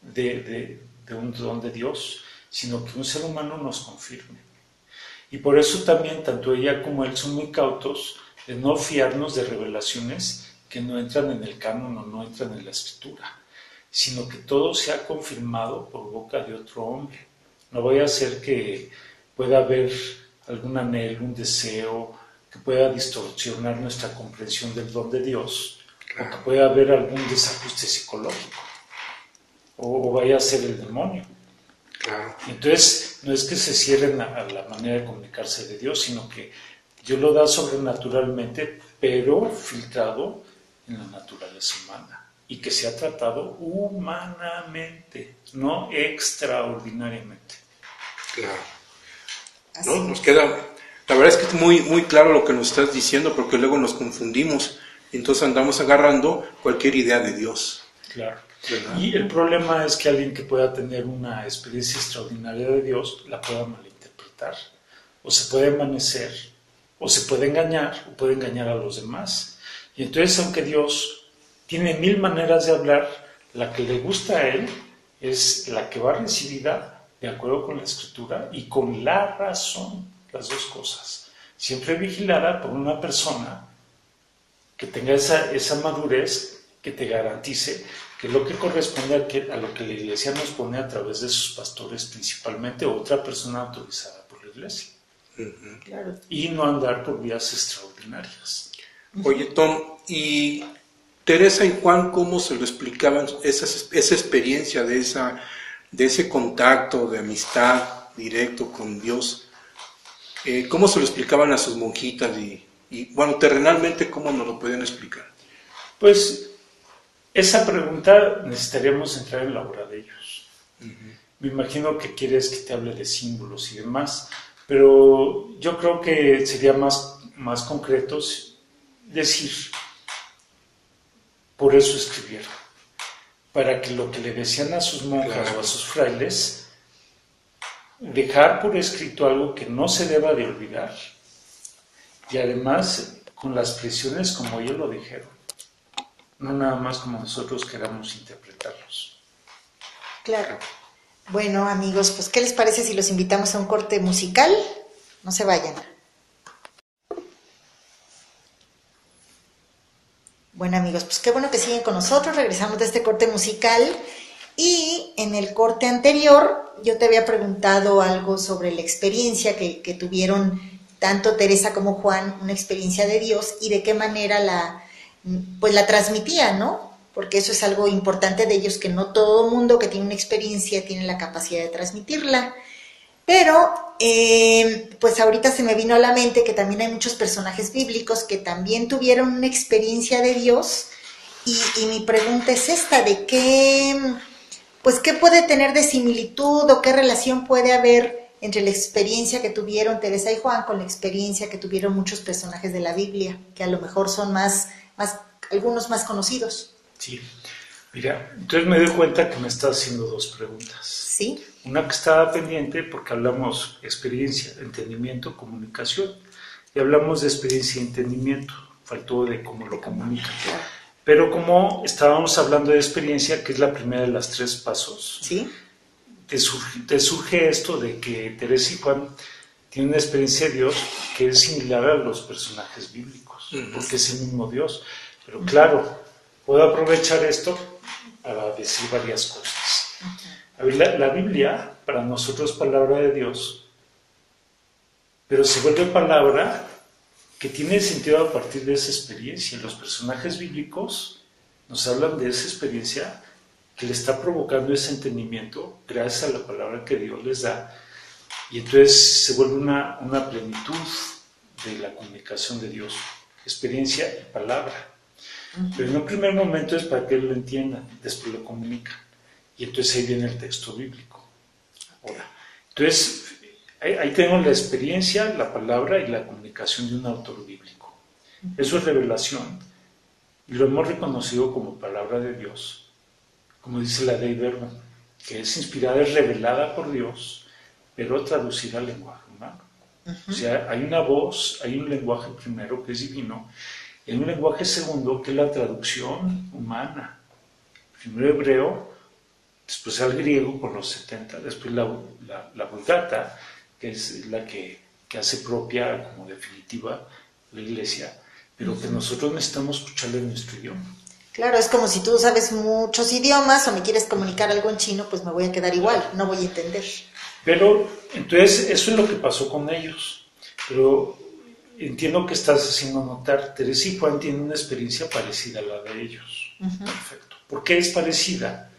de, 0.01 0.79
de 1.07 1.13
un 1.13 1.33
don 1.33 1.59
de 1.59 1.69
Dios, 1.69 2.23
sino 2.49 2.85
que 2.85 2.97
un 2.97 3.03
ser 3.03 3.25
humano 3.25 3.57
nos 3.57 3.81
confirme. 3.81 4.39
Y 5.29 5.39
por 5.39 5.59
eso 5.59 5.83
también 5.83 6.23
tanto 6.23 6.53
ella 6.53 6.81
como 6.81 7.03
él 7.03 7.17
son 7.17 7.35
muy 7.35 7.51
cautos 7.51 8.15
de 8.47 8.55
no 8.55 8.77
fiarnos 8.77 9.35
de 9.35 9.43
revelaciones 9.43 10.53
que 10.69 10.79
no 10.79 10.97
entran 10.97 11.31
en 11.31 11.43
el 11.43 11.57
canon 11.57 11.97
o 11.97 12.05
no 12.05 12.23
entran 12.23 12.57
en 12.57 12.63
la 12.63 12.71
escritura, 12.71 13.42
sino 13.93 14.27
que 14.27 14.39
todo 14.39 14.73
sea 14.73 15.05
confirmado 15.05 15.87
por 15.87 16.09
boca 16.09 16.39
de 16.39 16.55
otro 16.55 16.83
hombre. 16.83 17.27
No 17.69 17.83
voy 17.83 17.99
a 17.99 18.05
hacer 18.05 18.41
que 18.41 18.89
pueda 19.35 19.59
haber 19.59 19.93
algún 20.47 20.75
anhelo, 20.79 21.23
un 21.23 21.35
deseo, 21.35 22.11
que 22.51 22.57
pueda 22.57 22.91
distorsionar 22.91 23.77
nuestra 23.77 24.11
comprensión 24.15 24.73
del 24.73 24.91
don 24.91 25.11
de 25.11 25.21
Dios, 25.21 25.79
o 26.19 26.27
que 26.27 26.37
pueda 26.37 26.71
haber 26.71 26.91
algún 26.91 27.21
desajuste 27.29 27.85
psicológico, 27.85 28.61
o, 29.77 30.11
vaya 30.11 30.37
a 30.37 30.39
ser 30.39 30.63
el 30.63 30.77
demonio. 30.79 31.23
Entonces, 32.47 33.19
no 33.21 33.31
es 33.31 33.43
que 33.43 33.55
se 33.55 33.75
cierren 33.75 34.19
a, 34.21 34.43
la 34.45 34.63
manera 34.69 35.01
de 35.01 35.05
comunicarse 35.05 35.67
de 35.67 35.77
Dios, 35.77 36.01
sino 36.01 36.27
que 36.27 36.51
Dios 37.05 37.19
lo 37.19 37.31
da 37.31 37.45
sobrenaturalmente, 37.45 38.81
pero 38.99 39.51
filtrado 39.51 40.43
en 40.87 40.97
la 40.97 41.05
naturaleza 41.19 41.75
humana 41.85 42.22
y 42.47 42.57
que 42.57 42.71
se 42.71 42.87
ha 42.87 42.95
tratado 42.95 43.57
humanamente, 43.59 45.37
no 45.53 45.89
extraordinariamente. 45.91 47.55
Claro. 48.35 48.61
¿No? 49.85 50.03
Nos 50.03 50.21
queda, 50.21 50.43
la 51.07 51.15
verdad 51.15 51.27
es 51.29 51.37
que 51.37 51.45
es 51.45 51.53
muy, 51.53 51.81
muy 51.81 52.03
claro 52.03 52.33
lo 52.33 52.45
que 52.45 52.53
nos 52.53 52.69
estás 52.69 52.93
diciendo, 52.93 53.35
porque 53.35 53.57
luego 53.57 53.77
nos 53.77 53.93
confundimos, 53.93 54.79
entonces 55.11 55.43
andamos 55.43 55.79
agarrando 55.79 56.47
cualquier 56.61 56.95
idea 56.95 57.19
de 57.19 57.33
Dios. 57.33 57.83
Claro. 58.13 58.39
Y 58.97 59.15
el 59.15 59.27
problema 59.27 59.85
es 59.85 59.97
que 59.97 60.09
alguien 60.09 60.33
que 60.33 60.43
pueda 60.43 60.71
tener 60.71 61.05
una 61.05 61.43
experiencia 61.43 61.97
extraordinaria 61.97 62.67
de 62.67 62.81
Dios 62.81 63.25
la 63.27 63.41
pueda 63.41 63.65
malinterpretar, 63.65 64.55
o 65.21 65.29
se 65.29 65.51
puede 65.51 65.67
amanecer, 65.67 66.31
o 66.99 67.09
se 67.09 67.21
puede 67.27 67.47
engañar, 67.47 68.05
o 68.09 68.15
puede 68.15 68.33
engañar 68.33 68.69
a 68.69 68.75
los 68.75 69.01
demás. 69.01 69.59
Y 69.95 70.03
entonces, 70.03 70.39
aunque 70.39 70.63
Dios 70.63 71.22
tiene 71.73 71.95
mil 71.95 72.19
maneras 72.19 72.67
de 72.67 72.73
hablar, 72.73 73.09
la 73.55 73.73
que 73.73 73.81
le 73.81 73.97
gusta 73.97 74.37
a 74.37 74.47
Él 74.47 74.69
es 75.19 75.69
la 75.69 75.89
que 75.89 75.99
va 75.99 76.13
recibida 76.13 77.07
de 77.19 77.29
acuerdo 77.29 77.65
con 77.65 77.77
la 77.77 77.83
escritura 77.83 78.47
y 78.51 78.69
con 78.69 79.03
la 79.03 79.35
razón, 79.37 80.07
las 80.31 80.49
dos 80.49 80.65
cosas. 80.67 81.31
Siempre 81.57 81.95
vigilada 81.95 82.61
por 82.61 82.69
una 82.69 83.01
persona 83.01 83.65
que 84.77 84.85
tenga 84.85 85.13
esa, 85.13 85.51
esa 85.51 85.81
madurez 85.81 86.63
que 86.79 86.91
te 86.91 87.07
garantice 87.07 87.83
que 88.21 88.29
lo 88.29 88.45
que 88.45 88.53
corresponde 88.53 89.15
a, 89.15 89.57
lo 89.57 89.73
que 89.73 89.87
la 89.87 89.93
iglesia 89.93 90.31
nos 90.31 90.51
pone 90.51 90.77
a 90.77 90.87
través 90.87 91.21
de 91.21 91.29
sus 91.29 91.55
pastores 91.55 92.05
principalmente, 92.05 92.85
otra 92.85 93.23
persona 93.23 93.61
autorizada 93.61 94.27
por 94.27 94.45
la 94.45 94.51
iglesia. 94.51 94.89
Y 96.29 96.49
no 96.49 96.65
andar 96.65 97.03
por 97.03 97.19
vías 97.19 97.51
extraordinarias. 97.51 98.71
Oye, 99.23 99.45
Tom, 99.45 99.97
¿y 100.07 100.63
Teresa 101.23 101.65
y 101.65 101.79
Juan 101.81 102.11
cómo 102.11 102.39
se 102.39 102.55
lo 102.55 102.61
explicaban 102.61 103.27
esa, 103.43 103.65
esa 103.65 104.15
experiencia 104.15 104.83
de, 104.83 104.99
esa, 104.99 105.41
de 105.91 106.05
ese 106.05 106.27
contacto, 106.27 107.07
de 107.07 107.19
amistad 107.19 107.81
directo 108.15 108.71
con 108.71 108.99
Dios? 108.99 109.47
Eh, 110.45 110.67
¿Cómo 110.67 110.87
se 110.87 110.99
lo 110.99 111.05
explicaban 111.05 111.53
a 111.53 111.57
sus 111.57 111.77
monjitas? 111.77 112.37
Y, 112.37 112.63
y, 112.89 113.05
bueno, 113.13 113.35
terrenalmente, 113.35 114.09
¿cómo 114.09 114.31
nos 114.31 114.45
lo 114.45 114.59
podían 114.59 114.81
explicar? 114.81 115.25
Pues 115.97 116.49
esa 117.33 117.65
pregunta 117.65 118.43
necesitaríamos 118.45 119.17
entrar 119.17 119.43
en 119.43 119.53
la 119.53 119.61
obra 119.61 119.85
de 119.85 119.99
ellos. 119.99 120.47
Me 121.39 121.47
imagino 121.47 121.97
que 121.97 122.13
quieres 122.13 122.49
que 122.49 122.57
te 122.57 122.73
hable 122.73 122.93
de 122.93 123.05
símbolos 123.05 123.71
y 123.71 123.77
demás, 123.77 124.29
pero 124.67 125.57
yo 125.59 125.77
creo 125.77 126.01
que 126.01 126.45
sería 126.45 126.73
más, 126.73 127.19
más 127.37 127.63
concreto 127.63 128.19
decir, 129.05 129.51
por 131.63 131.73
eso 131.73 131.95
escribieron, 131.95 132.51
para 133.53 133.79
que 133.79 133.91
lo 133.91 134.11
que 134.11 134.19
le 134.19 134.33
decían 134.33 134.73
a 134.73 134.81
sus 134.81 135.03
monjas 135.03 135.49
o 135.55 135.61
a 135.61 135.63
sus 135.63 135.85
frailes, 135.85 136.65
dejar 137.99 138.59
por 138.61 138.75
escrito 138.75 139.25
algo 139.25 139.55
que 139.55 139.67
no 139.67 139.87
se 139.87 140.09
deba 140.09 140.33
de 140.33 140.45
olvidar 140.45 140.93
y 142.29 142.37
además 142.37 143.15
con 143.33 143.55
las 143.55 143.75
presiones 143.75 144.33
como 144.33 144.59
ellos 144.59 144.77
lo 144.77 144.89
dijeron 144.89 145.29
no 146.39 146.51
nada 146.51 146.75
más 146.75 146.97
como 146.97 147.17
nosotros 147.19 147.63
queramos 147.63 148.13
interpretarlos. 148.17 149.21
Claro. 150.25 150.59
Bueno, 151.29 151.69
amigos, 151.69 152.11
pues 152.11 152.27
¿qué 152.27 152.41
les 152.41 152.51
parece 152.51 152.83
si 152.83 152.93
los 152.93 153.09
invitamos 153.09 153.55
a 153.55 153.59
un 153.59 153.67
corte 153.67 154.01
musical? 154.01 154.53
No 155.23 155.31
se 155.31 155.45
vayan. 155.45 155.92
Bueno, 160.55 160.77
amigos, 160.77 161.03
pues 161.03 161.17
qué 161.17 161.31
bueno 161.31 161.49
que 161.49 161.57
siguen 161.57 161.81
con 161.81 161.95
nosotros. 161.95 162.35
Regresamos 162.35 162.77
de 162.77 162.85
este 162.85 163.01
corte 163.01 163.25
musical. 163.25 163.81
Y 164.55 165.13
en 165.17 165.33
el 165.33 165.55
corte 165.55 165.87
anterior 165.87 166.75
yo 166.83 166.99
te 166.99 167.05
había 167.05 167.25
preguntado 167.25 168.03
algo 168.03 168.37
sobre 168.37 168.71
la 168.71 168.81
experiencia 168.81 169.55
que, 169.55 169.97
tuvieron 169.99 170.61
tanto 170.99 171.35
Teresa 171.37 171.73
como 171.73 171.95
Juan, 171.95 172.37
una 172.39 172.53
experiencia 172.53 173.07
de 173.07 173.19
Dios 173.19 173.55
y 173.61 173.69
de 173.69 173.81
qué 173.81 173.95
manera 173.95 174.39
la, 174.39 174.83
pues 175.59 175.73
la 175.73 175.87
transmitía, 175.87 176.53
¿no? 176.53 176.93
Porque 177.15 177.39
eso 177.39 177.51
es 177.51 177.63
algo 177.63 177.87
importante 177.87 178.45
de 178.45 178.53
ellos, 178.53 178.77
que 178.77 178.89
no 178.89 179.07
todo 179.07 179.49
mundo 179.49 179.79
que 179.79 179.87
tiene 179.87 180.05
una 180.05 180.13
experiencia 180.13 180.85
tiene 180.85 181.07
la 181.07 181.17
capacidad 181.17 181.63
de 181.63 181.69
transmitirla. 181.69 182.53
Pero, 183.25 183.95
eh, 183.99 184.89
pues 184.99 185.19
ahorita 185.19 185.51
se 185.51 185.63
me 185.63 185.75
vino 185.75 185.95
a 185.95 185.99
la 185.99 186.13
mente 186.13 186.43
que 186.43 186.53
también 186.53 186.81
hay 186.81 186.89
muchos 186.89 187.13
personajes 187.15 187.71
bíblicos 187.71 188.23
que 188.23 188.37
también 188.37 188.87
tuvieron 188.87 189.33
una 189.33 189.47
experiencia 189.47 190.21
de 190.21 190.33
Dios 190.35 190.87
Y, 191.45 191.57
y 191.81 191.85
mi 191.87 192.01
pregunta 192.01 192.51
es 192.53 192.69
esta, 192.69 193.01
de 193.03 193.25
qué, 193.25 193.99
pues, 194.81 194.99
qué 194.99 195.13
puede 195.13 195.43
tener 195.43 195.73
de 195.73 195.83
similitud 195.83 196.69
o 196.71 196.81
qué 196.81 196.93
relación 196.93 197.45
puede 197.45 197.73
haber 197.73 198.29
entre 198.41 198.61
la 198.61 198.69
experiencia 198.69 199.41
que 199.41 199.49
tuvieron 199.49 199.99
Teresa 199.99 200.31
y 200.31 200.37
Juan 200.37 200.63
con 200.63 200.77
la 200.77 200.83
experiencia 200.85 201.49
que 201.49 201.57
tuvieron 201.57 201.93
muchos 201.93 202.19
personajes 202.21 202.73
de 202.73 202.79
la 202.81 202.93
Biblia, 202.93 203.39
que 203.55 203.63
a 203.63 203.67
lo 203.67 203.79
mejor 203.79 204.09
son 204.09 204.33
más, 204.33 204.69
más 204.97 205.19
algunos 205.51 205.89
más 205.89 206.03
conocidos. 206.05 206.75
Sí. 206.97 207.21
Mira, 207.93 208.31
entonces 208.37 208.67
me 208.67 208.79
doy 208.79 208.89
cuenta 208.95 209.29
que 209.29 209.37
me 209.37 209.47
está 209.47 209.69
haciendo 209.69 210.07
dos 210.07 210.27
preguntas. 210.37 210.79
¿Sí? 210.81 211.43
Una 211.65 211.83
que 211.83 211.93
estaba 211.93 212.31
pendiente 212.31 212.83
porque 212.83 213.13
hablamos 213.13 213.79
experiencia, 213.81 214.53
entendimiento, 214.59 215.37
comunicación. 215.37 216.11
Y 216.75 216.79
hablamos 216.79 217.21
de 217.21 217.27
experiencia 217.27 217.81
y 217.81 217.85
entendimiento. 217.85 218.53
Faltó 218.83 219.25
de 219.25 219.43
cómo 219.43 219.67
lo 219.67 219.79
comunican. 219.79 220.31
Pero 221.03 221.31
como 221.31 221.83
estábamos 221.85 222.37
hablando 222.37 222.71
de 222.71 222.77
experiencia, 222.77 223.43
que 223.43 223.53
es 223.53 223.59
la 223.59 223.73
primera 223.73 224.03
de 224.03 224.09
las 224.09 224.29
tres 224.29 224.55
pasos, 224.55 225.19
¿Sí? 225.21 225.49
te 226.27 226.37
surge, 226.37 226.79
te 226.87 226.99
surge 226.99 227.49
esto 227.49 227.77
de 227.77 227.99
que 227.99 228.35
Teresa 228.39 228.73
y 228.73 228.77
Juan 228.77 229.09
tienen 229.69 229.89
una 229.89 229.97
experiencia 229.97 230.47
de 230.47 230.53
Dios 230.53 230.75
que 231.17 231.29
es 231.29 231.39
similar 231.39 231.83
a 231.85 231.95
los 231.95 232.21
personajes 232.21 232.91
bíblicos, 232.91 233.49
porque 233.73 233.95
es 233.97 234.09
el 234.11 234.21
mismo 234.21 234.49
Dios. 234.49 234.83
Pero 235.25 235.41
claro, 235.41 235.99
puedo 236.45 236.63
aprovechar 236.63 237.23
esto 237.25 237.57
para 238.21 238.51
decir 238.55 238.89
varias 238.91 239.27
cosas. 239.27 239.82
La, 240.59 240.97
la 240.97 241.09
Biblia 241.09 241.73
para 241.85 242.03
nosotros 242.03 242.51
es 242.51 242.57
palabra 242.57 242.99
de 242.99 243.11
Dios, 243.11 243.65
pero 245.27 245.43
se 245.43 245.61
vuelve 245.61 245.85
palabra 245.85 246.67
que 247.39 247.49
tiene 247.49 247.79
sentido 247.79 248.19
a 248.25 248.31
partir 248.31 248.63
de 248.63 248.73
esa 248.73 248.91
experiencia. 248.91 249.57
Los 249.59 249.75
personajes 249.75 250.37
bíblicos 250.37 251.23
nos 251.67 251.87
hablan 251.87 252.17
de 252.17 252.29
esa 252.29 252.47
experiencia 252.47 253.21
que 253.75 253.85
le 253.85 253.93
está 253.93 254.21
provocando 254.21 254.73
ese 254.73 254.91
entendimiento 254.91 255.79
gracias 255.87 256.29
a 256.29 256.37
la 256.37 256.45
palabra 256.45 256.85
que 256.85 256.95
Dios 256.97 257.23
les 257.25 257.41
da. 257.41 257.75
Y 258.51 258.59
entonces 258.59 259.25
se 259.25 259.33
vuelve 259.33 259.55
una, 259.55 259.97
una 260.01 260.29
plenitud 260.29 260.75
de 261.65 261.79
la 261.79 261.93
comunicación 261.95 262.61
de 262.61 262.69
Dios, 262.69 262.95
experiencia 263.43 264.05
y 264.07 264.31
palabra. 264.31 264.73
Pero 265.75 265.89
en 265.89 265.95
un 265.97 266.05
primer 266.05 266.33
momento 266.33 266.75
es 266.75 266.83
para 266.83 267.07
que 267.07 267.17
lo 267.17 267.33
entiendan, 267.33 267.87
después 268.01 268.33
lo 268.33 268.43
comunican. 268.43 268.95
Y 269.57 269.65
entonces 269.65 269.95
ahí 269.95 270.05
viene 270.05 270.25
el 270.25 270.37
texto 270.37 270.73
bíblico. 270.73 271.25
Ahora, 272.03 272.25
entonces, 272.69 273.35
ahí, 273.79 274.11
tenemos 274.15 274.45
la 274.45 274.51
experiencia, 274.51 275.33
la 275.33 275.53
palabra 275.53 275.99
y 275.99 276.07
la 276.07 276.25
comunicación 276.25 276.89
de 276.89 276.95
un 276.95 277.05
autor 277.05 277.45
bíblico. 277.45 277.93
Eso 278.57 278.77
es 278.77 278.83
revelación. 278.83 279.59
Y 280.47 280.53
lo 280.53 280.65
hemos 280.65 280.87
reconocido 280.87 281.53
como 281.53 281.79
palabra 281.79 282.19
de 282.19 282.33
Dios, 282.33 282.89
como 283.61 283.79
dice 283.79 284.05
la 284.05 284.17
Dei 284.17 284.33
Verbo, 284.33 284.69
que 285.25 285.41
es 285.41 285.57
inspirada, 285.57 286.01
es 286.01 286.13
revelada 286.13 286.75
por 286.75 286.91
Dios, 286.91 287.47
pero 287.95 288.23
traducida 288.23 288.79
al 288.79 288.87
lenguaje 288.87 289.23
humano. 289.35 289.61
O 290.27 290.33
sea, 290.33 290.67
hay 290.69 290.83
una 290.83 290.99
voz, 290.99 291.61
hay 291.63 291.77
un 291.77 291.89
lenguaje 291.89 292.29
primero 292.41 292.83
que 292.83 292.91
es 292.91 292.99
divino, 292.99 293.49
y 294.05 294.11
hay 294.11 294.17
un 294.17 294.27
lenguaje 294.27 294.65
segundo 294.65 295.21
que 295.21 295.31
es 295.31 295.37
la 295.37 295.49
traducción 295.49 296.49
humana. 296.51 297.19
Primero 298.01 298.29
hebreo, 298.29 298.92
después 299.73 299.99
al 300.01 300.15
griego 300.15 300.61
con 300.61 300.73
los 300.73 300.87
70, 300.87 301.39
después 301.39 301.73
la, 301.73 301.83
la, 302.27 302.51
la 302.55 302.65
vulgata, 302.65 303.39
que 303.79 303.91
es 303.91 304.27
la 304.27 304.45
que, 304.45 304.79
que, 305.07 305.17
hace 305.17 305.37
propia 305.37 306.13
como 306.13 306.27
definitiva 306.27 307.07
la 307.51 307.61
iglesia, 307.61 308.13
pero 308.55 308.79
que 308.79 308.87
nosotros 308.87 309.33
necesitamos 309.33 309.79
escucharle 309.79 310.19
en 310.19 310.29
nuestro 310.29 310.59
idioma. 310.59 310.83
Claro, 311.31 311.57
es 311.57 311.67
como 311.67 311.87
si 311.87 312.01
tú 312.01 312.19
sabes 312.19 312.51
muchos 312.51 313.11
idiomas 313.11 313.67
o 313.67 313.71
me 313.71 313.81
quieres 313.81 314.03
comunicar 314.03 314.51
algo 314.51 314.69
en 314.69 314.77
chino, 314.77 315.07
pues 315.09 315.25
me 315.25 315.31
voy 315.31 315.45
a 315.45 315.51
quedar 315.51 315.73
igual, 315.73 316.11
no 316.13 316.27
voy 316.27 316.37
a 316.37 316.41
entender. 316.41 316.83
Pero 317.43 317.89
entonces 318.13 318.69
eso 318.69 318.91
es 318.91 318.97
lo 318.97 319.07
que 319.07 319.15
pasó 319.15 319.49
con 319.49 319.67
ellos. 319.71 320.27
Pero 320.69 321.17
entiendo 321.79 322.27
que 322.27 322.35
estás 322.35 322.69
haciendo 322.69 323.03
notar, 323.03 323.55
Teresa 323.55 323.87
y 323.87 323.97
Juan 323.97 324.19
tienen 324.19 324.41
una 324.41 324.53
experiencia 324.53 325.09
parecida 325.09 325.59
a 325.59 325.63
la 325.63 325.81
de 325.81 325.99
ellos. 325.99 326.53
Uh 326.59 326.67
-huh. 326.67 326.85
Perfecto. 326.85 327.35
¿Por 327.47 327.63
qué 327.63 327.79
es 327.79 327.89
parecida? 327.89 328.69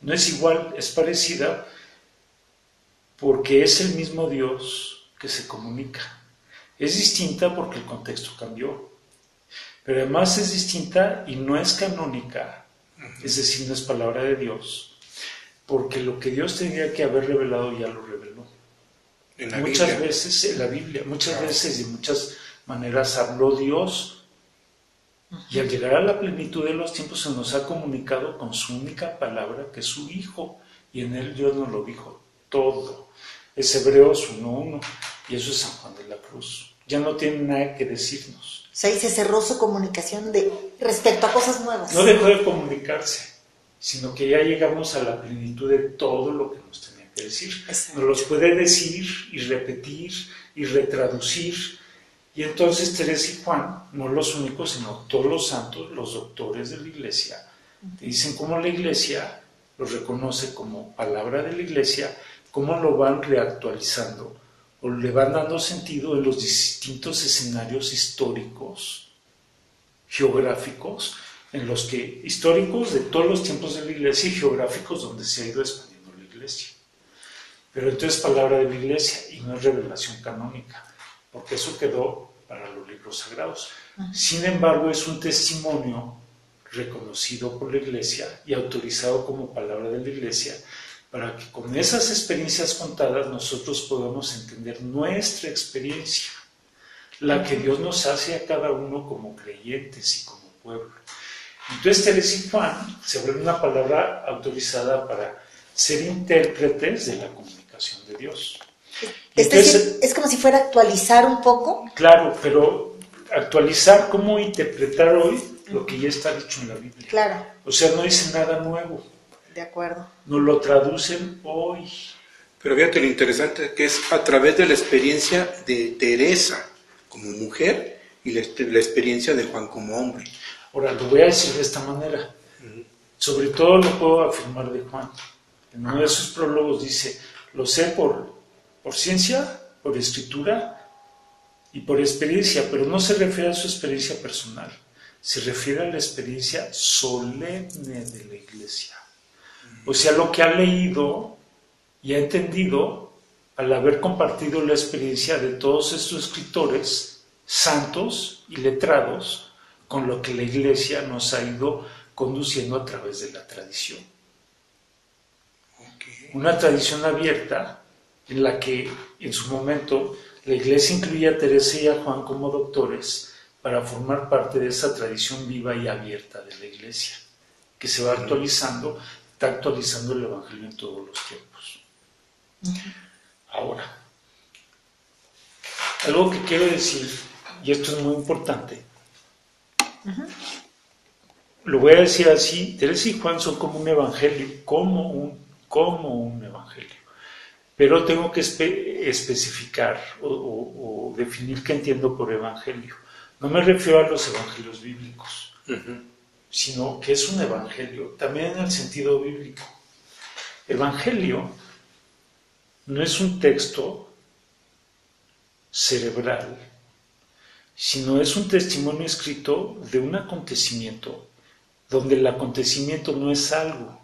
No 0.00 0.12
es 0.12 0.28
igual, 0.28 0.74
es 0.76 0.90
parecida 0.90 1.66
porque 3.16 3.62
es 3.62 3.80
el 3.80 3.94
mismo 3.94 4.28
Dios 4.28 5.10
que 5.18 5.28
se 5.28 5.46
comunica. 5.46 6.00
Es 6.78 6.96
distinta 6.96 7.54
porque 7.54 7.78
el 7.78 7.84
contexto 7.84 8.32
cambió. 8.38 8.90
Pero 9.84 10.00
además 10.00 10.36
es 10.38 10.52
distinta 10.52 11.24
y 11.28 11.36
no 11.36 11.56
es 11.56 11.74
canónica, 11.74 12.66
es 13.22 13.36
decir, 13.36 13.68
no 13.68 13.74
es 13.74 13.82
palabra 13.82 14.24
de 14.24 14.34
Dios, 14.34 14.98
porque 15.64 16.00
lo 16.02 16.18
que 16.18 16.32
Dios 16.32 16.58
tenía 16.58 16.92
que 16.92 17.04
haber 17.04 17.28
revelado 17.28 17.78
ya 17.78 17.86
lo 17.86 18.04
reveló. 18.04 18.44
muchas 19.60 19.90
Biblia. 19.90 20.06
veces 20.08 20.44
en 20.44 20.58
la 20.58 20.66
Biblia, 20.66 21.02
muchas 21.06 21.34
claro. 21.34 21.46
veces 21.46 21.78
y 21.78 21.84
de 21.84 21.90
muchas 21.90 22.36
maneras 22.66 23.16
habló 23.16 23.54
Dios 23.54 24.15
y 25.50 25.58
al 25.58 25.68
llegar 25.68 25.94
a 25.94 26.00
la 26.00 26.18
plenitud 26.18 26.64
de 26.64 26.74
los 26.74 26.92
tiempos 26.92 27.20
se 27.22 27.30
nos 27.30 27.54
ha 27.54 27.66
comunicado 27.66 28.38
con 28.38 28.54
su 28.54 28.76
única 28.76 29.18
palabra, 29.18 29.66
que 29.72 29.80
es 29.80 29.86
su 29.86 30.08
Hijo, 30.08 30.60
y 30.92 31.02
en 31.02 31.14
él 31.14 31.34
Dios 31.34 31.54
nos 31.54 31.70
lo 31.70 31.82
dijo 31.82 32.20
todo. 32.48 33.08
Es 33.54 33.74
Hebreos 33.74 34.30
1.1 34.40 34.80
y 35.28 35.36
eso 35.36 35.50
es 35.50 35.58
San 35.58 35.72
Juan 35.72 35.94
de 35.96 36.08
la 36.08 36.16
Cruz. 36.16 36.74
Ya 36.86 37.00
no 37.00 37.16
tiene 37.16 37.38
nada 37.38 37.74
que 37.74 37.84
decirnos. 37.84 38.66
O 38.66 38.78
sea, 38.78 38.90
ahí 38.90 38.98
se 38.98 39.10
cerró 39.10 39.40
su 39.40 39.58
comunicación 39.58 40.30
de, 40.32 40.52
respecto 40.78 41.26
a 41.26 41.32
cosas 41.32 41.64
nuevas. 41.64 41.92
No 41.94 42.04
dejó 42.04 42.26
de 42.26 42.44
comunicarse, 42.44 43.32
sino 43.78 44.14
que 44.14 44.28
ya 44.28 44.38
llegamos 44.38 44.94
a 44.94 45.02
la 45.02 45.20
plenitud 45.20 45.70
de 45.70 45.78
todo 45.78 46.30
lo 46.30 46.52
que 46.52 46.58
nos 46.58 46.80
tenía 46.82 47.10
que 47.14 47.24
decir. 47.24 47.64
Exacto. 47.66 48.00
Nos 48.00 48.08
los 48.08 48.22
puede 48.22 48.54
decir 48.54 49.06
y 49.32 49.38
repetir 49.38 50.12
y 50.54 50.64
retraducir. 50.66 51.78
Y 52.36 52.42
entonces 52.42 52.94
Teresa 52.94 53.32
y 53.32 53.42
Juan, 53.42 53.84
no 53.92 54.08
los 54.08 54.34
únicos, 54.34 54.72
sino 54.72 55.06
todos 55.08 55.24
los 55.24 55.48
santos, 55.48 55.90
los 55.92 56.12
doctores 56.12 56.68
de 56.68 56.76
la 56.76 56.88
iglesia, 56.88 57.48
dicen 57.98 58.36
cómo 58.36 58.58
la 58.58 58.68
iglesia 58.68 59.40
los 59.78 59.90
reconoce 59.90 60.52
como 60.52 60.94
palabra 60.94 61.42
de 61.42 61.52
la 61.52 61.62
iglesia, 61.62 62.14
cómo 62.50 62.78
lo 62.78 62.98
van 62.98 63.22
reactualizando 63.22 64.36
o 64.82 64.90
le 64.90 65.10
van 65.12 65.32
dando 65.32 65.58
sentido 65.58 66.14
en 66.14 66.24
los 66.24 66.42
distintos 66.42 67.24
escenarios 67.24 67.94
históricos, 67.94 69.08
geográficos, 70.06 71.16
en 71.54 71.66
los 71.66 71.84
que 71.84 72.20
históricos 72.22 72.92
de 72.92 73.00
todos 73.00 73.26
los 73.26 73.42
tiempos 73.44 73.76
de 73.76 73.86
la 73.86 73.92
iglesia 73.92 74.28
y 74.28 74.34
geográficos 74.34 75.02
donde 75.02 75.24
se 75.24 75.42
ha 75.42 75.46
ido 75.46 75.62
expandiendo 75.62 76.12
la 76.14 76.24
iglesia. 76.24 76.68
Pero 77.72 77.88
entonces 77.88 78.20
palabra 78.20 78.58
de 78.58 78.68
la 78.68 78.74
iglesia 78.74 79.34
y 79.34 79.40
no 79.40 79.56
es 79.56 79.62
revelación 79.62 80.20
canónica, 80.22 80.84
porque 81.32 81.54
eso 81.54 81.78
quedó 81.78 82.25
para 82.48 82.70
los 82.70 82.88
libros 82.88 83.18
sagrados. 83.18 83.70
Sin 84.12 84.44
embargo, 84.44 84.90
es 84.90 85.06
un 85.06 85.20
testimonio 85.20 86.16
reconocido 86.72 87.58
por 87.58 87.72
la 87.72 87.78
iglesia 87.78 88.42
y 88.44 88.54
autorizado 88.54 89.24
como 89.24 89.52
palabra 89.52 89.90
de 89.90 89.98
la 89.98 90.08
iglesia 90.08 90.54
para 91.10 91.36
que 91.36 91.50
con 91.50 91.74
esas 91.76 92.10
experiencias 92.10 92.74
contadas 92.74 93.28
nosotros 93.28 93.82
podamos 93.82 94.34
entender 94.34 94.82
nuestra 94.82 95.48
experiencia, 95.48 96.30
la 97.20 97.42
que 97.42 97.56
Dios 97.56 97.78
nos 97.78 98.04
hace 98.06 98.34
a 98.34 98.44
cada 98.44 98.70
uno 98.72 99.06
como 99.06 99.34
creyentes 99.34 100.22
y 100.22 100.24
como 100.26 100.48
pueblo. 100.62 100.92
Entonces 101.70 102.04
Teresa 102.04 102.36
y 102.36 102.50
Juan 102.50 103.00
se 103.04 103.20
vuelve 103.20 103.40
una 103.40 103.60
palabra 103.60 104.24
autorizada 104.26 105.06
para 105.08 105.42
ser 105.74 106.02
intérpretes 106.02 107.06
de 107.06 107.16
la 107.16 107.28
comunicación 107.28 108.06
de 108.06 108.16
Dios. 108.16 108.58
Es 109.36 109.46
Entonces, 109.46 109.72
decir, 109.84 109.98
es 110.02 110.14
como 110.14 110.28
si 110.28 110.38
fuera 110.38 110.56
actualizar 110.56 111.26
un 111.26 111.42
poco. 111.42 111.84
Claro, 111.94 112.34
pero 112.42 112.96
actualizar 113.34 114.08
cómo 114.08 114.38
interpretar 114.38 115.14
hoy 115.14 115.42
lo 115.68 115.84
que 115.84 115.98
ya 115.98 116.08
está 116.08 116.34
dicho 116.34 116.62
en 116.62 116.68
la 116.68 116.74
Biblia. 116.74 117.06
Claro. 117.08 117.46
O 117.66 117.70
sea, 117.70 117.90
no 117.94 118.02
dice 118.02 118.32
nada 118.32 118.60
nuevo. 118.60 119.04
De 119.54 119.60
acuerdo. 119.60 120.08
Nos 120.24 120.40
lo 120.40 120.58
traducen 120.58 121.40
hoy. 121.44 121.90
Pero 122.62 122.76
fíjate 122.76 123.00
lo 123.00 123.06
interesante 123.06 123.74
que 123.74 123.84
es 123.84 124.00
a 124.10 124.24
través 124.24 124.56
de 124.56 124.66
la 124.66 124.74
experiencia 124.74 125.48
de 125.66 125.96
Teresa 125.98 126.66
como 127.08 127.30
mujer 127.32 128.00
y 128.24 128.32
la, 128.32 128.40
la 128.40 128.78
experiencia 128.78 129.34
de 129.34 129.44
Juan 129.44 129.68
como 129.68 129.96
hombre. 129.96 130.24
Ahora, 130.72 130.92
lo 130.92 131.04
voy 131.08 131.20
a 131.20 131.26
decir 131.26 131.52
de 131.54 131.62
esta 131.62 131.80
manera. 131.80 132.34
Uh 132.60 132.64
-huh. 132.64 132.84
Sobre 133.18 133.48
todo 133.48 133.78
lo 133.78 133.98
puedo 133.98 134.28
afirmar 134.28 134.72
de 134.72 134.80
Juan. 134.80 135.10
En 135.74 135.86
uno 135.86 136.00
de 136.00 136.08
sus 136.08 136.34
prólogos 136.34 136.82
dice, 136.82 137.20
lo 137.52 137.66
sé 137.66 137.84
por, 137.96 138.35
por 138.86 138.94
ciencia, 138.94 139.60
por 139.82 139.98
escritura 139.98 140.88
y 141.72 141.80
por 141.80 141.98
experiencia, 141.98 142.68
pero 142.70 142.84
no 142.84 143.00
se 143.00 143.14
refiere 143.14 143.50
a 143.50 143.52
su 143.52 143.66
experiencia 143.66 144.14
personal, 144.22 144.70
se 145.20 145.40
refiere 145.40 145.80
a 145.80 145.90
la 145.90 145.96
experiencia 145.96 146.72
solemne 146.72 147.62
de 147.62 148.24
la 148.26 148.36
iglesia. 148.36 148.94
O 149.86 149.92
sea, 149.92 150.12
lo 150.12 150.30
que 150.30 150.40
ha 150.40 150.54
leído 150.54 151.36
y 152.00 152.14
ha 152.14 152.18
entendido 152.18 153.12
al 153.56 153.72
haber 153.72 153.98
compartido 153.98 154.64
la 154.64 154.74
experiencia 154.74 155.36
de 155.36 155.54
todos 155.54 155.92
estos 155.92 156.26
escritores 156.26 157.24
santos 157.44 158.44
y 158.48 158.58
letrados 158.58 159.50
con 159.88 160.06
lo 160.06 160.22
que 160.22 160.32
la 160.32 160.44
iglesia 160.44 161.02
nos 161.02 161.34
ha 161.34 161.42
ido 161.42 161.88
conduciendo 162.14 162.76
a 162.76 162.84
través 162.84 163.18
de 163.18 163.32
la 163.32 163.44
tradición. 163.48 163.98
Una 166.34 166.56
tradición 166.56 167.04
abierta 167.04 167.82
en 168.28 168.42
la 168.42 168.58
que 168.58 168.90
en 169.20 169.32
su 169.32 169.48
momento 169.48 170.16
la 170.44 170.54
iglesia 170.54 170.96
incluía 170.96 171.30
a 171.30 171.38
Teresa 171.38 171.80
y 171.80 171.88
a 171.88 172.02
Juan 172.02 172.22
como 172.22 172.50
doctores 172.50 173.34
para 173.62 173.82
formar 173.82 174.28
parte 174.28 174.58
de 174.58 174.68
esa 174.68 174.94
tradición 174.94 175.48
viva 175.48 175.74
y 175.74 175.88
abierta 175.88 176.40
de 176.42 176.56
la 176.56 176.66
iglesia, 176.66 177.16
que 177.78 177.88
se 177.88 178.04
va 178.04 178.12
actualizando, 178.12 179.00
está 179.32 179.48
actualizando 179.48 180.12
el 180.12 180.24
Evangelio 180.24 180.68
en 180.68 180.76
todos 180.76 181.06
los 181.06 181.18
tiempos. 181.26 181.80
Ahora, 183.50 183.96
algo 186.04 186.30
que 186.30 186.42
quiero 186.42 186.66
decir, 186.66 187.10
y 187.64 187.72
esto 187.72 187.96
es 187.96 188.02
muy 188.02 188.14
importante, 188.14 188.84
lo 191.64 191.80
voy 191.80 191.94
a 191.94 192.00
decir 192.02 192.28
así, 192.28 192.76
Teresa 192.78 193.08
y 193.08 193.18
Juan 193.18 193.40
son 193.40 193.56
como 193.58 193.80
un 193.80 193.88
evangelio, 193.88 194.46
como 194.64 195.10
un, 195.10 195.38
como 195.68 196.14
un 196.14 196.44
evangelio. 196.44 196.95
Pero 197.76 198.04
tengo 198.04 198.32
que 198.32 198.40
especificar 198.40 200.02
o, 200.22 201.14
definir 201.16 201.62
qué 201.62 201.74
entiendo 201.74 202.16
por 202.16 202.32
evangelio. 202.32 202.96
No 203.40 203.48
me 203.48 203.62
refiero 203.62 204.00
a 204.00 204.08
los 204.08 204.28
evangelios 204.28 204.80
bíblicos, 204.82 205.52
sino 206.50 206.98
que 207.00 207.12
es 207.12 207.28
un 207.28 207.40
evangelio, 207.40 208.16
también 208.18 208.52
en 208.52 208.64
el 208.64 208.70
sentido 208.70 209.20
bíblico. 209.20 209.62
Evangelio 210.66 211.50
no 212.86 213.02
es 213.02 213.20
un 213.20 213.38
texto 213.40 214.10
cerebral, 215.70 216.58
sino 217.74 218.20
es 218.20 218.36
un 218.36 218.48
testimonio 218.48 219.04
escrito 219.04 219.78
de 219.92 219.98
un 219.98 220.14
acontecimiento 220.16 221.28
donde 221.90 222.16
el 222.16 222.26
acontecimiento 222.26 223.12
no 223.12 223.30
es 223.30 223.52
algo, 223.52 224.00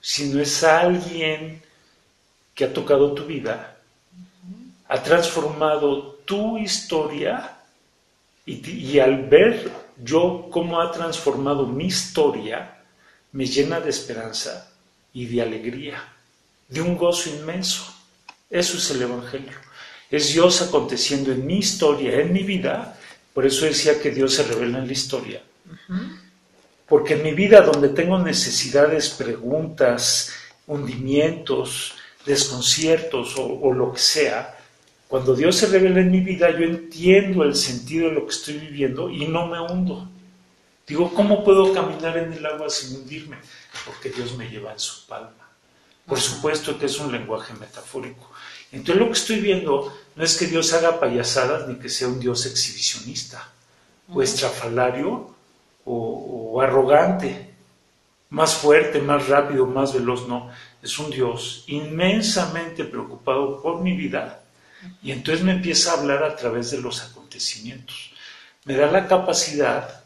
sino 0.00 0.40
es 0.40 0.62
alguien 0.62 1.62
que 2.58 2.64
ha 2.64 2.72
tocado 2.74 3.12
tu 3.12 3.24
vida, 3.24 3.78
ha 4.88 5.00
transformado 5.00 6.18
tu 6.24 6.58
historia 6.58 7.56
y, 8.44 8.98
al 8.98 9.28
ver 9.28 9.70
yo 10.02 10.48
cómo 10.50 10.80
ha 10.80 10.90
transformado 10.90 11.68
mi 11.68 11.86
historia, 11.86 12.82
me 13.30 13.46
llena 13.46 13.78
de 13.78 13.90
esperanza 13.90 14.72
y 15.12 15.26
de 15.26 15.40
alegría, 15.40 16.02
de 16.66 16.80
un 16.80 16.96
gozo 16.96 17.30
inmenso. 17.30 17.94
Eso 18.50 18.76
es 18.76 18.90
el 18.90 19.02
Evangelio. 19.02 19.56
Es 20.10 20.32
Dios 20.32 20.60
aconteciendo 20.60 21.30
en 21.30 21.46
mi 21.46 21.58
historia, 21.58 22.20
en 22.20 22.32
mi 22.32 22.42
vida. 22.42 22.98
Por 23.32 23.46
eso 23.46 23.66
decía 23.66 24.00
que 24.02 24.10
Dios 24.10 24.34
se 24.34 24.42
revela 24.42 24.78
en 24.78 24.86
la 24.88 24.92
historia. 24.92 25.40
Porque 26.88 27.14
en 27.14 27.22
mi 27.22 27.34
vida, 27.34 27.60
donde 27.60 27.90
tengo 27.90 28.18
necesidades, 28.18 29.10
preguntas, 29.10 30.32
hundimientos, 30.66 31.94
desconciertos 32.24 33.34
o, 33.36 33.72
lo 33.72 33.92
que 33.92 34.00
sea, 34.00 34.56
cuando 35.08 35.34
Dios 35.34 35.56
se 35.56 35.66
revela 35.66 36.00
en 36.00 36.10
mi 36.10 36.20
vida, 36.20 36.50
yo 36.50 36.64
entiendo 36.64 37.42
el 37.42 37.54
sentido 37.54 38.08
de 38.08 38.14
lo 38.14 38.26
que 38.26 38.32
estoy 38.32 38.58
viviendo 38.58 39.08
y 39.08 39.26
no 39.26 39.46
me 39.46 39.60
hundo. 39.60 40.08
Digo, 40.86 41.12
¿cómo 41.14 41.44
puedo 41.44 41.72
caminar 41.72 42.16
en 42.18 42.32
el 42.32 42.44
agua 42.44 42.68
sin 42.68 42.96
hundirme? 42.96 43.36
Porque 43.84 44.10
Dios 44.10 44.36
me 44.36 44.48
lleva 44.48 44.72
en 44.72 44.78
su 44.78 45.06
palma. 45.06 45.48
Por 46.06 46.20
supuesto 46.20 46.78
que 46.78 46.86
es 46.86 46.98
un 46.98 47.12
lenguaje 47.12 47.54
metafórico. 47.54 48.30
Entonces 48.72 48.96
lo 48.96 49.06
que 49.06 49.18
estoy 49.18 49.40
viendo 49.40 49.94
no 50.14 50.24
es 50.24 50.36
que 50.36 50.46
Dios 50.46 50.72
haga 50.72 51.00
payasadas 51.00 51.68
ni 51.68 51.76
que 51.76 51.88
sea 51.88 52.08
un 52.08 52.20
Dios 52.20 52.44
exhibicionista 52.46 53.50
o 54.12 54.22
estrafalario 54.22 55.34
o, 55.84 56.52
o 56.52 56.60
arrogante, 56.60 57.47
más 58.30 58.54
fuerte, 58.54 59.00
más 59.00 59.28
rápido, 59.28 59.66
más 59.66 59.94
veloz, 59.94 60.28
no. 60.28 60.50
Es 60.82 60.98
un 60.98 61.10
Dios 61.10 61.64
inmensamente 61.66 62.84
preocupado 62.84 63.60
por 63.62 63.80
mi 63.80 63.96
vida 63.96 64.42
y 65.02 65.12
entonces 65.12 65.44
me 65.44 65.52
empieza 65.52 65.90
a 65.90 66.00
hablar 66.00 66.22
a 66.22 66.36
través 66.36 66.70
de 66.70 66.80
los 66.80 67.02
acontecimientos. 67.02 68.12
Me 68.64 68.74
da 68.74 68.90
la 68.90 69.06
capacidad 69.08 70.02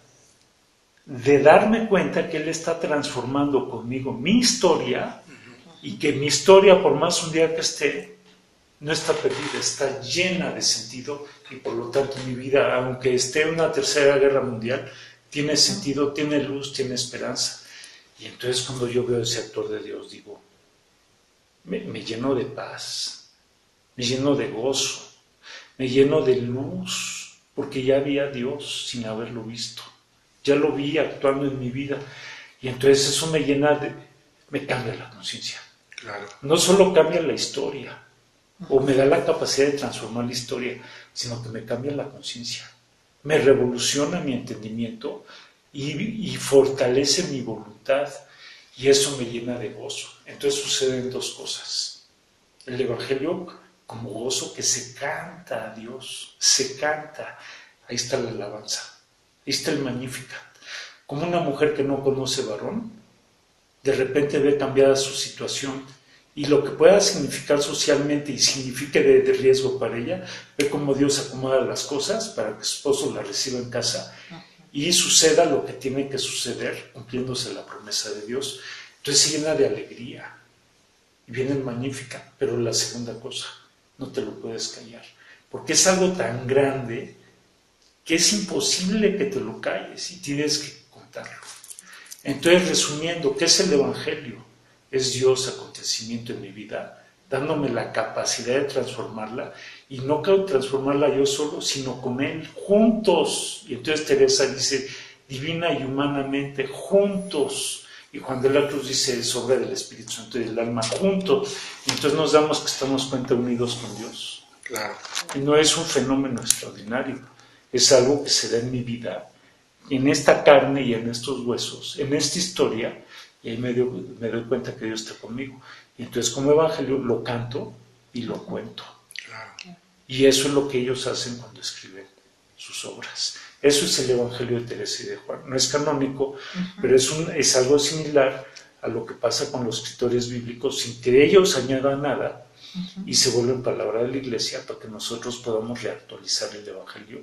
de 1.05 1.43
darme 1.43 1.89
cuenta 1.89 2.29
que 2.31 2.39
Él 2.39 2.49
está 2.49 2.79
transformando 2.79 3.69
conmigo 3.69 4.13
mi 4.13 4.39
historia 4.39 5.21
y 5.83 5.99
que 5.99 6.13
mi 6.13 6.27
historia, 6.27 6.81
por 6.81 6.95
más 6.95 7.23
un 7.25 7.33
día 7.33 7.55
que 7.55 7.61
esté, 7.61 8.19
no 8.81 8.93
está 8.93 9.13
perdida, 9.13 9.59
está 9.61 10.01
llena 10.01 10.53
de 10.53 10.63
sentido 10.63 11.27
y 11.51 11.57
por 11.57 11.75
lo 11.75 11.89
tanto 11.89 12.17
mi 12.27 12.35
vida, 12.35 12.77
aunque 12.77 13.15
esté 13.15 13.43
en 13.43 13.55
una 13.55 13.71
tercera 13.71 14.19
guerra 14.19 14.41
mundial, 14.41 14.91
tiene 15.29 15.57
sentido, 15.57 16.13
tiene 16.13 16.43
luz, 16.43 16.73
tiene 16.73 16.95
esperanza. 16.95 17.62
Y 18.23 18.27
entonces 18.27 18.65
cuando 18.65 18.87
yo 18.87 19.05
veo 19.05 19.23
ese 19.23 19.41
actor 19.41 19.69
de 19.69 19.81
Dios, 19.81 20.11
digo, 20.11 20.41
me, 21.65 21.81
me 21.81 22.05
lleno 22.05 22.37
de 22.37 22.45
paz, 22.45 23.31
me 23.97 24.05
lleno 24.05 24.37
de 24.37 24.49
gozo, 24.49 25.09
me 25.77 25.89
lleno 25.89 26.21
de 26.23 26.37
luz, 26.37 27.41
porque 27.53 27.83
ya 27.83 27.99
vi 27.99 28.21
a 28.21 28.27
Dios 28.27 28.87
sin 28.89 29.07
haberlo 29.07 29.43
visto, 29.43 29.83
ya 30.45 30.55
lo 30.55 30.71
vi 30.71 30.99
actuando 30.99 31.47
en 31.47 31.59
mi 31.59 31.71
vida. 31.71 31.99
Y 32.61 32.69
entonces 32.69 33.09
eso 33.09 33.27
me 33.27 33.41
llena 33.41 33.75
de, 33.75 33.93
me 34.51 34.65
cambia 34.67 34.95
la 34.95 35.11
conciencia. 35.11 35.61
Claro. 35.91 36.29
No 36.43 36.57
solo 36.57 36.93
cambia 36.95 37.21
la 37.23 37.33
historia, 37.33 38.01
o 38.69 38.79
me 38.79 38.95
da 38.95 39.05
la 39.05 39.25
capacidad 39.25 39.67
de 39.67 39.79
transformar 39.79 40.27
la 40.27 40.33
historia, 40.33 40.81
sino 41.13 41.43
que 41.43 41.49
me 41.49 41.65
cambia 41.65 41.91
la 41.91 42.09
conciencia, 42.09 42.71
me 43.25 43.39
revoluciona 43.39 44.21
mi 44.21 44.33
entendimiento 44.35 45.25
y, 45.73 46.37
fortalece 46.37 47.25
mi 47.25 47.41
voluntad 47.41 47.72
y 48.77 48.89
eso 48.89 49.17
me 49.19 49.25
llena 49.25 49.59
de 49.59 49.71
gozo. 49.71 50.09
Entonces 50.27 50.61
suceden 50.63 51.11
dos 51.11 51.33
cosas. 51.33 52.07
El 52.67 52.81
Evangelio 52.81 53.47
como 53.87 54.11
gozo 54.11 54.55
que 54.55 54.63
se 54.63 54.95
canta 54.95 55.71
a 55.71 55.75
Dios, 55.75 56.35
se 56.39 56.77
canta. 56.77 57.39
Ahí 57.89 57.97
está 57.97 58.19
la 58.19 58.31
alabanza, 58.31 58.99
ahí 59.47 59.53
está 59.53 59.71
el 59.71 59.81
Magnificat. 59.81 60.41
Como 61.07 61.27
una 61.27 61.41
mujer 61.41 61.75
que 61.75 61.83
no 61.83 62.03
conoce 62.03 62.43
varón, 62.43 62.91
de 63.83 63.93
repente 63.93 64.39
ve 64.39 64.57
cambiada 64.57 64.97
su 64.97 65.13
situación 65.13 65.85
y 66.35 66.47
lo 66.47 66.65
que 66.65 66.71
pueda 66.71 67.01
significar 67.01 67.61
socialmente 67.61 68.33
y 68.33 68.39
signifique 68.39 69.03
de, 69.03 69.33
riesgo 69.35 69.79
para 69.79 69.99
ella, 69.99 70.25
ve 70.57 70.71
cómo 70.71 70.95
Dios 70.95 71.19
acomoda 71.19 71.61
las 71.61 71.85
cosas 71.85 72.31
para 72.31 72.57
que 72.57 72.65
su 72.65 72.77
esposo 72.77 73.15
la 73.15 73.23
reciba 73.23 73.59
en 73.59 73.69
casa 73.69 74.17
y 74.73 74.93
suceda 74.93 75.45
lo 75.45 75.65
que 75.67 75.75
tiene 75.75 76.09
que 76.09 76.19
suceder, 76.19 76.91
cumpliéndose 76.93 77.53
la 77.53 77.65
promesa 77.65 78.11
de 78.11 78.27
Dios. 78.27 78.61
Entonces 78.99 79.23
se 79.23 79.39
llena 79.39 79.55
de 79.55 79.67
alegría 79.67 80.35
y 81.27 81.33
viene 81.33 81.55
magnífica, 81.55 82.33
pero 82.39 82.57
la 82.57 82.73
segunda 82.73 83.19
cosa, 83.21 83.47
no 83.99 84.09
te 84.09 84.23
lo 84.23 84.41
puedes 84.41 84.69
callar, 84.69 85.05
porque 85.51 85.75
es 85.75 85.87
algo 85.87 86.13
tan 86.13 86.47
grande 86.47 87.17
que 88.05 88.15
es 88.17 88.33
imposible 88.33 89.17
que 89.17 89.27
te 89.27 89.41
lo 89.41 89.61
calles 89.61 90.11
y 90.11 90.17
tienes 90.17 90.59
que 90.59 90.91
contarlo. 90.91 91.37
Entonces, 92.25 92.69
resumiendo, 92.69 93.37
¿qué 93.37 93.45
es 93.45 93.61
el 93.61 93.73
Evangelio? 93.73 94.45
Es 94.91 95.13
Dios 95.13 95.49
acontecimiento 95.49 96.33
en 96.33 96.41
mi 96.41 96.51
vida, 96.51 97.05
dándome 97.29 97.69
la 97.69 97.93
capacidad 97.93 98.55
de 98.55 98.65
transformarla 98.65 99.53
y 99.93 99.99
no 99.99 100.23
quiero 100.23 100.47
transformarla 100.47 101.15
yo 101.15 101.27
solo, 101.27 101.61
sino 101.61 102.01
con 102.01 102.23
Él, 102.23 102.49
juntos. 102.67 103.63
Y 103.69 103.75
entonces 103.75 104.07
Teresa 104.07 104.47
dice, 104.47 104.89
divina 105.29 105.71
y 105.71 105.83
humanamente, 105.83 106.67
juntos. 106.67 107.85
Y 108.11 108.19
Juan 108.19 108.41
de 108.41 108.49
la 108.49 108.67
Cruz 108.67 108.89
dice, 108.89 109.21
es 109.21 109.37
obra 109.37 109.57
del 109.57 109.71
Espíritu 109.71 110.13
Santo 110.13 110.39
y 110.39 110.45
del 110.45 110.59
alma, 110.59 110.81
juntos. 110.83 111.55
Y 111.87 111.91
entonces 111.91 112.19
nos 112.19 112.33
damos 112.33 112.61
que 112.61 112.69
estamos 112.69 113.05
cuenta 113.05 113.35
unidos 113.35 113.75
con 113.83 113.95
Dios. 113.99 114.47
Claro. 114.63 114.95
Y 115.35 115.41
no 115.41 115.57
es 115.57 115.77
un 115.77 115.85
fenómeno 115.85 116.41
extraordinario, 116.41 117.21
es 117.71 117.93
algo 117.93 118.25
que 118.25 118.31
se 118.31 118.49
da 118.49 118.61
en 118.61 118.71
mi 118.71 118.81
vida, 118.81 119.29
en 119.91 120.09
esta 120.09 120.43
carne 120.43 120.85
y 120.85 120.95
en 120.95 121.11
estos 121.11 121.41
huesos, 121.41 121.99
en 121.99 122.15
esta 122.15 122.39
historia, 122.39 123.05
y 123.43 123.51
ahí 123.51 123.59
me, 123.59 123.75
me 123.75 124.29
doy 124.29 124.45
cuenta 124.45 124.75
que 124.75 124.87
Dios 124.87 125.03
está 125.03 125.21
conmigo. 125.21 125.61
Y 125.99 126.05
entonces 126.05 126.33
como 126.33 126.51
evangelio 126.51 126.97
lo 126.97 127.23
canto 127.23 127.75
y 128.15 128.23
lo 128.23 128.43
cuento. 128.43 128.85
Y 130.07 130.27
eso 130.27 130.49
es 130.49 130.55
lo 130.55 130.69
que 130.69 130.79
ellos 130.79 131.07
hacen 131.07 131.37
cuando 131.39 131.61
escriben 131.61 132.07
sus 132.57 132.85
obras. 132.85 133.37
Eso 133.61 133.85
es 133.85 133.99
el 134.01 134.11
Evangelio 134.11 134.61
de 134.61 134.67
Teresa 134.67 135.03
y 135.03 135.07
de 135.07 135.17
Juan. 135.17 135.41
No 135.47 135.57
es 135.57 135.69
canónico, 135.69 136.37
pero 136.81 136.97
es, 136.97 137.11
un, 137.11 137.31
es 137.31 137.57
algo 137.57 137.79
similar 137.79 138.47
a 138.81 138.89
lo 138.89 139.07
que 139.07 139.15
pasa 139.15 139.51
con 139.51 139.65
los 139.65 139.79
escritores 139.79 140.29
bíblicos 140.29 140.81
sin 140.81 141.01
que 141.01 141.25
ellos 141.25 141.57
añadan 141.57 142.03
nada 142.03 142.47
y 143.07 143.15
se 143.15 143.31
vuelven 143.31 143.63
palabra 143.63 144.03
de 144.03 144.09
la 144.09 144.17
iglesia 144.17 144.67
para 144.67 144.81
que 144.81 144.89
nosotros 144.89 145.37
podamos 145.37 145.81
reactualizar 145.83 146.55
el 146.57 146.67
Evangelio. 146.67 147.23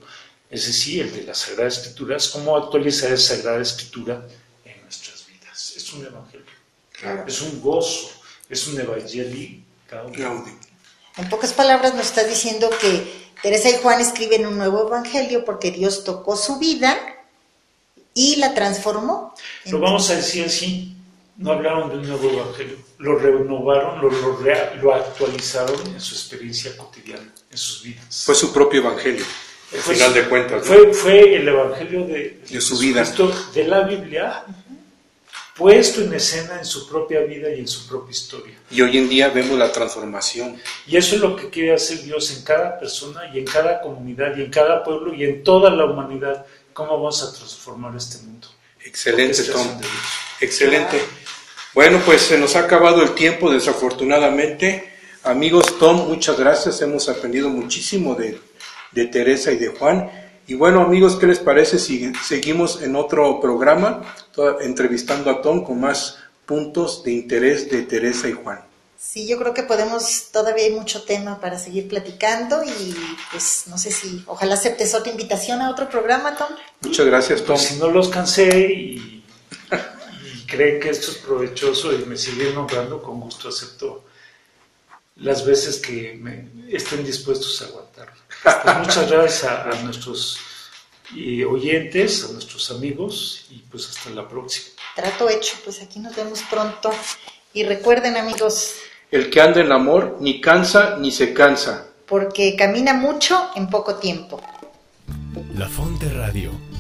Es 0.50 0.68
decir, 0.68 1.06
el 1.06 1.14
de 1.14 1.24
las 1.24 1.40
Sagradas 1.40 1.80
Escrituras, 1.80 2.30
cómo 2.30 2.56
actualizar 2.56 3.12
esa 3.12 3.36
Sagrada 3.36 3.62
Escritura 3.62 4.26
en 4.64 4.82
nuestras 4.84 5.28
vidas. 5.28 5.74
Es 5.76 5.94
un 5.94 6.06
Evangelio. 6.06 6.46
Es 7.28 7.42
un 7.42 7.62
gozo, 7.62 8.10
es 8.50 8.68
un 8.68 8.80
Evangelio 8.80 9.64
En 11.20 11.30
pocas 11.30 11.54
palabras 11.54 11.94
nos 11.96 12.08
está 12.08 12.24
diciendo 12.24 12.70
que 12.82 13.30
Teresa 13.42 13.70
y 13.70 13.78
Juan 13.82 14.00
escriben 14.02 14.46
un 14.48 14.58
nuevo 14.58 14.88
evangelio 14.88 15.44
porque 15.46 15.72
Dios 15.72 16.04
tocó 16.04 16.36
su 16.38 16.60
vida 16.60 16.98
y 18.14 18.38
la 18.38 18.54
transformó. 18.54 19.34
Lo 19.66 19.80
vamos 19.80 20.10
a 20.10 20.16
decir 20.16 20.46
así, 20.46 20.96
no 21.38 21.52
hablaron 21.52 21.90
de 21.90 21.98
un 21.98 22.08
nuevo 22.08 22.30
evangelio, 22.30 22.78
lo 23.00 23.18
renovaron, 23.18 24.02
lo, 24.02 24.10
lo, 24.12 24.38
rea- 24.38 24.74
lo 24.82 24.94
actualizaron 24.94 25.80
en 25.88 26.02
su 26.02 26.16
experiencia 26.16 26.76
cotidiana, 26.78 27.34
en 27.52 27.58
sus 27.58 27.84
vidas. 27.84 28.24
Fue 28.26 28.36
su 28.36 28.52
propio 28.54 28.82
evangelio, 28.82 29.26
al 29.74 29.80
Fue 29.80 29.96
final 29.96 30.10
su- 30.10 30.16
de 30.16 30.30
cuentas. 30.30 30.62
¿no? 30.66 30.68
Fue, 30.68 30.94
fue 30.94 31.36
el 31.36 31.48
evangelio 31.48 32.06
de, 32.08 32.42
De 32.50 32.62
su 32.62 32.78
vida. 32.78 33.04
De 33.54 33.64
la 33.66 33.82
Biblia, 33.82 34.44
puesto 35.60 36.02
en 36.02 36.14
escena 36.14 36.58
en 36.58 36.66
su 36.66 36.88
propia 36.88 37.20
vida 37.20 37.54
y 37.54 37.60
en 37.60 37.68
su 37.68 37.86
propia 37.86 38.12
historia. 38.12 38.56
Y 38.72 38.82
hoy 38.82 38.98
en 38.98 39.10
día 39.10 39.28
vemos 39.28 39.60
la 39.60 39.70
transformación. 39.70 40.56
Y 40.88 40.96
eso 40.96 41.16
es 41.16 41.22
lo 41.22 41.36
que 41.36 41.50
quiere 41.50 41.74
hacer 41.74 42.02
Dios 42.02 42.32
en 42.32 42.44
cada 42.44 42.80
persona 42.80 43.30
y 43.34 43.40
en 43.40 43.46
cada 43.46 43.82
comunidad 43.82 44.38
y 44.38 44.44
en 44.44 44.50
cada 44.50 44.82
pueblo 44.82 45.14
y 45.14 45.26
en 45.26 45.44
toda 45.44 45.70
la 45.70 45.84
humanidad. 45.84 46.46
¿Cómo 46.72 46.94
vamos 46.94 47.22
a 47.24 47.34
transformar 47.38 47.94
este 47.98 48.20
mundo? 48.20 48.48
Excelente, 48.86 49.44
Tom. 49.44 49.68
Excelente. 50.40 51.02
Bueno, 51.74 52.02
pues 52.06 52.22
se 52.22 52.38
nos 52.40 52.56
ha 52.56 52.62
acabado 52.62 53.04
el 53.04 53.14
tiempo, 53.14 53.52
desafortunadamente. 53.52 54.94
Amigos, 55.24 55.78
Tom, 55.78 56.08
muchas 56.08 56.40
gracias. 56.40 56.82
Hemos 56.82 57.10
aprendido 57.10 57.50
muchísimo 57.50 58.16
de, 58.16 58.40
de 58.94 59.06
Teresa 59.08 59.52
y 59.52 59.58
de 59.58 59.68
Juan. 59.68 60.10
Y 60.50 60.56
bueno, 60.56 60.82
amigos, 60.82 61.18
¿qué 61.18 61.28
les 61.28 61.38
parece 61.38 61.78
si 61.78 62.12
seguimos 62.28 62.82
en 62.82 62.96
otro 62.96 63.40
programa 63.40 64.02
entrevistando 64.62 65.30
a 65.30 65.44
Tom 65.44 65.64
con 65.64 65.80
más 65.80 66.18
puntos 66.48 67.04
de 67.04 67.12
interés 67.12 67.70
de 67.70 67.84
Teresa 67.84 68.28
y 68.28 68.32
Juan? 68.32 68.66
Sí, 68.98 69.28
yo 69.28 69.38
creo 69.38 69.54
que 69.54 69.62
podemos, 69.62 70.30
todavía 70.32 70.66
hay 70.66 70.72
mucho 70.72 71.04
tema 71.04 71.40
para 71.40 71.60
seguir 71.60 71.88
platicando 71.88 72.64
y 72.64 72.96
pues 73.32 73.66
no 73.68 73.78
sé 73.78 73.92
si, 73.92 74.24
ojalá 74.26 74.56
aceptes 74.56 74.96
otra 74.96 75.12
invitación 75.12 75.62
a 75.62 75.70
otro 75.70 75.88
programa, 75.88 76.36
Tom. 76.36 76.48
Muchas 76.82 77.06
gracias, 77.06 77.44
Tom. 77.44 77.56
Pues 77.56 77.68
si 77.68 77.78
no 77.78 77.92
los 77.92 78.10
cansé 78.10 78.50
y, 78.72 79.24
y 80.34 80.46
creen 80.48 80.80
que 80.80 80.90
esto 80.90 81.12
es 81.12 81.18
provechoso 81.18 81.94
y 81.94 82.06
me 82.06 82.18
siguen 82.18 82.56
nombrando, 82.56 83.04
con 83.04 83.20
gusto 83.20 83.50
acepto 83.50 84.04
las 85.18 85.46
veces 85.46 85.78
que 85.78 86.18
me 86.20 86.50
estén 86.76 87.06
dispuestos 87.06 87.62
a 87.62 87.66
aguantar. 87.66 88.19
Pues 88.44 88.78
muchas 88.80 89.12
gracias 89.12 89.44
a, 89.44 89.70
a 89.70 89.76
nuestros 89.84 90.38
eh, 91.16 91.44
oyentes, 91.46 92.26
a 92.30 92.34
nuestros 92.34 92.72
amigos 92.72 93.46
y 93.50 93.58
pues 93.70 93.90
hasta 93.90 94.10
la 94.12 94.28
próxima. 94.28 94.68
Trato 94.96 95.30
hecho, 95.30 95.56
pues 95.64 95.82
aquí 95.82 96.00
nos 96.00 96.16
vemos 96.16 96.42
pronto. 96.50 96.92
Y 97.54 97.64
recuerden 97.64 98.16
amigos, 98.18 98.76
El 99.12 99.30
que 99.30 99.42
anda 99.42 99.62
en 99.62 99.72
amor 99.72 100.18
ni 100.20 100.40
cansa 100.40 100.98
ni 101.00 101.12
se 101.12 101.34
cansa. 101.34 101.88
porque 102.06 102.56
camina 102.56 102.94
mucho 102.94 103.50
en 103.56 103.70
poco 103.70 103.96
tiempo. 103.96 104.42
La 105.56 105.68
Fonte 105.70 106.10
Radio, 106.10 106.52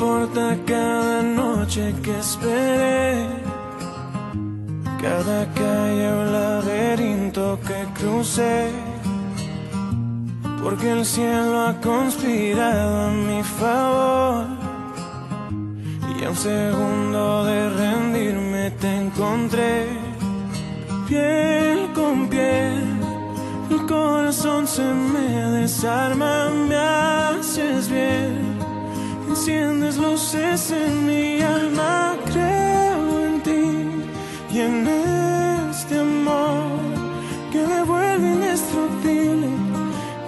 Importa 0.00 0.56
cada 0.64 1.22
noche 1.22 1.94
que 2.02 2.18
esperé, 2.18 3.26
cada 4.98 5.44
calle 5.52 6.08
o 6.10 6.24
laberinto 6.24 7.58
que 7.66 7.84
crucé, 8.00 8.70
porque 10.62 10.90
el 10.92 11.04
cielo 11.04 11.66
ha 11.66 11.74
conspirado 11.82 13.08
a 13.08 13.10
mi 13.10 13.42
favor. 13.42 14.46
Y 16.18 16.24
a 16.24 16.30
un 16.30 16.36
segundo 16.36 17.44
de 17.44 17.68
rendirme 17.68 18.70
te 18.80 18.96
encontré, 19.02 19.86
piel 21.08 21.92
con 21.94 22.26
piel. 22.26 22.84
El 23.70 23.86
corazón 23.86 24.66
se 24.66 24.82
me 24.82 25.60
desarma, 25.60 26.48
me 26.48 26.76
haces 26.76 27.90
bien. 27.90 28.49
Enciendes 29.40 29.96
luces 29.96 30.70
en 30.70 31.06
mi 31.06 31.40
alma, 31.40 32.14
creo 32.26 33.24
en 33.24 33.40
ti 33.40 34.52
y 34.52 34.58
en 34.58 34.86
este 34.86 35.98
amor 35.98 36.78
que 37.50 37.66
me 37.66 37.82
vuelve 37.84 38.32
indestructible, 38.34 39.48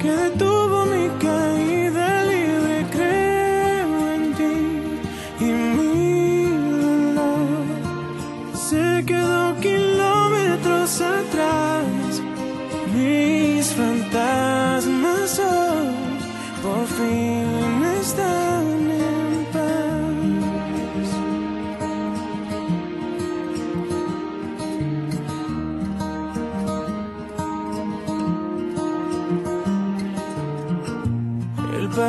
que 0.01 0.11
detuvo 0.13 0.87
mi 0.87 1.09
caída 1.21 1.82